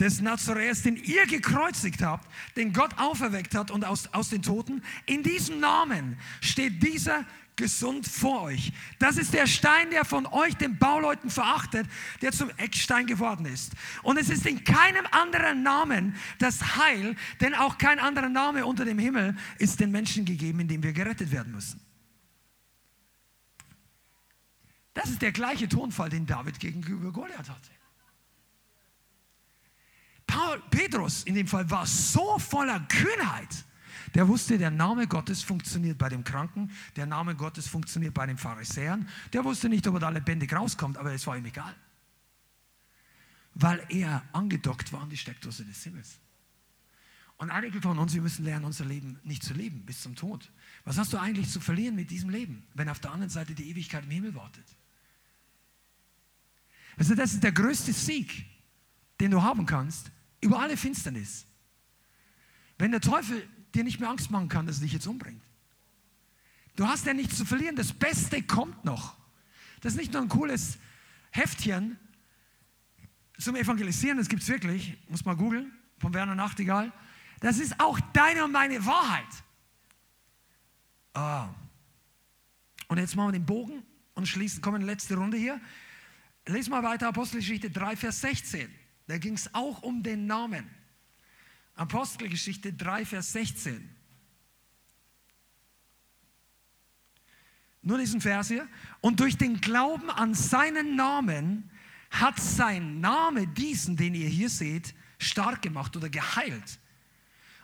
[0.00, 4.82] des Nazaräers, den ihr gekreuzigt habt, den Gott auferweckt hat und aus, aus den Toten,
[5.06, 7.24] in diesem Namen steht dieser
[7.56, 8.72] gesund vor euch.
[8.98, 11.86] Das ist der Stein, der von euch, den Bauleuten, verachtet,
[12.20, 13.72] der zum Eckstein geworden ist.
[14.02, 18.84] Und es ist in keinem anderen Namen das Heil, denn auch kein anderer Name unter
[18.84, 21.83] dem Himmel ist den Menschen gegeben, in dem wir gerettet werden müssen.
[24.94, 27.70] Das ist der gleiche Tonfall, den David gegenüber Goliath hatte.
[30.26, 33.64] Paul, Petrus in dem Fall war so voller Kühnheit,
[34.14, 38.38] der wusste, der Name Gottes funktioniert bei dem Kranken, der Name Gottes funktioniert bei den
[38.38, 39.08] Pharisäern.
[39.32, 41.74] Der wusste nicht, ob er da lebendig rauskommt, aber es war ihm egal.
[43.54, 46.18] Weil er angedockt war an die Steckdose des Himmels.
[47.36, 50.50] Und einige von uns, wir müssen lernen, unser Leben nicht zu leben bis zum Tod.
[50.84, 53.68] Was hast du eigentlich zu verlieren mit diesem Leben, wenn auf der anderen Seite die
[53.70, 54.64] Ewigkeit im Himmel wartet?
[56.96, 58.46] Also das ist der größte Sieg,
[59.20, 60.10] den du haben kannst,
[60.40, 61.46] über alle Finsternis.
[62.78, 65.42] Wenn der Teufel dir nicht mehr Angst machen kann, dass er dich jetzt umbringt.
[66.76, 69.16] Du hast ja nichts zu verlieren, das Beste kommt noch.
[69.80, 70.78] Das ist nicht nur ein cooles
[71.30, 71.98] Heftchen
[73.38, 76.92] zum Evangelisieren, das gibt es wirklich, muss mal googeln, von Werner Nachtigall.
[77.40, 79.26] Das ist auch deine und meine Wahrheit.
[81.12, 81.48] Ah.
[82.88, 83.82] Und jetzt machen wir den Bogen
[84.14, 85.60] und schließen, kommen in die letzte Runde hier.
[86.46, 88.68] Lies mal weiter, Apostelgeschichte 3, Vers 16.
[89.06, 90.68] Da ging es auch um den Namen.
[91.74, 93.90] Apostelgeschichte 3, Vers 16.
[97.82, 98.68] Nur diesen Vers hier.
[99.00, 101.70] Und durch den Glauben an seinen Namen
[102.10, 106.78] hat sein Name diesen, den ihr hier seht, stark gemacht oder geheilt.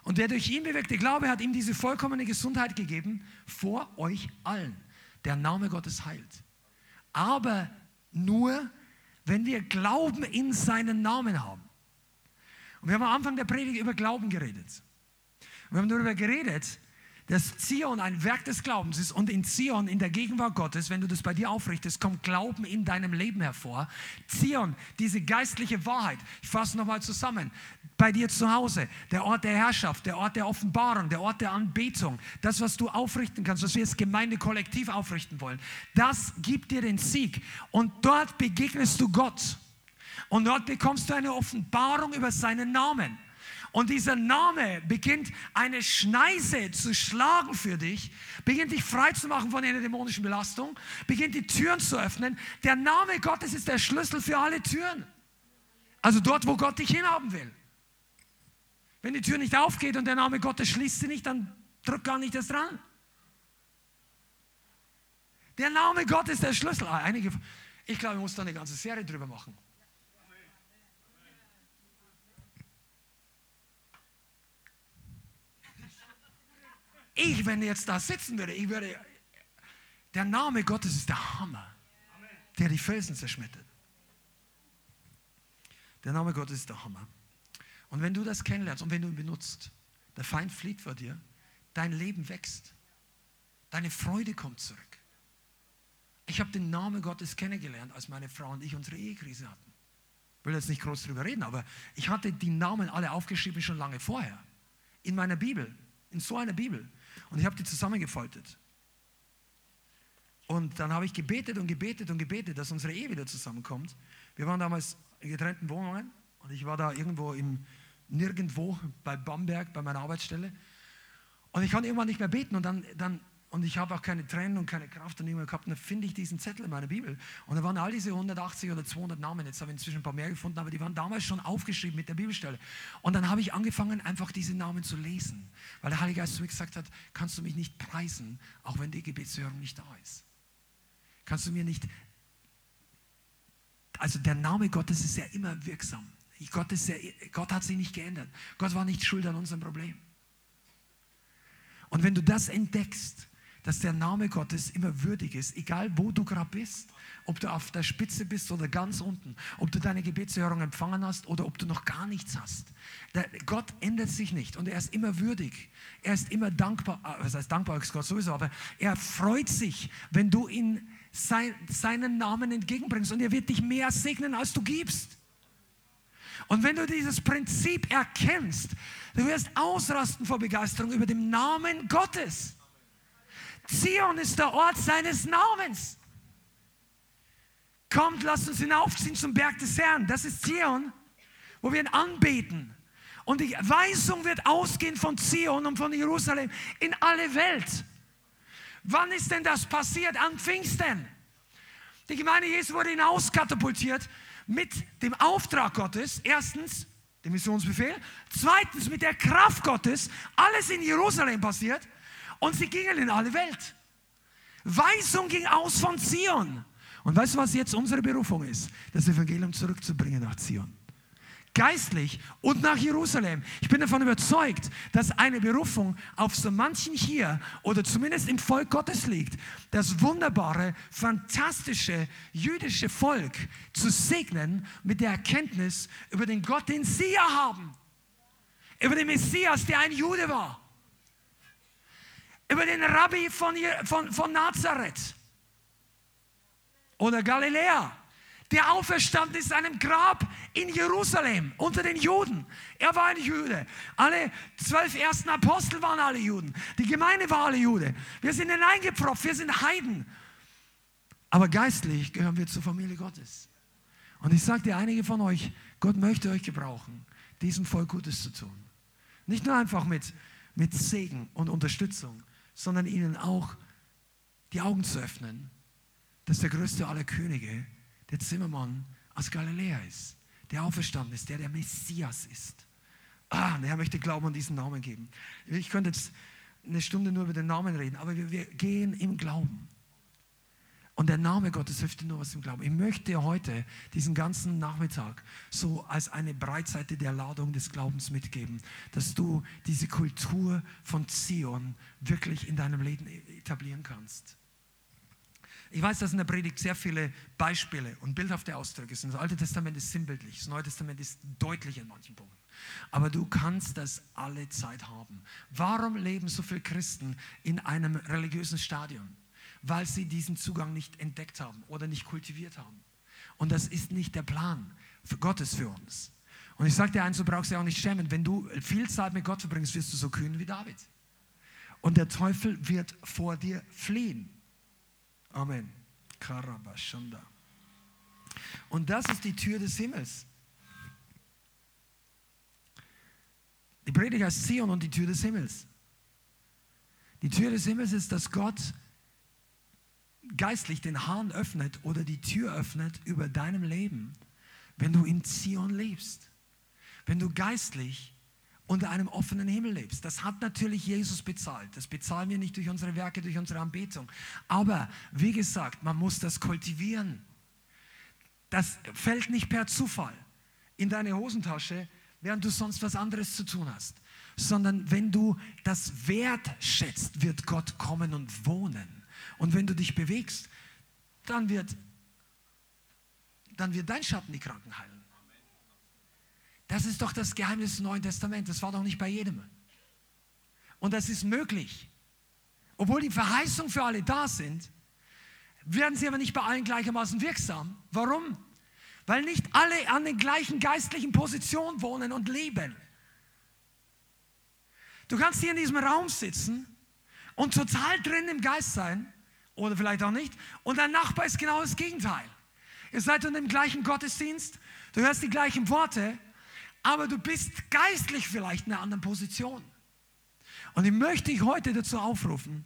[0.03, 4.77] Und der durch ihn bewirkte Glaube hat ihm diese vollkommene Gesundheit gegeben vor euch allen.
[5.25, 6.43] Der Name Gottes heilt.
[7.13, 7.71] Aber
[8.13, 8.71] nur,
[9.25, 11.63] wenn wir Glauben in seinen Namen haben.
[12.81, 14.83] Und wir haben am Anfang der Predigt über Glauben geredet.
[15.71, 16.81] wir haben darüber geredet,
[17.31, 21.01] dass Zion ein Werk des Glaubens ist und in Zion, in der Gegenwart Gottes, wenn
[21.01, 23.89] du das bei dir aufrichtest, kommt Glauben in deinem Leben hervor.
[24.27, 27.53] Zion, diese geistliche Wahrheit, ich fasse nochmal zusammen,
[27.97, 31.53] bei dir zu Hause, der Ort der Herrschaft, der Ort der Offenbarung, der Ort der
[31.53, 35.61] Anbetung, das, was du aufrichten kannst, was wir als Gemeinde kollektiv aufrichten wollen,
[35.95, 39.57] das gibt dir den Sieg und dort begegnest du Gott
[40.31, 43.17] und dort bekommst du eine Offenbarung über seinen Namen.
[43.73, 48.11] Und dieser Name beginnt eine Schneise zu schlagen für dich,
[48.45, 52.39] beginnt dich frei zu machen von einer dämonischen Belastung, beginnt die Türen zu öffnen.
[52.65, 55.07] Der Name Gottes ist der Schlüssel für alle Türen.
[56.03, 57.53] Also dort, wo Gott dich hinhaben will.
[59.03, 62.19] Wenn die Tür nicht aufgeht und der Name Gottes schließt sie nicht, dann drück gar
[62.19, 62.79] nicht das dran.
[65.59, 66.87] Der Name Gottes ist der Schlüssel.
[66.87, 67.31] Ah, einige,
[67.87, 69.57] ich glaube, ich muss da eine ganze Serie drüber machen.
[77.23, 78.99] Ich, wenn jetzt da sitzen würde, ich würde,
[80.15, 81.75] der Name Gottes ist der Hammer,
[82.59, 83.65] der die Felsen zerschmettert.
[86.05, 87.07] Der Name Gottes ist der Hammer.
[87.91, 89.71] Und wenn du das kennenlernst und wenn du ihn benutzt,
[90.17, 91.21] der Feind flieht vor dir,
[91.75, 92.75] dein Leben wächst,
[93.69, 94.99] deine Freude kommt zurück.
[96.27, 99.73] Ich habe den Namen Gottes kennengelernt, als meine Frau und ich unsere Ehekrise hatten.
[100.41, 101.65] Ich will jetzt nicht groß drüber reden, aber
[101.97, 104.39] ich hatte die Namen alle aufgeschrieben schon lange vorher.
[105.03, 105.77] In meiner Bibel,
[106.11, 106.89] in so einer Bibel.
[107.31, 108.59] Und ich habe die zusammengefaltet.
[110.49, 113.97] Und dann habe ich gebetet und gebetet und gebetet, dass unsere Ehe wieder zusammenkommt.
[114.35, 117.65] Wir waren damals in getrennten Wohnungen und ich war da irgendwo im
[118.09, 120.53] nirgendwo bei Bamberg, bei meiner Arbeitsstelle.
[121.53, 123.21] Und ich konnte irgendwann nicht mehr beten und dann, dann
[123.51, 125.67] und ich habe auch keine Tränen und keine Kraft und irgendwann gehabt.
[125.67, 127.19] Und dann finde ich diesen Zettel in meiner Bibel.
[127.47, 129.45] Und da waren all diese 180 oder 200 Namen.
[129.45, 132.09] Jetzt habe ich inzwischen ein paar mehr gefunden, aber die waren damals schon aufgeschrieben mit
[132.09, 132.61] der Bibelstelle.
[133.03, 135.51] Und dann habe ich angefangen, einfach diese Namen zu lesen.
[135.83, 138.93] Weil der Heilige Geist zu mir gesagt hat: Kannst du mich nicht preisen, auch wenn
[138.93, 140.25] die Gebetshörung nicht da ist?
[141.25, 141.89] Kannst du mir nicht.
[143.99, 146.07] Also der Name Gottes ist ja immer wirksam.
[146.53, 146.95] Gott, ist ja,
[147.33, 148.29] Gott hat sich nicht geändert.
[148.59, 149.99] Gott war nicht schuld an unserem Problem.
[151.89, 153.29] Und wenn du das entdeckst,
[153.63, 156.91] dass der Name Gottes immer würdig ist, egal wo du gerade bist.
[157.27, 161.27] Ob du auf der Spitze bist oder ganz unten, ob du deine Gebetserhörung empfangen hast
[161.27, 162.69] oder ob du noch gar nichts hast.
[163.15, 165.69] Der Gott ändert sich nicht und er ist immer würdig.
[166.03, 169.91] Er ist immer dankbar, äh, was heißt dankbar ist Gott sowieso, aber er freut sich,
[170.11, 174.63] wenn du ihn sein, seinen Namen entgegenbringst und er wird dich mehr segnen, als du
[174.63, 175.19] gibst.
[176.49, 178.71] Und wenn du dieses Prinzip erkennst,
[179.15, 182.57] du wirst ausrasten vor Begeisterung über den Namen Gottes.
[183.71, 185.99] Zion ist der Ort seines Namens.
[187.93, 190.07] Kommt, lasst uns hinaufziehen zum Berg des Herrn.
[190.07, 190.93] Das ist Zion,
[191.61, 192.77] wo wir ihn anbeten.
[193.25, 197.85] Und die Weisung wird ausgehen von Zion und von Jerusalem in alle Welt.
[198.83, 200.17] Wann ist denn das passiert?
[200.17, 201.07] An Pfingsten.
[202.09, 204.09] Die Gemeinde Jesu wurde hinauskatapultiert
[204.47, 204.73] mit
[205.03, 206.21] dem Auftrag Gottes.
[206.25, 206.87] Erstens,
[207.25, 207.95] dem Missionsbefehl.
[208.31, 210.11] Zweitens, mit der Kraft Gottes.
[210.35, 211.87] Alles in Jerusalem passiert.
[212.41, 213.77] Und sie gingen in alle Welt.
[214.65, 216.65] Weisung ging aus von Zion.
[217.05, 218.71] Und weißt du, was jetzt unsere Berufung ist?
[218.93, 220.73] Das Evangelium zurückzubringen nach Zion.
[221.53, 223.43] Geistlich und nach Jerusalem.
[223.61, 228.71] Ich bin davon überzeugt, dass eine Berufung auf so manchen hier oder zumindest im Volk
[228.71, 229.39] Gottes liegt,
[229.71, 233.37] das wunderbare, fantastische jüdische Volk
[233.73, 237.73] zu segnen mit der Erkenntnis über den Gott, den sie ja haben.
[238.81, 240.60] Über den Messias, der ein Jude war
[242.51, 243.55] über den Rabbi von,
[243.85, 245.15] von, von Nazareth
[246.99, 247.97] oder Galiläa,
[248.51, 252.45] der auferstanden ist in einem Grab in Jerusalem unter den Juden.
[252.79, 253.67] Er war ein Jude.
[253.97, 256.53] Alle zwölf ersten Apostel waren alle Juden.
[256.77, 257.95] Die Gemeinde war alle Jude.
[258.21, 260.05] Wir sind hineingepfropft, wir sind Heiden.
[261.31, 263.49] Aber geistlich gehören wir zur Familie Gottes.
[264.19, 267.07] Und ich sage dir, einige von euch, Gott möchte euch gebrauchen,
[267.41, 268.65] diesem Volk Gutes zu tun.
[269.27, 270.13] Nicht nur einfach mit,
[270.57, 272.21] mit Segen und Unterstützung,
[272.61, 273.57] sondern ihnen auch
[274.53, 275.51] die Augen zu öffnen,
[276.27, 277.65] dass der größte aller Könige,
[278.11, 278.85] der Zimmermann
[279.15, 280.19] aus Galiläa ist,
[280.51, 282.67] der auferstanden ist, der der Messias ist.
[283.31, 285.09] Ah, der Herr möchte Glauben an diesen Namen geben.
[285.47, 286.13] Ich könnte jetzt
[286.67, 289.67] eine Stunde nur über den Namen reden, aber wir, wir gehen im Glauben.
[290.95, 292.63] Und der Name Gottes hilft dir nur was im Glauben.
[292.63, 293.65] Ich möchte heute
[293.95, 298.61] diesen ganzen Nachmittag so als eine Breitseite der Ladung des Glaubens mitgeben,
[298.93, 304.37] dass du diese Kultur von Zion wirklich in deinem Leben etablieren kannst.
[305.73, 309.15] Ich weiß, dass in der Predigt sehr viele Beispiele und bildhafte Ausdrücke sind.
[309.15, 312.37] Das Alte Testament ist sinnbildlich, das Neue Testament ist deutlich in manchen Punkten.
[312.91, 315.23] Aber du kannst das alle Zeit haben.
[315.51, 319.17] Warum leben so viele Christen in einem religiösen Stadion?
[319.63, 322.81] Weil sie diesen Zugang nicht entdeckt haben oder nicht kultiviert haben.
[323.37, 324.75] Und das ist nicht der Plan
[325.05, 326.13] für Gottes für uns.
[326.57, 328.11] Und ich sage dir eins, du brauchst ja auch nicht schämen.
[328.11, 330.77] Wenn du viel Zeit mit Gott verbringst, wirst du so kühn wie David.
[331.81, 334.29] Und der Teufel wird vor dir fliehen.
[335.31, 335.73] Amen.
[336.19, 337.23] Karabashanda.
[338.69, 340.27] Und das ist die Tür des Himmels.
[343.87, 345.67] Die Predigt heißt Zion und die Tür des Himmels.
[347.23, 348.61] Die Tür des Himmels ist, dass Gott
[350.37, 354.13] geistlich den Hahn öffnet oder die Tür öffnet über deinem Leben,
[354.77, 356.31] wenn du in Zion lebst.
[357.07, 358.15] Wenn du geistlich
[358.71, 360.05] unter einem offenen Himmel lebst.
[360.05, 361.77] Das hat natürlich Jesus bezahlt.
[361.77, 364.11] Das bezahlen wir nicht durch unsere Werke, durch unsere Anbetung.
[364.47, 367.21] Aber wie gesagt, man muss das kultivieren.
[368.49, 370.15] Das fällt nicht per Zufall
[370.77, 371.89] in deine Hosentasche,
[372.21, 374.01] während du sonst was anderes zu tun hast.
[374.37, 379.00] Sondern wenn du das wertschätzt, wird Gott kommen und wohnen.
[379.41, 380.51] Und wenn du dich bewegst,
[381.25, 381.75] dann wird,
[383.57, 385.03] dann wird dein Schatten die Kranken heilen.
[386.69, 388.51] Das ist doch das Geheimnis des Neuen Testaments.
[388.51, 389.43] Das war doch nicht bei jedem.
[390.79, 391.89] Und das ist möglich.
[392.77, 394.71] Obwohl die Verheißungen für alle da sind,
[395.65, 397.83] werden sie aber nicht bei allen gleichermaßen wirksam.
[397.93, 398.37] Warum?
[399.07, 402.77] Weil nicht alle an den gleichen geistlichen Positionen wohnen und leben.
[405.09, 406.67] Du kannst hier in diesem Raum sitzen
[407.37, 409.11] und total drin im Geist sein
[409.61, 410.33] oder vielleicht auch nicht.
[410.63, 412.25] Und dein Nachbar ist genau das Gegenteil.
[412.93, 414.59] Ihr seid in dem gleichen Gottesdienst,
[414.93, 416.19] du hörst die gleichen Worte,
[416.83, 419.63] aber du bist geistlich vielleicht in einer anderen Position.
[420.75, 422.65] Und ich möchte dich heute dazu aufrufen,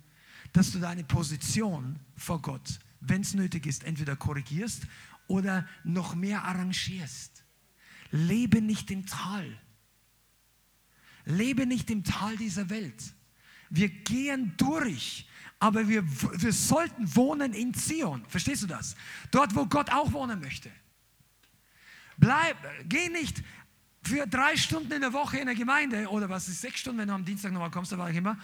[0.53, 4.87] dass du deine Position vor Gott, wenn es nötig ist, entweder korrigierst
[5.27, 7.45] oder noch mehr arrangierst.
[8.12, 9.59] Lebe nicht im Tal.
[11.25, 13.03] Lebe nicht im Tal dieser Welt.
[13.69, 15.27] Wir gehen durch
[15.59, 18.24] aber wir, wir sollten wohnen in Zion.
[18.28, 18.97] Verstehst du das?
[19.31, 20.70] Dort, wo Gott auch wohnen möchte.
[22.16, 22.56] Bleib,
[22.89, 23.43] geh nicht
[24.06, 27.09] für drei Stunden in der Woche in der Gemeinde oder was ist sechs Stunden, wenn
[27.09, 28.36] du am Dienstag nochmal kommst, war ich immer.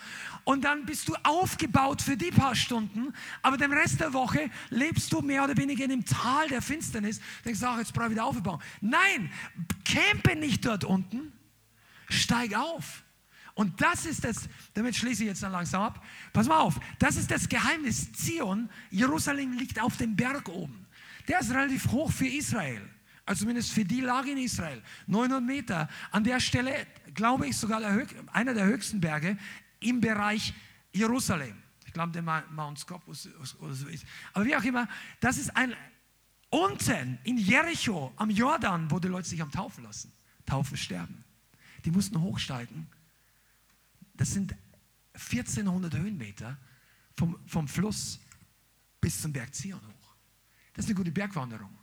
[0.45, 3.12] Und dann bist du aufgebaut für die paar Stunden,
[3.43, 7.20] aber den Rest der Woche lebst du mehr oder weniger in dem Tal der Finsternis.
[7.45, 8.61] Denkst du, ach, jetzt brauche ich wieder aufbauen.
[8.81, 9.31] Nein,
[9.85, 11.32] campe nicht dort unten,
[12.09, 13.03] steig auf.
[13.55, 16.05] Und das ist das, damit schließe ich jetzt dann langsam ab.
[16.33, 18.13] Pass mal auf, das ist das Geheimnis.
[18.13, 20.87] Zion, Jerusalem liegt auf dem Berg oben.
[21.29, 22.83] Der ist relativ hoch für Israel
[23.31, 25.89] also zumindest für die Lage in Israel, 900 Meter.
[26.11, 26.75] An der Stelle,
[27.15, 29.39] glaube ich, sogar der einer der höchsten Berge
[29.79, 30.53] im Bereich
[30.93, 31.57] Jerusalem.
[31.87, 33.29] Ich glaube, der Mount Scopus
[33.61, 34.05] oder so ist.
[34.33, 34.89] Aber wie auch immer,
[35.21, 35.75] das ist ein,
[36.49, 40.13] unten in Jericho am Jordan, wo die Leute sich am Taufen lassen,
[40.45, 41.25] Taufen sterben.
[41.85, 42.89] Die mussten hochsteigen.
[44.21, 44.55] Das sind
[45.15, 46.59] 1400 Höhenmeter
[47.17, 48.21] vom, vom Fluss
[49.01, 50.15] bis zum Berg Zion hoch.
[50.75, 51.75] Das ist eine gute Bergwanderung.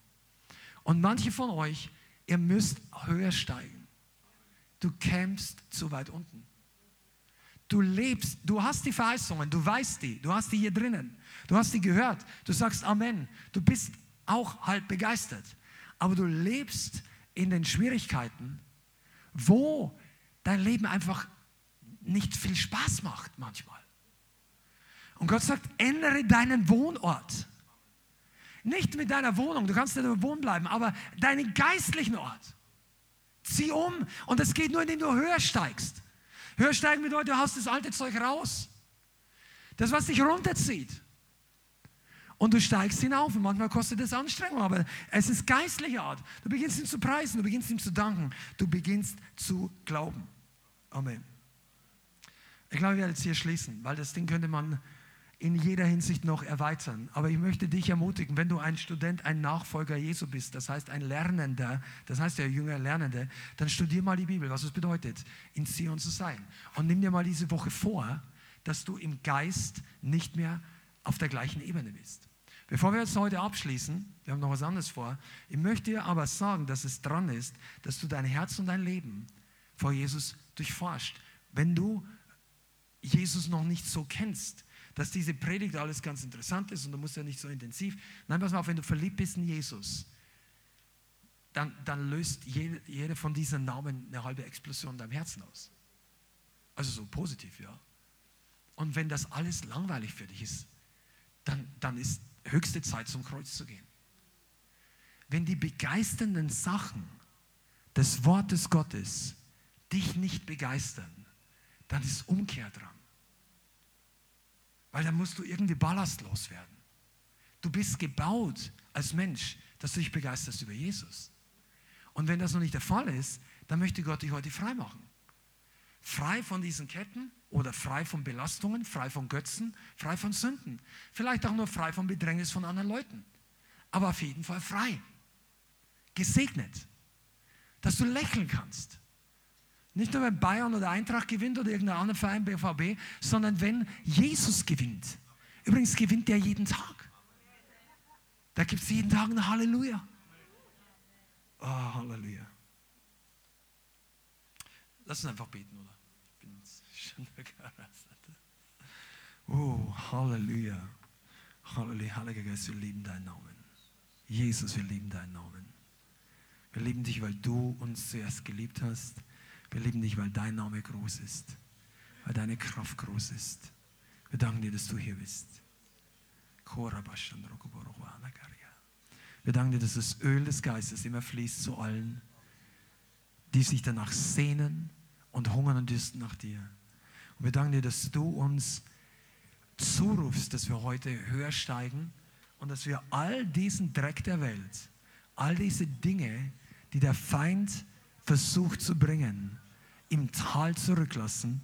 [0.84, 1.90] Und manche von euch,
[2.28, 3.88] ihr müsst höher steigen.
[4.80, 6.46] Du kämpfst zu weit unten.
[7.70, 11.56] Du lebst, du hast die Verheißungen, du weißt die, du hast die hier drinnen, du
[11.56, 13.94] hast die gehört, du sagst Amen, du bist
[14.28, 15.58] auch halt begeistert,
[15.98, 17.02] aber du lebst
[17.34, 18.60] in den Schwierigkeiten,
[19.34, 20.00] wo
[20.44, 21.28] dein Leben einfach
[22.08, 23.80] nicht viel Spaß macht manchmal.
[25.20, 27.48] Und Gott sagt, ändere deinen Wohnort.
[28.64, 32.56] Nicht mit deiner Wohnung, du kannst nicht wohnen bleiben, aber deinen geistlichen Ort.
[33.44, 33.94] Zieh um
[34.26, 36.02] und das geht nur, indem du höher steigst.
[36.58, 38.70] Höher steigen bedeutet, du haust das alte Zeug raus.
[39.78, 41.02] Das, was dich runterzieht.
[42.40, 46.20] Und du steigst hinauf und manchmal kostet das Anstrengung, aber es ist geistliche Art.
[46.44, 50.28] Du beginnst ihm zu preisen, du beginnst ihm zu danken, du beginnst zu glauben.
[50.90, 51.24] Amen.
[52.70, 54.80] Ich glaube, ich werde jetzt hier schließen, weil das Ding könnte man
[55.40, 57.10] in jeder Hinsicht noch erweitern.
[57.14, 60.90] Aber ich möchte dich ermutigen, wenn du ein Student, ein Nachfolger Jesu bist, das heißt
[60.90, 65.24] ein Lernender, das heißt der Jünger Lernende, dann studier mal die Bibel, was es bedeutet,
[65.54, 66.44] in Zion zu sein.
[66.76, 68.22] Und nimm dir mal diese Woche vor,
[68.64, 70.60] dass du im Geist nicht mehr
[71.04, 72.28] auf der gleichen Ebene bist.
[72.68, 75.18] Bevor wir jetzt heute abschließen, wir haben noch was anderes vor,
[75.48, 78.84] ich möchte dir aber sagen, dass es dran ist, dass du dein Herz und dein
[78.84, 79.28] Leben
[79.76, 81.18] vor Jesus durchforscht.
[81.54, 82.06] Wenn du
[83.14, 84.64] Jesus noch nicht so kennst,
[84.96, 87.96] dass diese Predigt alles ganz interessant ist und du musst ja nicht so intensiv.
[88.28, 90.08] Nein, pass mal auf, wenn du verliebt bist in Jesus,
[91.54, 95.72] dann, dann löst jede, jede von diesen Namen eine halbe Explosion in deinem Herzen aus.
[96.76, 97.80] Also so positiv, ja.
[98.76, 100.68] Und wenn das alles langweilig für dich ist,
[101.44, 103.86] dann, dann ist höchste Zeit zum Kreuz zu gehen.
[105.30, 107.08] Wenn die begeisternden Sachen
[107.96, 109.36] des Wortes Gottes
[109.92, 111.26] dich nicht begeistern,
[111.88, 112.97] dann ist Umkehr dran.
[114.98, 116.76] Weil dann musst du irgendwie ballastlos werden.
[117.62, 121.32] Du bist gebaut als Mensch, dass du dich begeisterst über Jesus.
[122.14, 125.08] Und wenn das noch nicht der Fall ist, dann möchte Gott dich heute frei machen.
[126.02, 130.82] Frei von diesen Ketten oder frei von Belastungen, frei von Götzen, frei von Sünden.
[131.14, 133.24] Vielleicht auch nur frei von Bedrängnis von anderen Leuten.
[133.92, 135.00] Aber auf jeden Fall frei.
[136.16, 136.88] Gesegnet.
[137.82, 139.00] Dass du lächeln kannst.
[139.98, 144.64] Nicht nur, wenn Bayern oder Eintracht gewinnt oder irgendein anderer Verein, BVB, sondern wenn Jesus
[144.64, 145.18] gewinnt.
[145.64, 147.10] Übrigens gewinnt er jeden Tag.
[148.54, 150.08] Da gibt es jeden Tag ein Halleluja.
[151.60, 152.46] Oh, Halleluja.
[155.06, 155.98] Lass uns einfach beten, oder?
[156.32, 156.62] Ich bin
[156.96, 157.28] schon
[159.48, 160.90] Oh, Halleluja.
[161.76, 163.56] Halleluja, Heiliger Geist, wir lieben deinen Namen.
[164.28, 165.66] Jesus, wir lieben deinen Namen.
[166.72, 169.24] Wir lieben dich, weil du uns zuerst geliebt hast.
[169.72, 171.58] Wir lieben dich, weil dein Name groß ist,
[172.26, 173.72] weil deine Kraft groß ist.
[174.30, 175.48] Wir danken dir, dass du hier bist.
[179.44, 182.22] Wir danken dir, dass das Öl des Geistes immer fließt zu allen,
[183.54, 184.90] die sich danach sehnen
[185.32, 186.60] und hungern und dürsten nach dir.
[187.40, 188.84] Und wir danken dir, dass du uns
[189.78, 192.12] zurufst, dass wir heute höher steigen
[192.60, 194.90] und dass wir all diesen Dreck der Welt,
[195.36, 196.52] all diese Dinge,
[196.94, 197.86] die der Feind
[198.28, 199.58] versucht zu bringen,
[200.10, 201.62] im Tal zurücklassen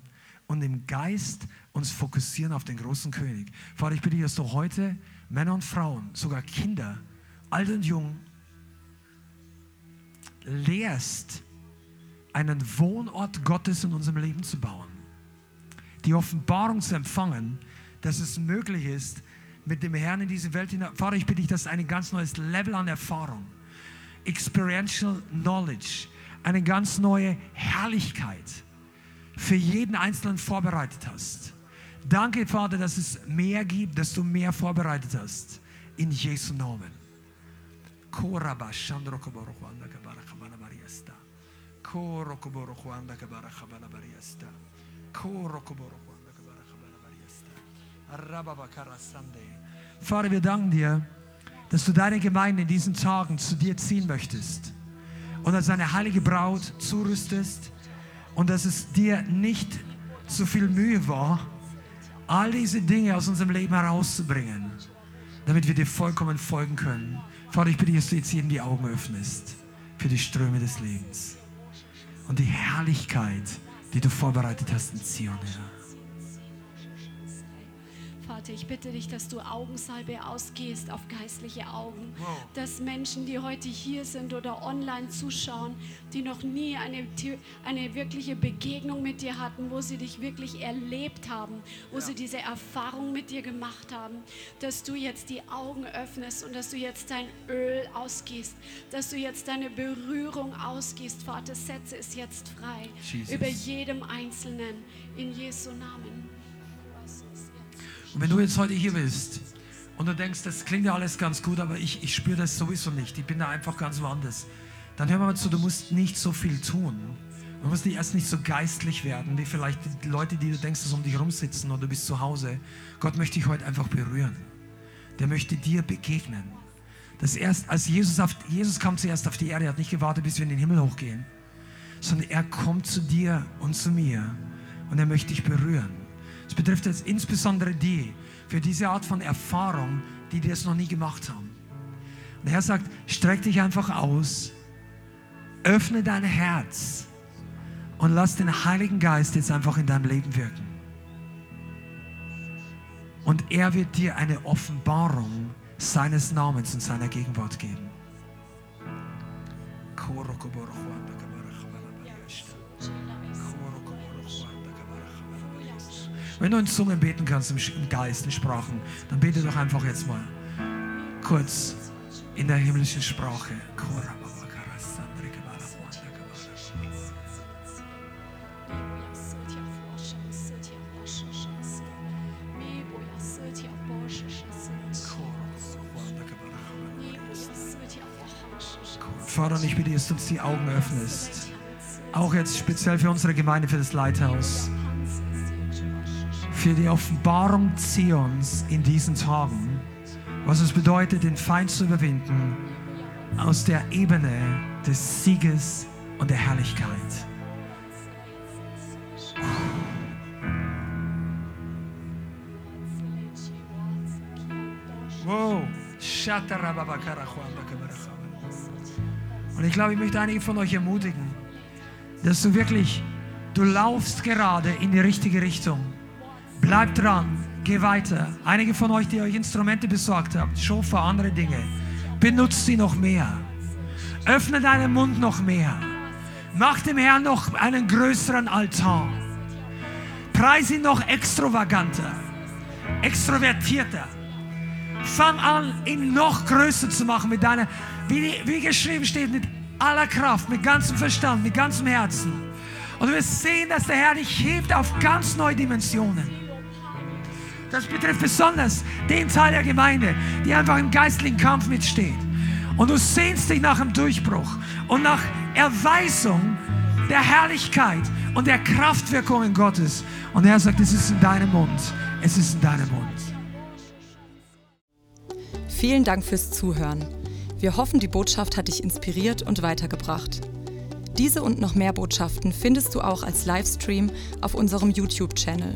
[0.48, 3.52] und im Geist uns fokussieren auf den großen König.
[3.76, 4.95] Vater, ich bitte dich, dass du heute
[5.30, 6.98] Männer und Frauen, sogar Kinder,
[7.49, 8.15] alt und jung,
[10.45, 11.44] lehrst,
[12.31, 14.88] einen Wohnort Gottes in unserem Leben zu bauen.
[16.06, 17.60] Die Offenbarung zu empfangen,
[18.02, 19.22] dass es möglich ist,
[19.65, 20.95] mit dem Herrn in diese Welt hinein.
[20.95, 23.45] Vater, ich bitte dich, dass ein ganz neues Level an Erfahrung,
[24.26, 26.07] Experiential Knowledge,
[26.44, 28.64] eine ganz neue Herrlichkeit
[29.38, 31.53] für jeden Einzelnen vorbereitet hast.
[32.07, 35.61] Danke, Vater, dass es mehr gibt, dass du mehr vorbereitet hast.
[35.95, 36.91] In Jesu Namen.
[50.02, 51.06] Vater, wir danken dir,
[51.70, 54.74] dass du deine Gemeinde in diesen Tagen zu dir ziehen möchtest
[55.44, 57.72] und als eine heilige Braut zurüstest
[58.36, 59.80] und dass es dir nicht
[60.28, 61.40] so viel Mühe war,
[62.28, 64.72] all diese Dinge aus unserem Leben herauszubringen,
[65.45, 67.20] damit wir dir vollkommen folgen können.
[67.52, 69.56] Vater, ich bitte, dass du jetzt jedem die Augen öffnest
[69.98, 71.38] für die Ströme des Lebens
[72.28, 73.44] und die Herrlichkeit,
[73.94, 75.73] die du vorbereitet hast in Zion, Herr.
[78.44, 82.14] Vater, ich bitte dich, dass du Augensalbe ausgehst auf geistliche Augen.
[82.18, 82.28] Wow.
[82.56, 85.76] Dass Menschen, die heute hier sind oder online zuschauen,
[86.11, 87.07] die noch nie eine,
[87.64, 91.64] eine wirkliche Begegnung mit dir hatten, wo sie dich wirklich erlebt haben,
[91.94, 94.15] wo sie diese Erfahrung mit dir gemacht haben,
[94.60, 98.57] dass du jetzt die Augen öffnest und dass du jetzt dein Öl ausgießt,
[98.91, 101.24] dass du jetzt deine Berührung ausgießt.
[101.24, 103.34] Vater, setze es jetzt frei Jesus.
[103.34, 104.84] über jedem Einzelnen
[105.15, 106.32] in Jesu Namen.
[108.14, 109.41] Und wenn du jetzt heute hier bist
[109.98, 112.91] und du denkst, das klingt ja alles ganz gut, aber ich, ich spüre das sowieso
[112.91, 114.45] nicht, ich bin da einfach ganz woanders,
[114.98, 116.99] dann hör mal zu, du musst nicht so viel tun.
[117.64, 120.84] Du musst nicht erst nicht so geistlich werden, wie vielleicht die Leute, die du denkst,
[120.84, 122.60] dass um dich herum sitzen oder du bist zu Hause.
[122.99, 124.35] Gott möchte dich heute einfach berühren.
[125.18, 126.44] Der möchte dir begegnen.
[127.19, 130.26] Das erst, als Jesus, auf, Jesus kam zuerst auf die Erde, er hat nicht gewartet,
[130.26, 131.26] bis wir in den Himmel hochgehen,
[132.02, 134.35] sondern er kommt zu dir und zu mir
[134.91, 136.03] und er möchte dich berühren.
[136.54, 138.14] Das betrifft jetzt insbesondere die,
[138.48, 141.50] für diese Art von Erfahrung, die das noch nie gemacht haben.
[142.38, 144.52] Und der Herr sagt, streck dich einfach aus,
[145.64, 147.08] öffne dein Herz
[147.98, 150.68] und lass den Heiligen Geist jetzt einfach in deinem Leben wirken.
[153.26, 155.50] Und er wird dir eine Offenbarung
[155.80, 157.90] seines Namens und seiner Gegenwart geben.
[166.39, 170.07] Wenn du in Zungen beten kannst, im Geist, in Sprachen, dann bete doch einfach jetzt
[170.07, 170.22] mal
[171.23, 171.76] kurz
[172.35, 173.53] in der himmlischen Sprache.
[189.34, 191.49] Vater, ich bitte, dass du uns die Augen öffnest.
[192.11, 194.69] Auch jetzt speziell für unsere Gemeinde, für das Leithaus.
[196.64, 199.81] Für die Offenbarung Zions in diesen Tagen.
[200.45, 202.56] Was es bedeutet, den Feind zu überwinden.
[203.35, 204.31] Aus der Ebene
[204.88, 205.85] des Sieges
[206.19, 206.88] und der Herrlichkeit.
[215.26, 215.64] Wow.
[219.57, 221.30] Und ich glaube, ich möchte einige von euch ermutigen,
[222.23, 223.03] dass du wirklich,
[223.53, 225.93] du laufst gerade in die richtige Richtung.
[226.64, 228.30] Bleib dran, geh weiter.
[228.45, 231.61] Einige von euch, die euch Instrumente besorgt habt, Schofa, andere Dinge,
[232.22, 233.27] benutzt sie noch mehr.
[234.26, 235.77] Öffne deinen Mund noch mehr.
[236.56, 239.10] Mach dem Herrn noch einen größeren Altar.
[240.31, 242.14] Preis ihn noch extravaganter,
[243.02, 244.07] extrovertierter.
[245.03, 247.68] Fang an, ihn noch größer zu machen mit deiner,
[248.07, 249.44] wie, wie geschrieben steht, mit
[249.80, 252.31] aller Kraft, mit ganzem Verstand, mit ganzem Herzen.
[252.99, 256.43] Und du wirst sehen, dass der Herr dich hebt auf ganz neue Dimensionen.
[257.74, 260.14] Das betrifft besonders den Teil der Gemeinde,
[260.45, 262.14] die einfach im geistlichen Kampf mitsteht.
[262.78, 264.58] Und du sehnst dich nach dem Durchbruch
[264.90, 265.20] und nach
[265.56, 266.56] Erweisung
[267.10, 268.04] der Herrlichkeit
[268.36, 270.04] und der Kraftwirkungen Gottes.
[270.36, 271.82] Und er sagt, es ist in deinem Mund.
[272.22, 273.20] Es ist in deinem Mund.
[275.68, 277.04] Vielen Dank fürs Zuhören.
[277.58, 280.41] Wir hoffen, die Botschaft hat dich inspiriert und weitergebracht.
[281.18, 285.76] Diese und noch mehr Botschaften findest du auch als Livestream auf unserem YouTube-Channel,